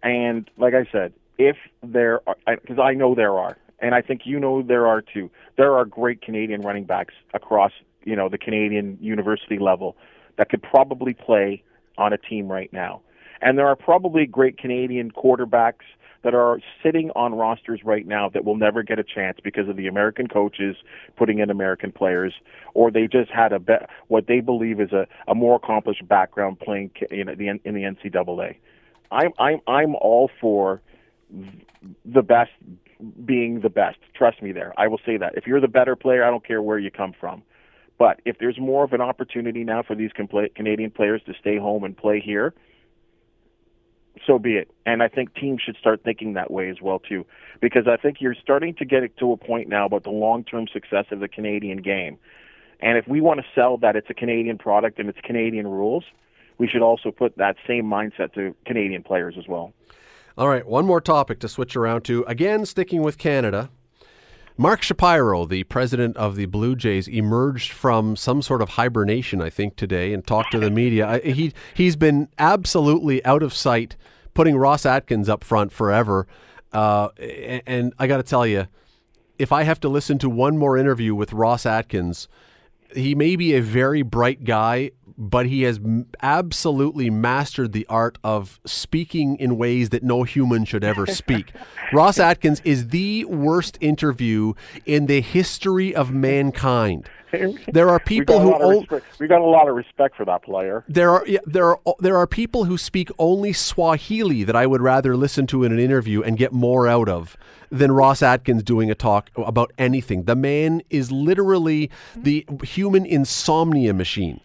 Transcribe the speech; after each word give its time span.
And 0.03 0.49
like 0.57 0.75
I 0.75 0.91
said, 0.91 1.13
if 1.39 1.57
there 1.83 2.21
are, 2.29 2.37
because 2.47 2.79
I 2.79 2.95
know 2.95 3.15
there 3.15 3.39
are, 3.39 3.57
and 3.81 3.95
I 3.95 4.03
think 4.03 4.23
you 4.25 4.39
know 4.41 4.63
there 4.63 4.87
are 4.87 5.01
too. 5.01 5.31
There 5.57 5.75
are 5.75 5.85
great 5.85 6.21
Canadian 6.21 6.63
running 6.63 6.85
backs 6.85 7.15
across 7.33 7.73
you 8.05 8.17
know 8.17 8.29
the 8.29 8.39
Canadian 8.39 8.99
university 9.01 9.59
level 9.59 9.97
that 10.37 10.51
could 10.51 10.63
probably 10.63 11.15
play 11.15 11.63
on 11.97 12.13
a 12.13 12.19
team 12.19 12.51
right 12.51 12.73
now. 12.73 13.01
And 13.41 13.57
there 13.57 13.69
are 13.69 13.77
probably 13.77 14.27
great 14.27 14.59
Canadian 14.59 15.13
quarterbacks 15.13 15.85
that 16.25 16.35
are 16.35 16.59
sitting 16.83 17.11
on 17.15 17.35
rosters 17.35 17.81
right 17.85 18.07
now 18.07 18.29
that 18.29 18.45
will 18.45 18.57
never 18.57 18.83
get 18.83 18.99
a 18.99 19.05
chance 19.05 19.39
because 19.43 19.69
of 19.69 19.77
the 19.77 19.87
American 19.87 20.27
coaches 20.27 20.77
putting 21.17 21.39
in 21.39 21.51
American 21.51 21.93
players, 21.93 22.35
or 22.75 22.91
they 22.91 23.07
just 23.07 23.31
had 23.31 23.53
a 23.53 23.61
be- 23.61 23.75
what 24.09 24.27
they 24.27 24.41
believe 24.41 24.81
is 24.81 24.93
a, 24.93 25.07
a 25.29 25.35
more 25.35 25.57
accomplished 25.57 26.07
background 26.09 26.59
playing 26.59 26.91
in 27.11 27.27
the 27.27 27.49
in 27.65 27.75
the 27.75 27.83
NCAA. 27.83 28.57
I'm 29.13 29.33
I'm 29.39 29.61
I'm 29.69 29.95
all 29.95 30.31
for 30.41 30.81
the 32.05 32.23
best 32.23 32.51
being 33.25 33.61
the 33.61 33.69
best. 33.69 33.99
Trust 34.15 34.43
me 34.43 34.53
there. 34.53 34.73
I 34.77 34.89
will 34.89 35.01
say 35.07 35.17
that. 35.17 35.35
If 35.37 35.47
you're 35.47 35.61
the 35.61 35.69
better 35.69 35.97
player, 35.97 36.25
I 36.25 36.31
don't 36.31 36.47
care 36.47 36.63
where 36.63 36.79
you 36.79 36.91
come 36.91 37.13
from. 37.19 37.43
But 37.99 38.21
if 38.25 38.39
there's 38.39 38.59
more 38.59 38.85
of 38.85 38.93
an 38.93 39.01
opportunity 39.01 39.65
now 39.65 39.83
for 39.83 39.95
these 39.95 40.11
Canadian 40.13 40.91
players 40.91 41.21
to 41.27 41.35
stay 41.41 41.59
home 41.59 41.85
and 41.85 41.97
play 41.97 42.21
here, 42.21 42.55
so 44.27 44.39
be 44.39 44.57
it. 44.57 44.71
And 44.87 45.03
I 45.03 45.09
think 45.09 45.35
teams 45.35 45.63
should 45.63 45.77
start 45.77 46.03
thinking 46.05 46.35
that 46.35 46.51
way 46.51 46.71
as 46.71 46.81
well 46.81 46.99
too, 46.99 47.27
because 47.61 47.87
I 47.87 47.97
think 47.97 48.21
you're 48.21 48.35
starting 48.35 48.75
to 48.75 48.85
get 48.85 49.17
to 49.19 49.33
a 49.33 49.37
point 49.37 49.69
now 49.69 49.87
about 49.87 50.05
the 50.05 50.11
long-term 50.11 50.67
success 50.73 51.07
of 51.11 51.21
the 51.21 51.29
Canadian 51.29 51.83
game. 51.83 52.19
And 52.81 52.97
if 52.97 53.09
we 53.09 53.21
want 53.21 53.41
to 53.41 53.47
sell 53.55 53.77
that 53.79 53.97
it's 53.97 54.11
a 54.11 54.15
Canadian 54.15 54.59
product 54.59 54.99
and 54.99 55.09
it's 55.09 55.19
Canadian 55.23 55.67
rules, 55.67 56.05
we 56.59 56.69
should 56.69 56.83
also 56.83 57.11
put 57.11 57.37
that 57.39 57.57
same 57.67 57.85
mindset 57.85 58.33
to 58.35 58.55
Canadian 58.65 59.03
players 59.03 59.37
as 59.39 59.47
well. 59.49 59.73
All 60.39 60.49
right, 60.49 60.65
one 60.65 60.87
more 60.87 61.01
topic 61.01 61.41
to 61.41 61.49
switch 61.49 61.75
around 61.75 62.03
to. 62.03 62.23
Again, 62.29 62.65
sticking 62.65 63.03
with 63.03 63.19
Canada. 63.19 63.71
Mark 64.57 64.83
Shapiro, 64.83 65.45
the 65.45 65.65
president 65.65 66.17
of 66.17 66.37
the 66.37 66.47
Blue 66.47 66.77
Jays, 66.77 67.09
emerged 67.09 67.73
from 67.73 68.15
some 68.15 68.41
sort 68.41 68.63
of 68.63 68.69
hibernation, 68.71 69.43
I 69.43 69.51
think, 69.51 69.75
today 69.75 70.13
and 70.13 70.25
talked 70.25 70.53
to 70.53 70.61
the 70.61 70.71
media. 70.71 71.21
He 71.25 71.53
he's 71.75 71.97
been 71.97 72.29
absolutely 72.39 73.25
out 73.25 73.43
of 73.43 73.53
sight, 73.53 73.97
putting 74.33 74.57
Ross 74.57 74.87
Atkins 74.87 75.29
up 75.29 75.43
front 75.43 75.73
forever. 75.73 76.29
Uh, 76.73 77.09
and, 77.19 77.63
and 77.67 77.95
I 77.99 78.07
got 78.07 78.19
to 78.19 78.23
tell 78.23 78.47
you, 78.47 78.69
if 79.41 79.51
I 79.51 79.65
have 79.65 79.81
to 79.81 79.89
listen 79.89 80.21
to 80.21 80.31
one 80.31 80.57
more 80.57 80.79
interview 80.79 81.17
with 81.17 81.33
Ross 81.33 81.67
Atkins, 81.67 82.29
he 82.95 83.15
may 83.15 83.37
be 83.37 83.55
a 83.55 83.63
very 83.63 84.03
bright 84.03 84.45
guy, 84.45 84.91
but 85.17 85.47
he 85.47 85.63
has 85.63 85.81
absolutely 86.23 87.11
mastered 87.11 87.73
the 87.73 87.85
art 87.89 88.19
of 88.23 88.61
speaking 88.65 89.37
in 89.37 89.59
ways 89.59 89.91
that 89.91 90.03
no 90.05 90.23
human 90.23 90.65
should 90.65 90.85
ever 90.85 91.07
speak. 91.07 91.53
Ross 91.93 92.19
Atkins 92.19 92.61
is 92.65 92.89
the 92.89 93.25
worst 93.25 93.79
interview 93.81 94.53
in 94.87 95.07
the 95.07 95.21
history 95.21 95.95
of 95.95 96.13
mankind. 96.13 97.09
There 97.73 97.89
are 97.89 98.01
people 98.01 98.41
who 98.41 98.55
o- 98.55 99.01
we 99.19 99.27
got 99.27 99.41
a 99.41 99.45
lot 99.45 99.69
of 99.69 99.75
respect 99.75 100.17
for 100.17 100.25
that 100.25 100.43
player. 100.43 100.85
There 100.89 101.11
are 101.11 101.25
yeah, 101.27 101.41
there 101.47 101.67
are 101.67 101.95
there 101.99 102.17
are 102.17 102.27
people 102.27 102.65
who 102.65 102.79
speak 102.79 103.11
only 103.19 103.53
Swahili 103.53 104.45
that 104.45 104.57
I 104.57 104.67
would 104.67 104.81
rather 104.81 105.17
listen 105.17 105.47
to 105.49 105.65
in 105.65 105.73
an 105.73 105.79
interview 105.79 106.23
and 106.23 106.37
get 106.37 106.53
more 106.53 106.87
out 106.87 107.09
of 107.09 107.37
than 107.71 107.93
Ross 107.93 108.23
Atkins 108.23 108.63
doing 108.63 108.91
a 108.91 108.95
talk 108.95 109.31
about 109.37 109.73
anything. 109.79 110.25
The 110.25 110.37
man 110.37 110.83
is 110.91 111.13
literally 111.13 111.91
the 112.17 112.47
human 112.63 113.05
insomnia 113.05 113.93
machine. 113.93 114.41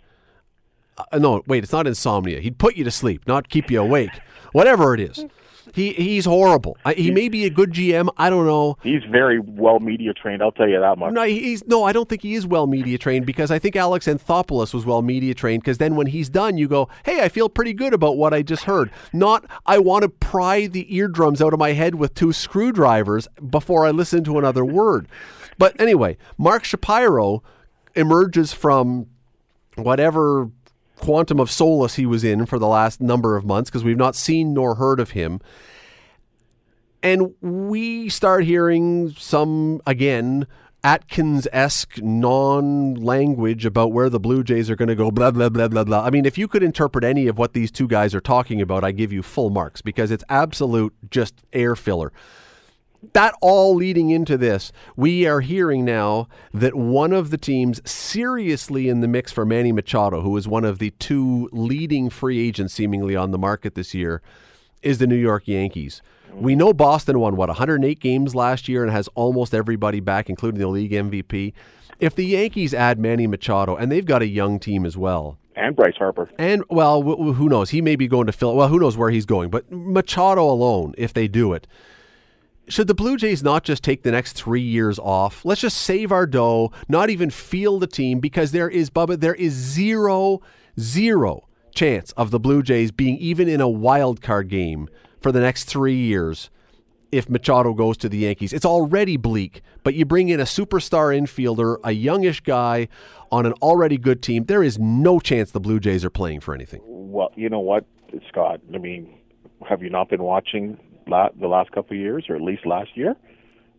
Uh, 0.97 1.17
no, 1.17 1.41
wait, 1.47 1.63
it's 1.63 1.71
not 1.73 1.87
insomnia. 1.87 2.39
He'd 2.39 2.57
put 2.57 2.75
you 2.75 2.83
to 2.83 2.91
sleep, 2.91 3.27
not 3.27 3.49
keep 3.49 3.71
you 3.71 3.81
awake. 3.81 4.11
Whatever 4.51 4.93
it 4.93 4.99
is. 4.99 5.25
He 5.73 5.93
he's 5.93 6.25
horrible. 6.25 6.77
I, 6.85 6.93
he 6.93 7.09
may 7.09 7.29
be 7.29 7.45
a 7.45 7.49
good 7.49 7.71
GM. 7.71 8.07
I 8.15 8.29
don't 8.29 8.45
know. 8.45 8.77
He's 8.83 9.03
very 9.09 9.39
well 9.39 9.79
media 9.79 10.13
trained. 10.13 10.43
I'll 10.43 10.51
tell 10.51 10.69
you 10.69 10.79
that 10.79 10.99
much. 10.99 11.13
No, 11.13 11.23
he's 11.23 11.65
no. 11.65 11.83
I 11.83 11.91
don't 11.91 12.07
think 12.07 12.21
he 12.21 12.35
is 12.35 12.45
well 12.45 12.67
media 12.67 12.99
trained 12.99 13.25
because 13.25 13.49
I 13.49 13.57
think 13.57 13.75
Alex 13.75 14.05
Anthopoulos 14.05 14.71
was 14.71 14.85
well 14.85 15.01
media 15.01 15.33
trained. 15.33 15.63
Because 15.63 15.79
then 15.79 15.95
when 15.95 16.05
he's 16.05 16.29
done, 16.29 16.57
you 16.57 16.67
go, 16.67 16.89
"Hey, 17.05 17.21
I 17.21 17.29
feel 17.29 17.49
pretty 17.49 17.73
good 17.73 17.91
about 17.91 18.17
what 18.17 18.35
I 18.35 18.43
just 18.43 18.65
heard." 18.65 18.91
Not, 19.11 19.45
I 19.65 19.79
want 19.79 20.03
to 20.03 20.09
pry 20.09 20.67
the 20.67 20.95
eardrums 20.95 21.41
out 21.41 21.53
of 21.53 21.59
my 21.59 21.73
head 21.73 21.95
with 21.95 22.13
two 22.13 22.33
screwdrivers 22.33 23.27
before 23.49 23.85
I 23.85 23.89
listen 23.89 24.23
to 24.25 24.37
another 24.37 24.63
word. 24.63 25.07
But 25.57 25.79
anyway, 25.81 26.17
Mark 26.37 26.65
Shapiro 26.65 27.41
emerges 27.95 28.53
from 28.53 29.07
whatever 29.75 30.51
quantum 31.03 31.37
of 31.37 31.51
solace 31.51 31.95
he 31.95 32.05
was 32.05 32.23
in 32.23 32.45
for 32.45 32.57
the 32.57 32.67
last 32.67 33.01
number 33.01 33.35
of 33.35 33.43
months 33.43 33.69
because 33.69 33.83
we've 33.83 33.97
not 33.97 34.15
seen 34.15 34.53
nor 34.53 34.75
heard 34.75 35.01
of 35.01 35.11
him. 35.11 35.41
And 37.01 37.33
we 37.41 38.07
start 38.07 38.45
hearing 38.45 39.11
some, 39.17 39.81
again, 39.85 40.47
Atkins 40.81 41.45
esque 41.51 42.01
non 42.01 42.93
language 42.93 43.65
about 43.65 43.91
where 43.91 44.09
the 44.09 44.19
Blue 44.19 44.45
Jays 44.45 44.69
are 44.69 44.77
going 44.77 44.87
to 44.87 44.95
go, 44.95 45.11
blah, 45.11 45.31
blah, 45.31 45.49
blah, 45.49 45.67
blah, 45.67 45.83
blah. 45.83 46.05
I 46.05 46.09
mean, 46.09 46.25
if 46.25 46.37
you 46.37 46.47
could 46.47 46.63
interpret 46.63 47.03
any 47.03 47.27
of 47.27 47.37
what 47.37 47.51
these 47.51 47.69
two 47.69 47.89
guys 47.89 48.15
are 48.15 48.21
talking 48.21 48.61
about, 48.61 48.85
I 48.85 48.93
give 48.93 49.11
you 49.11 49.21
full 49.21 49.49
marks 49.49 49.81
because 49.81 50.09
it's 50.09 50.23
absolute 50.29 50.93
just 51.09 51.35
air 51.51 51.75
filler 51.75 52.13
that 53.11 53.35
all 53.41 53.75
leading 53.75 54.09
into 54.09 54.37
this, 54.37 54.71
we 54.95 55.25
are 55.25 55.41
hearing 55.41 55.83
now 55.83 56.27
that 56.53 56.75
one 56.75 57.11
of 57.11 57.29
the 57.29 57.37
teams 57.37 57.81
seriously 57.89 58.87
in 58.87 59.01
the 59.01 59.07
mix 59.07 59.31
for 59.31 59.45
Manny 59.45 59.71
Machado, 59.71 60.21
who 60.21 60.35
is 60.37 60.47
one 60.47 60.63
of 60.63 60.79
the 60.79 60.91
two 60.91 61.49
leading 61.51 62.09
free 62.09 62.47
agents 62.47 62.73
seemingly 62.73 63.15
on 63.15 63.31
the 63.31 63.37
market 63.37 63.75
this 63.75 63.93
year, 63.93 64.21
is 64.81 64.97
the 64.97 65.07
New 65.07 65.15
York 65.15 65.47
Yankees. 65.47 66.01
We 66.33 66.55
know 66.55 66.73
Boston 66.73 67.19
won, 67.19 67.35
what, 67.35 67.49
108 67.49 67.99
games 67.99 68.33
last 68.33 68.67
year 68.67 68.83
and 68.83 68.91
has 68.91 69.07
almost 69.09 69.53
everybody 69.53 69.99
back, 69.99 70.29
including 70.29 70.59
the 70.59 70.67
league 70.67 70.91
MVP. 70.91 71.53
If 71.99 72.15
the 72.15 72.25
Yankees 72.25 72.73
add 72.73 72.97
Manny 72.97 73.27
Machado, 73.27 73.75
and 73.75 73.91
they've 73.91 74.05
got 74.05 74.21
a 74.21 74.27
young 74.27 74.59
team 74.59 74.85
as 74.85 74.97
well, 74.97 75.37
and 75.55 75.75
Bryce 75.75 75.95
Harper. 75.97 76.29
And 76.39 76.63
well, 76.69 77.03
who 77.03 77.47
knows? 77.47 77.69
He 77.69 77.81
may 77.81 77.95
be 77.95 78.07
going 78.07 78.25
to 78.25 78.33
Phil. 78.33 78.55
Well, 78.55 78.67
who 78.67 78.79
knows 78.79 78.97
where 78.97 79.11
he's 79.11 79.27
going? 79.27 79.51
But 79.51 79.71
Machado 79.71 80.49
alone, 80.49 80.95
if 80.97 81.13
they 81.13 81.27
do 81.27 81.53
it, 81.53 81.67
should 82.67 82.87
the 82.87 82.93
Blue 82.93 83.17
Jays 83.17 83.43
not 83.43 83.63
just 83.63 83.83
take 83.83 84.03
the 84.03 84.11
next 84.11 84.33
three 84.33 84.61
years 84.61 84.97
off? 84.99 85.43
Let's 85.43 85.61
just 85.61 85.77
save 85.77 86.11
our 86.11 86.25
dough, 86.25 86.71
not 86.87 87.09
even 87.09 87.29
feel 87.29 87.79
the 87.79 87.87
team, 87.87 88.19
because 88.19 88.51
there 88.51 88.69
is, 88.69 88.89
Bubba, 88.89 89.19
there 89.19 89.35
is 89.35 89.53
zero, 89.53 90.41
zero 90.79 91.47
chance 91.73 92.11
of 92.13 92.31
the 92.31 92.39
Blue 92.39 92.63
Jays 92.63 92.91
being 92.91 93.17
even 93.17 93.49
in 93.49 93.59
a 93.59 93.69
wild 93.69 94.21
card 94.21 94.47
game 94.47 94.87
for 95.19 95.31
the 95.31 95.39
next 95.39 95.65
three 95.65 95.95
years 95.95 96.49
if 97.11 97.29
Machado 97.29 97.73
goes 97.73 97.97
to 97.97 98.09
the 98.09 98.17
Yankees. 98.17 98.53
It's 98.53 98.65
already 98.65 99.17
bleak, 99.17 99.61
but 99.83 99.93
you 99.93 100.05
bring 100.05 100.29
in 100.29 100.39
a 100.39 100.45
superstar 100.45 101.15
infielder, 101.15 101.77
a 101.83 101.91
youngish 101.91 102.41
guy 102.41 102.87
on 103.31 103.45
an 103.45 103.53
already 103.53 103.97
good 103.97 104.21
team. 104.23 104.45
There 104.45 104.63
is 104.63 104.79
no 104.79 105.19
chance 105.19 105.51
the 105.51 105.59
Blue 105.59 105.79
Jays 105.79 106.03
are 106.03 106.09
playing 106.09 106.39
for 106.39 106.55
anything. 106.55 106.81
Well, 106.85 107.31
you 107.35 107.49
know 107.49 107.59
what, 107.59 107.85
Scott? 108.29 108.61
I 108.73 108.77
mean, 108.79 109.19
have 109.67 109.83
you 109.83 109.89
not 109.89 110.09
been 110.09 110.23
watching 110.23 110.79
la- 111.07 111.29
the 111.39 111.47
last 111.47 111.71
couple 111.71 111.95
of 111.95 112.01
years, 112.01 112.25
or 112.29 112.35
at 112.35 112.41
least 112.41 112.65
last 112.65 112.95
year. 112.95 113.15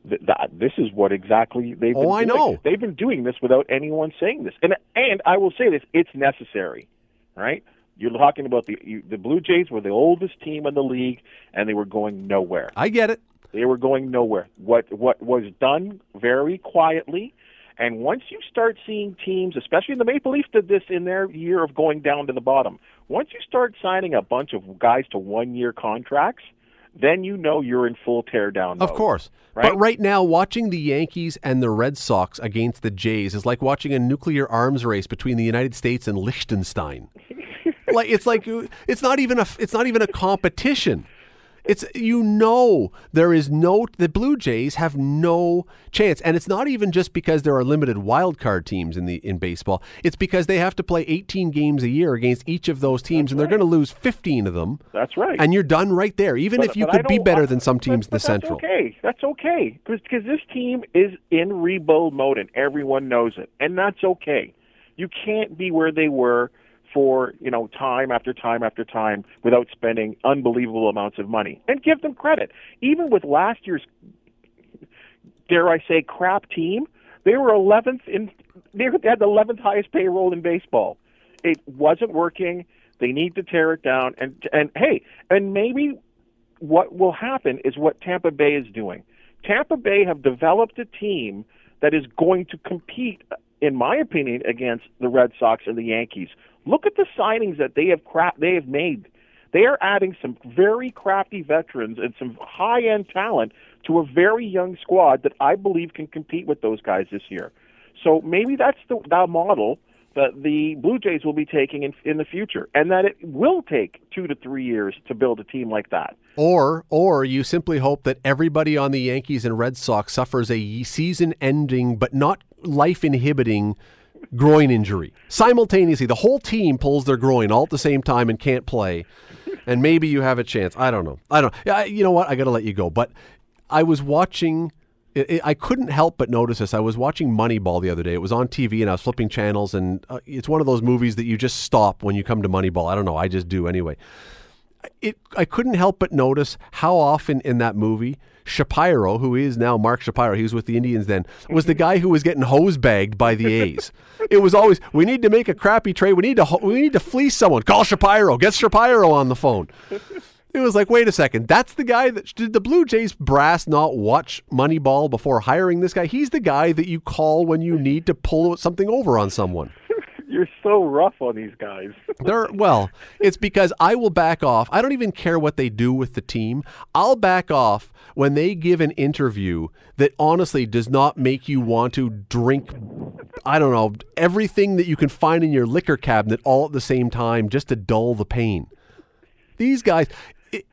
Th- 0.09 0.21
that 0.27 0.51
this 0.53 0.73
is 0.77 0.93
what 0.93 1.13
exactly 1.13 1.75
they've. 1.75 1.95
Been 1.95 2.05
oh, 2.05 2.11
I 2.11 2.25
doing. 2.25 2.37
know. 2.37 2.59
They've 2.63 2.81
been 2.81 2.95
doing 2.95 3.25
this 3.25 3.37
without 3.41 3.67
anyone 3.69 4.13
saying 4.21 4.45
this, 4.45 4.55
and 4.63 4.75
and 4.95 5.23
I 5.25 5.39
will 5.39 5.53
say 5.57 5.71
this: 5.71 5.83
it's 5.93 6.11
necessary, 6.15 6.89
right? 7.37 7.65
You're 7.97 8.11
talking 8.11 8.45
about 8.45 8.67
the 8.67 8.77
you, 8.83 9.03
the 9.09 9.17
Blue 9.17 9.41
Jays 9.41 9.71
were 9.71 9.81
the 9.81 9.91
oldest 9.91 10.41
team 10.41 10.67
in 10.67 10.75
the 10.75 10.83
league, 10.83 11.21
and 11.53 11.69
they 11.69 11.75
were 11.75 11.85
going 11.85 12.27
nowhere. 12.27 12.71
I 12.77 12.89
get 12.89 13.11
it. 13.11 13.21
They 13.53 13.65
were 13.65 13.77
going 13.79 14.11
nowhere. 14.11 14.49
What 14.57 14.93
what 14.93 15.23
was 15.23 15.45
done 15.61 16.01
very 16.15 16.59
quietly, 16.59 17.33
and 17.79 17.99
once 17.99 18.23
you 18.29 18.41
start 18.51 18.77
seeing 18.85 19.17
teams, 19.25 19.57
especially 19.57 19.95
the 19.95 20.05
Maple 20.05 20.33
Leafs 20.33 20.49
did 20.53 20.69
this 20.69 20.83
in 20.89 21.05
their 21.05 21.31
year 21.31 21.63
of 21.63 21.75
going 21.75 22.01
down 22.01 22.27
to 22.27 22.33
the 22.33 22.41
bottom. 22.41 22.79
Once 23.09 23.29
you 23.33 23.41
start 23.47 23.75
signing 23.81 24.15
a 24.15 24.23
bunch 24.23 24.53
of 24.55 24.79
guys 24.79 25.05
to 25.13 25.19
one 25.19 25.55
year 25.55 25.73
contracts, 25.73 26.45
then 27.01 27.25
you 27.25 27.37
know 27.37 27.61
you're 27.61 27.87
in 27.87 27.97
full 28.05 28.23
tear 28.23 28.51
down. 28.51 28.81
Of 28.81 28.95
course. 28.95 29.31
Right? 29.55 29.71
But 29.71 29.77
right 29.77 30.01
now, 30.01 30.23
watching 30.23 30.71
the 30.71 30.79
Yankees 30.79 31.39
and 31.43 31.63
the 31.63 31.71
Red 31.71 31.97
Sox 31.97 32.39
against 32.41 32.83
the 32.83 32.91
Jays 32.91 33.35
is 33.35 33.47
like 33.47 33.63
watching 33.63 33.93
a 33.93 33.99
nuclear 33.99 34.51
arms 34.51 34.85
race 34.85 35.07
between 35.07 35.37
the 35.37 35.45
United 35.45 35.75
States 35.75 36.09
and 36.09 36.19
Liechtenstein. 36.19 37.09
like 37.93 38.09
it's 38.09 38.27
like 38.27 38.47
it's 38.89 39.03
not 39.03 39.19
even 39.21 39.39
a 39.39 39.47
it's 39.59 39.73
not 39.73 39.87
even 39.87 40.03
a 40.03 40.07
competition. 40.07 41.07
It's 41.65 41.85
you 41.95 42.23
know 42.23 42.93
there 43.13 43.33
is 43.33 43.51
no 43.51 43.87
the 43.97 44.09
Blue 44.09 44.37
Jays 44.37 44.75
have 44.75 44.97
no 44.97 45.67
chance, 45.91 46.21
and 46.21 46.37
it's 46.37 46.49
not 46.49 46.69
even 46.69 46.93
just 46.93 47.13
because 47.13 47.43
there 47.43 47.57
are 47.57 47.65
limited 47.65 47.99
wild 47.99 48.39
card 48.39 48.67
teams 48.67 48.97
in 48.97 49.07
the 49.07 49.17
in 49.17 49.39
baseball. 49.39 49.83
It's 50.03 50.17
because 50.17 50.47
they 50.47 50.59
have 50.59 50.77
to 50.77 50.83
play 50.83 51.03
18 51.03 51.51
games 51.51 51.83
a 51.83 51.89
year 51.89 52.15
against 52.15 52.47
each 52.47 52.69
of 52.69 52.81
those 52.81 53.01
teams, 53.01 53.31
and 53.31 53.41
they're 53.41 53.47
going 53.47 53.61
to 53.61 53.65
lose 53.65 53.91
15 53.91 54.47
of 54.47 54.55
them. 54.55 54.79
That's 54.93 55.17
right. 55.17 55.41
And 55.41 55.55
you're 55.55 55.63
done 55.63 55.93
right 55.93 56.17
there. 56.17 56.37
Even 56.37 56.61
But- 56.61 56.71
if 56.71 56.77
you 56.77 56.87
could 56.87 57.07
be 57.07 57.19
better 57.19 57.47
than 57.47 57.61
some 57.61 57.81
teams 57.81 58.07
but, 58.07 58.13
in 58.13 58.17
the 58.17 58.21
Central. 58.21 58.59
That's 58.61 58.65
okay. 58.65 58.97
That's 59.03 59.25
okay 59.25 59.79
because 59.87 60.25
this 60.25 60.41
team 60.53 60.85
is 60.93 61.13
in 61.31 61.63
rebuild 61.63 62.13
mode 62.13 62.39
and 62.39 62.51
everyone 62.55 63.09
knows 63.09 63.33
it, 63.39 63.49
and 63.59 63.79
that's 63.79 64.05
okay. 64.05 64.53
You 64.97 65.09
can't 65.25 65.57
be 65.57 65.71
where 65.71 65.91
they 65.91 66.09
were 66.09 66.51
for 66.95 67.35
you 67.41 67.51
know 67.51 67.67
time 67.77 68.11
after 68.11 68.33
time 68.33 68.63
after 68.63 68.85
time 68.85 69.25
without 69.43 69.67
spending 69.73 70.17
unbelievable 70.25 70.89
amounts 70.89 71.19
of 71.19 71.29
money. 71.29 71.61
And 71.69 71.83
give 71.83 72.01
them 72.01 72.15
credit. 72.15 72.53
Even 72.81 73.11
with 73.11 73.25
last 73.25 73.67
year's, 73.67 73.83
dare 75.49 75.69
I 75.69 75.79
say, 75.87 76.03
crap 76.07 76.49
team, 76.49 76.87
they 77.25 77.37
were 77.37 77.51
11th 77.51 78.07
in. 78.07 78.31
They 78.73 78.85
had 78.85 79.19
the 79.19 79.27
11th 79.27 79.61
highest 79.61 79.93
payroll 79.93 80.33
in 80.33 80.41
baseball. 80.41 80.97
It 81.43 81.61
wasn't 81.67 82.13
working. 82.13 82.65
They 83.01 83.13
need 83.13 83.35
to 83.35 83.43
tear 83.43 83.73
it 83.73 83.83
down. 83.83 84.15
And 84.19 84.43
and 84.53 84.71
hey, 84.77 85.03
and 85.29 85.53
maybe 85.53 85.99
what 86.61 86.97
will 86.97 87.13
happen 87.13 87.59
is 87.65 87.77
what 87.77 88.01
Tampa 88.01 88.31
Bay 88.31 88.55
is 88.55 88.67
doing. 88.73 89.03
Tampa 89.45 89.77
Bay 89.77 90.05
have 90.05 90.23
developed 90.23 90.79
a 90.79 90.85
team 90.85 91.45
that 91.81 91.93
is 91.93 92.05
going 92.17 92.47
to 92.47 92.59
compete, 92.59 93.23
in 93.61 93.75
my 93.75 93.97
opinion, 93.97 94.43
against 94.49 94.85
the 95.01 95.09
Red 95.09 95.33
Sox 95.39 95.65
and 95.67 95.77
the 95.77 95.85
Yankees. 95.85 96.29
Look 96.67 96.87
at 96.87 96.97
the 96.97 97.07
signings 97.19 97.59
that 97.59 97.75
they 97.75 97.87
have 97.89 98.05
cra- 98.05 98.33
they 98.39 98.55
have 98.55 98.69
made. 98.69 99.07
They 99.53 99.67
are 99.67 99.79
adding 99.81 100.17
some 100.21 100.37
very 100.45 100.91
crafty 100.91 101.43
veterans 101.43 101.99
and 101.99 102.13
some 102.19 102.37
high 102.41 102.83
end 102.83 103.09
talent 103.11 103.53
to 103.87 103.99
a 103.99 104.05
very 104.05 104.47
young 104.47 104.77
squad 104.81 105.23
that 105.23 105.33
I 105.41 105.55
believe 105.55 105.95
can 105.95 106.07
compete 106.07 106.47
with 106.47 106.61
those 106.61 106.81
guys 106.81 107.07
this 107.13 107.23
year. 107.29 107.53
So 108.03 108.21
maybe 108.23 108.57
that's 108.57 108.79
the, 108.89 108.99
the 109.09 109.27
model 109.29 109.79
that 110.17 110.43
the 110.43 110.77
Blue 110.77 110.99
Jays 110.99 111.25
will 111.25 111.33
be 111.33 111.45
taking 111.45 111.83
in, 111.83 111.93
in 112.05 112.19
the 112.19 112.25
future, 112.25 112.69
and 112.75 112.91
that 112.91 113.05
it 113.05 113.17
will 113.23 113.63
take 113.63 114.01
two 114.13 114.27
to 114.27 114.35
three 114.35 114.65
years 114.65 114.95
to 115.09 115.15
build 115.15 115.41
a 115.41 115.45
team 115.45 115.71
like 115.71 115.91
that. 115.91 116.17
Or, 116.37 116.85
or 116.89 117.25
you 117.25 117.43
simply 117.43 117.79
hope 117.79 118.05
that 118.05 118.19
everybody 118.25 118.77
on 118.77 118.93
the 118.93 119.01
Yankees 119.01 119.45
and 119.45 119.59
Red 119.59 119.77
Sox 119.77 120.13
suffers 120.13 120.51
a 120.51 120.83
season-ending 120.85 121.97
but 121.97 122.15
not 122.15 122.43
life-inhibiting 122.63 123.77
groin 124.37 124.71
injury 124.71 125.13
simultaneously. 125.29 126.07
The 126.07 126.17
whole 126.17 126.39
team 126.39 126.79
pulls 126.79 127.05
their 127.05 127.17
groin 127.17 127.51
all 127.51 127.65
at 127.65 127.71
the 127.71 127.79
same 127.79 128.03
time 128.03 128.29
and 128.29 128.39
can't 128.39 128.67
play, 128.67 129.05
and 129.67 129.83
maybe 129.83 130.09
you 130.09 130.23
have 130.23 130.39
a 130.39 130.45
chance. 130.45 130.75
I 130.77 130.91
don't 130.91 131.05
know. 131.05 131.19
I 131.31 131.41
don't. 131.41 131.55
Yeah, 131.65 131.85
you 131.85 132.03
know 132.03 132.11
what? 132.11 132.29
I 132.29 132.35
got 132.35 132.45
to 132.45 132.51
let 132.51 132.65
you 132.65 132.73
go. 132.73 132.91
But 132.91 133.11
I 133.71 133.83
was 133.83 134.03
watching. 134.03 134.73
It, 135.15 135.31
it, 135.31 135.41
I 135.45 135.55
couldn't 135.55 135.89
help 135.89 136.19
but 136.19 136.29
notice 136.29 136.59
this. 136.59 136.75
I 136.75 136.81
was 136.81 136.97
watching 136.99 137.31
Moneyball 137.31 137.81
the 137.81 137.89
other 137.89 138.03
day. 138.03 138.15
It 138.15 138.21
was 138.21 138.33
on 138.33 138.49
TV, 138.49 138.81
and 138.81 138.91
I 138.91 138.95
was 138.95 139.03
flipping 139.03 139.29
channels, 139.29 139.73
and 139.73 140.05
uh, 140.09 140.19
it's 140.27 140.49
one 140.49 140.61
of 140.61 140.67
those 140.67 140.83
movies 140.83 141.15
that 141.17 141.25
you 141.25 141.39
just 141.39 141.61
stop 141.61 142.03
when 142.03 142.17
you 142.17 142.25
come 142.25 142.43
to 142.43 142.49
Moneyball. 142.49 142.91
I 142.91 142.97
don't 142.97 143.05
know. 143.05 143.17
I 143.17 143.29
just 143.29 143.49
do 143.49 143.69
anyway 143.69 143.97
it 145.01 145.19
I 145.37 145.45
couldn't 145.45 145.75
help 145.75 145.99
but 145.99 146.13
notice 146.13 146.57
how 146.73 146.97
often 146.97 147.41
in 147.41 147.59
that 147.59 147.77
movie 147.77 148.17
Shapiro, 148.45 149.19
who 149.19 149.35
is 149.35 149.57
now 149.57 149.79
Mark 149.79 150.03
Shapiro, 150.03 150.35
he 150.35 150.43
was 150.43 150.55
with 150.55 150.67
the 150.67 150.77
Indians 150.77 151.07
then, 151.07 151.25
was 151.49 151.65
the 151.65 151.75
guy 151.87 151.99
who 151.99 152.11
was 152.11 152.23
getting 152.23 152.43
hose 152.43 152.77
bagged 152.77 153.17
by 153.17 153.35
the 153.35 153.47
A's. 153.47 153.91
it 154.31 154.39
was 154.39 154.55
always 154.55 154.81
we 154.93 155.05
need 155.05 155.23
to 155.23 155.31
make 155.31 155.49
a 155.49 155.55
crappy 155.55 155.93
trade. 155.93 156.13
We 156.13 156.23
need 156.23 156.37
to 156.37 156.59
we 156.63 156.81
need 156.81 156.93
to 156.93 157.01
fleece 157.01 157.37
someone. 157.37 157.63
Call 157.63 157.85
Shapiro. 157.85 158.37
Get 158.37 158.55
Shapiro 158.55 159.11
on 159.13 159.29
the 159.29 159.37
phone. 159.37 159.69
It 160.55 160.61
was 160.61 160.77
like, 160.77 160.89
wait 160.89 161.09
a 161.09 161.13
second, 161.13 161.49
that's 161.49 161.75
the 161.75 161.83
guy 161.83 162.11
that 162.11 162.33
did 162.37 162.53
the 162.53 162.61
Blue 162.61 162.85
Jays 162.85 163.13
brass 163.13 163.67
not 163.67 163.97
watch 163.97 164.41
Moneyball 164.53 165.11
before 165.11 165.41
hiring 165.41 165.81
this 165.81 165.93
guy? 165.93 166.07
He's 166.07 166.31
the 166.31 166.39
guy 166.39 166.71
that 166.71 166.87
you 166.87 167.01
call 167.01 167.45
when 167.45 167.61
you 167.61 167.77
need 167.77 168.07
to 168.07 168.15
pull 168.15 168.57
something 168.57 168.89
over 168.89 169.19
on 169.19 169.31
someone. 169.31 169.73
You're 170.35 170.49
so 170.65 170.83
rough 170.83 171.15
on 171.21 171.37
these 171.37 171.55
guys. 171.59 171.91
They're 172.19 172.49
well, 172.53 172.91
it's 173.21 173.37
because 173.37 173.73
I 173.79 173.95
will 173.95 174.11
back 174.11 174.43
off. 174.43 174.69
I 174.73 174.83
don't 174.83 174.91
even 174.91 175.13
care 175.13 175.39
what 175.39 175.57
they 175.57 175.69
do 175.69 175.93
with 175.93 176.15
the 176.15 176.21
team. 176.21 176.65
I'll 176.93 177.15
back 177.15 177.53
off 177.53 177.93
when 178.17 178.35
they 178.35 178.57
give 178.57 178.81
an 178.81 178.91
interview 178.93 179.69
that 179.97 180.13
honestly 180.19 180.67
does 180.67 180.89
not 180.89 181.17
make 181.17 181.49
you 181.49 181.61
want 181.61 181.95
to 181.95 182.11
drink 182.11 182.73
I 183.47 183.61
don't 183.61 183.71
know, 183.71 183.95
everything 184.17 184.75
that 184.75 184.89
you 184.89 184.97
can 184.97 185.09
find 185.09 185.45
in 185.45 185.53
your 185.53 185.67
liquor 185.67 185.97
cabinet 185.97 186.41
all 186.43 186.67
at 186.67 186.73
the 186.73 186.81
same 186.81 187.11
time 187.11 187.49
just 187.49 187.69
to 187.69 187.77
dull 187.77 188.17
the 188.17 188.25
pain. 188.25 188.67
These 189.57 189.83
guys 189.83 190.09
it, 190.51 190.67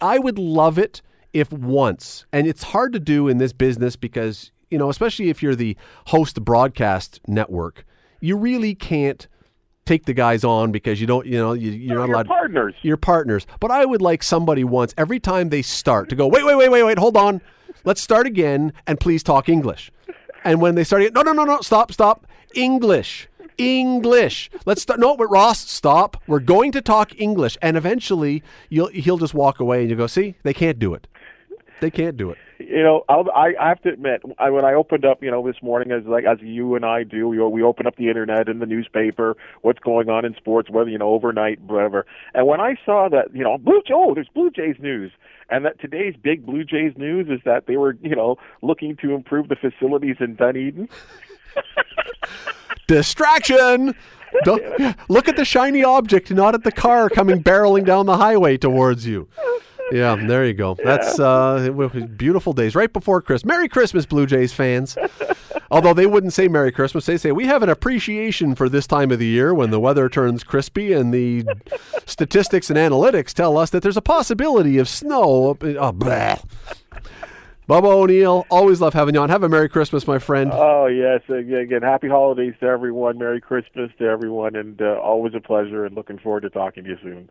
I 0.00 0.18
would 0.18 0.38
love 0.38 0.78
it 0.78 1.02
if 1.34 1.52
once, 1.52 2.24
and 2.32 2.46
it's 2.46 2.62
hard 2.62 2.94
to 2.94 3.00
do 3.00 3.28
in 3.28 3.36
this 3.36 3.52
business 3.52 3.96
because, 3.96 4.50
you 4.70 4.78
know, 4.78 4.88
especially 4.88 5.28
if 5.28 5.42
you're 5.42 5.54
the 5.54 5.76
host 6.06 6.42
broadcast 6.42 7.20
network, 7.28 7.84
you 8.24 8.38
really 8.38 8.74
can't 8.74 9.28
take 9.84 10.06
the 10.06 10.14
guys 10.14 10.44
on 10.44 10.72
because 10.72 10.98
you 10.98 11.06
don't, 11.06 11.26
you 11.26 11.36
know, 11.36 11.52
you, 11.52 11.70
you're 11.70 11.98
not 11.98 12.08
allowed 12.08 12.26
partners. 12.26 12.74
your 12.80 12.96
partners. 12.96 13.46
But 13.60 13.70
I 13.70 13.84
would 13.84 14.00
like 14.00 14.22
somebody 14.22 14.64
once 14.64 14.94
every 14.96 15.20
time 15.20 15.50
they 15.50 15.60
start 15.60 16.08
to 16.08 16.16
go, 16.16 16.26
wait, 16.26 16.42
wait, 16.42 16.56
wait, 16.56 16.70
wait, 16.70 16.82
wait, 16.84 16.98
hold 16.98 17.18
on. 17.18 17.42
Let's 17.84 18.00
start 18.00 18.26
again 18.26 18.72
and 18.86 18.98
please 18.98 19.22
talk 19.22 19.50
English. 19.50 19.92
And 20.42 20.62
when 20.62 20.74
they 20.74 20.84
start, 20.84 21.02
again, 21.02 21.12
no, 21.12 21.20
no, 21.20 21.32
no, 21.32 21.44
no, 21.44 21.60
stop, 21.60 21.92
stop. 21.92 22.26
English. 22.54 23.28
English. 23.58 24.50
Let's 24.64 24.80
start. 24.80 25.00
No, 25.00 25.18
but 25.18 25.26
Ross, 25.26 25.60
stop. 25.70 26.16
We're 26.26 26.40
going 26.40 26.72
to 26.72 26.80
talk 26.80 27.12
English. 27.20 27.58
And 27.60 27.76
eventually 27.76 28.42
you'll, 28.70 28.88
he'll 28.88 29.18
just 29.18 29.34
walk 29.34 29.60
away 29.60 29.82
and 29.82 29.90
you 29.90 29.96
go, 29.96 30.06
see, 30.06 30.34
they 30.44 30.54
can't 30.54 30.78
do 30.78 30.94
it. 30.94 31.06
They 31.84 31.90
can't 31.90 32.16
do 32.16 32.30
it. 32.30 32.38
you 32.58 32.82
know, 32.82 33.04
I'll, 33.10 33.30
I 33.36 33.52
I 33.60 33.68
have 33.68 33.82
to 33.82 33.90
admit, 33.90 34.22
I, 34.38 34.48
when 34.48 34.64
I 34.64 34.72
opened 34.72 35.04
up, 35.04 35.22
you 35.22 35.30
know, 35.30 35.46
this 35.46 35.62
morning, 35.62 35.92
as 35.92 36.02
like 36.06 36.24
as 36.24 36.38
you 36.40 36.76
and 36.76 36.82
I 36.82 37.02
do, 37.02 37.28
we 37.28 37.38
we 37.38 37.62
open 37.62 37.86
up 37.86 37.96
the 37.96 38.08
internet 38.08 38.48
and 38.48 38.62
the 38.62 38.64
newspaper, 38.64 39.36
what's 39.60 39.80
going 39.80 40.08
on 40.08 40.24
in 40.24 40.34
sports, 40.34 40.70
whether 40.70 40.88
you 40.88 40.96
know 40.96 41.10
overnight, 41.10 41.60
whatever. 41.60 42.06
And 42.32 42.46
when 42.46 42.58
I 42.58 42.76
saw 42.86 43.10
that, 43.10 43.36
you 43.36 43.44
know, 43.44 43.58
Blue 43.58 43.82
oh, 43.92 44.14
there's 44.14 44.30
Blue 44.34 44.50
Jays 44.50 44.76
news, 44.78 45.12
and 45.50 45.66
that 45.66 45.78
today's 45.78 46.14
big 46.16 46.46
Blue 46.46 46.64
Jays 46.64 46.94
news 46.96 47.26
is 47.28 47.40
that 47.44 47.66
they 47.66 47.76
were, 47.76 47.98
you 48.00 48.16
know, 48.16 48.36
looking 48.62 48.96
to 49.02 49.12
improve 49.14 49.48
the 49.48 49.56
facilities 49.56 50.16
in 50.20 50.36
Dunedin. 50.36 50.88
Distraction. 52.86 53.94
Don't, 54.42 54.96
look 55.10 55.28
at 55.28 55.36
the 55.36 55.44
shiny 55.44 55.84
object, 55.84 56.30
not 56.30 56.54
at 56.54 56.64
the 56.64 56.72
car 56.72 57.10
coming 57.10 57.42
barreling 57.42 57.84
down 57.84 58.06
the 58.06 58.16
highway 58.16 58.56
towards 58.56 59.06
you. 59.06 59.28
Yeah, 59.92 60.16
there 60.16 60.44
you 60.46 60.54
go. 60.54 60.76
That's 60.82 61.18
uh, 61.20 61.70
beautiful 62.16 62.52
days 62.52 62.74
right 62.74 62.92
before 62.92 63.20
Christmas. 63.22 63.48
Merry 63.48 63.68
Christmas, 63.68 64.06
Blue 64.06 64.26
Jays 64.26 64.52
fans. 64.52 64.96
Although 65.70 65.94
they 65.94 66.06
wouldn't 66.06 66.32
say 66.32 66.48
Merry 66.48 66.72
Christmas, 66.72 67.06
they 67.06 67.16
say 67.16 67.32
we 67.32 67.46
have 67.46 67.62
an 67.62 67.68
appreciation 67.68 68.54
for 68.54 68.68
this 68.68 68.86
time 68.86 69.10
of 69.10 69.18
the 69.18 69.26
year 69.26 69.52
when 69.54 69.70
the 69.70 69.80
weather 69.80 70.08
turns 70.08 70.44
crispy 70.44 70.92
and 70.92 71.12
the 71.12 71.44
statistics 72.06 72.70
and 72.70 72.78
analytics 72.78 73.32
tell 73.32 73.56
us 73.56 73.70
that 73.70 73.82
there's 73.82 73.96
a 73.96 74.02
possibility 74.02 74.78
of 74.78 74.88
snow. 74.88 75.56
Oh, 75.60 75.92
blah. 75.92 76.36
Bubba 77.68 77.86
O'Neil, 77.86 78.44
always 78.50 78.82
love 78.82 78.92
having 78.92 79.14
you 79.14 79.20
on. 79.22 79.30
Have 79.30 79.42
a 79.42 79.48
Merry 79.48 79.70
Christmas, 79.70 80.06
my 80.06 80.18
friend. 80.18 80.50
Oh 80.52 80.86
yes, 80.86 81.22
again, 81.30 81.60
again, 81.60 81.82
happy 81.82 82.08
holidays 82.08 82.52
to 82.60 82.66
everyone, 82.66 83.16
Merry 83.16 83.40
Christmas 83.40 83.90
to 83.98 84.04
everyone, 84.04 84.54
and 84.54 84.82
uh, 84.82 85.00
always 85.02 85.32
a 85.34 85.40
pleasure, 85.40 85.86
and 85.86 85.96
looking 85.96 86.18
forward 86.18 86.42
to 86.42 86.50
talking 86.50 86.84
to 86.84 86.90
you 86.90 86.98
soon. 87.02 87.30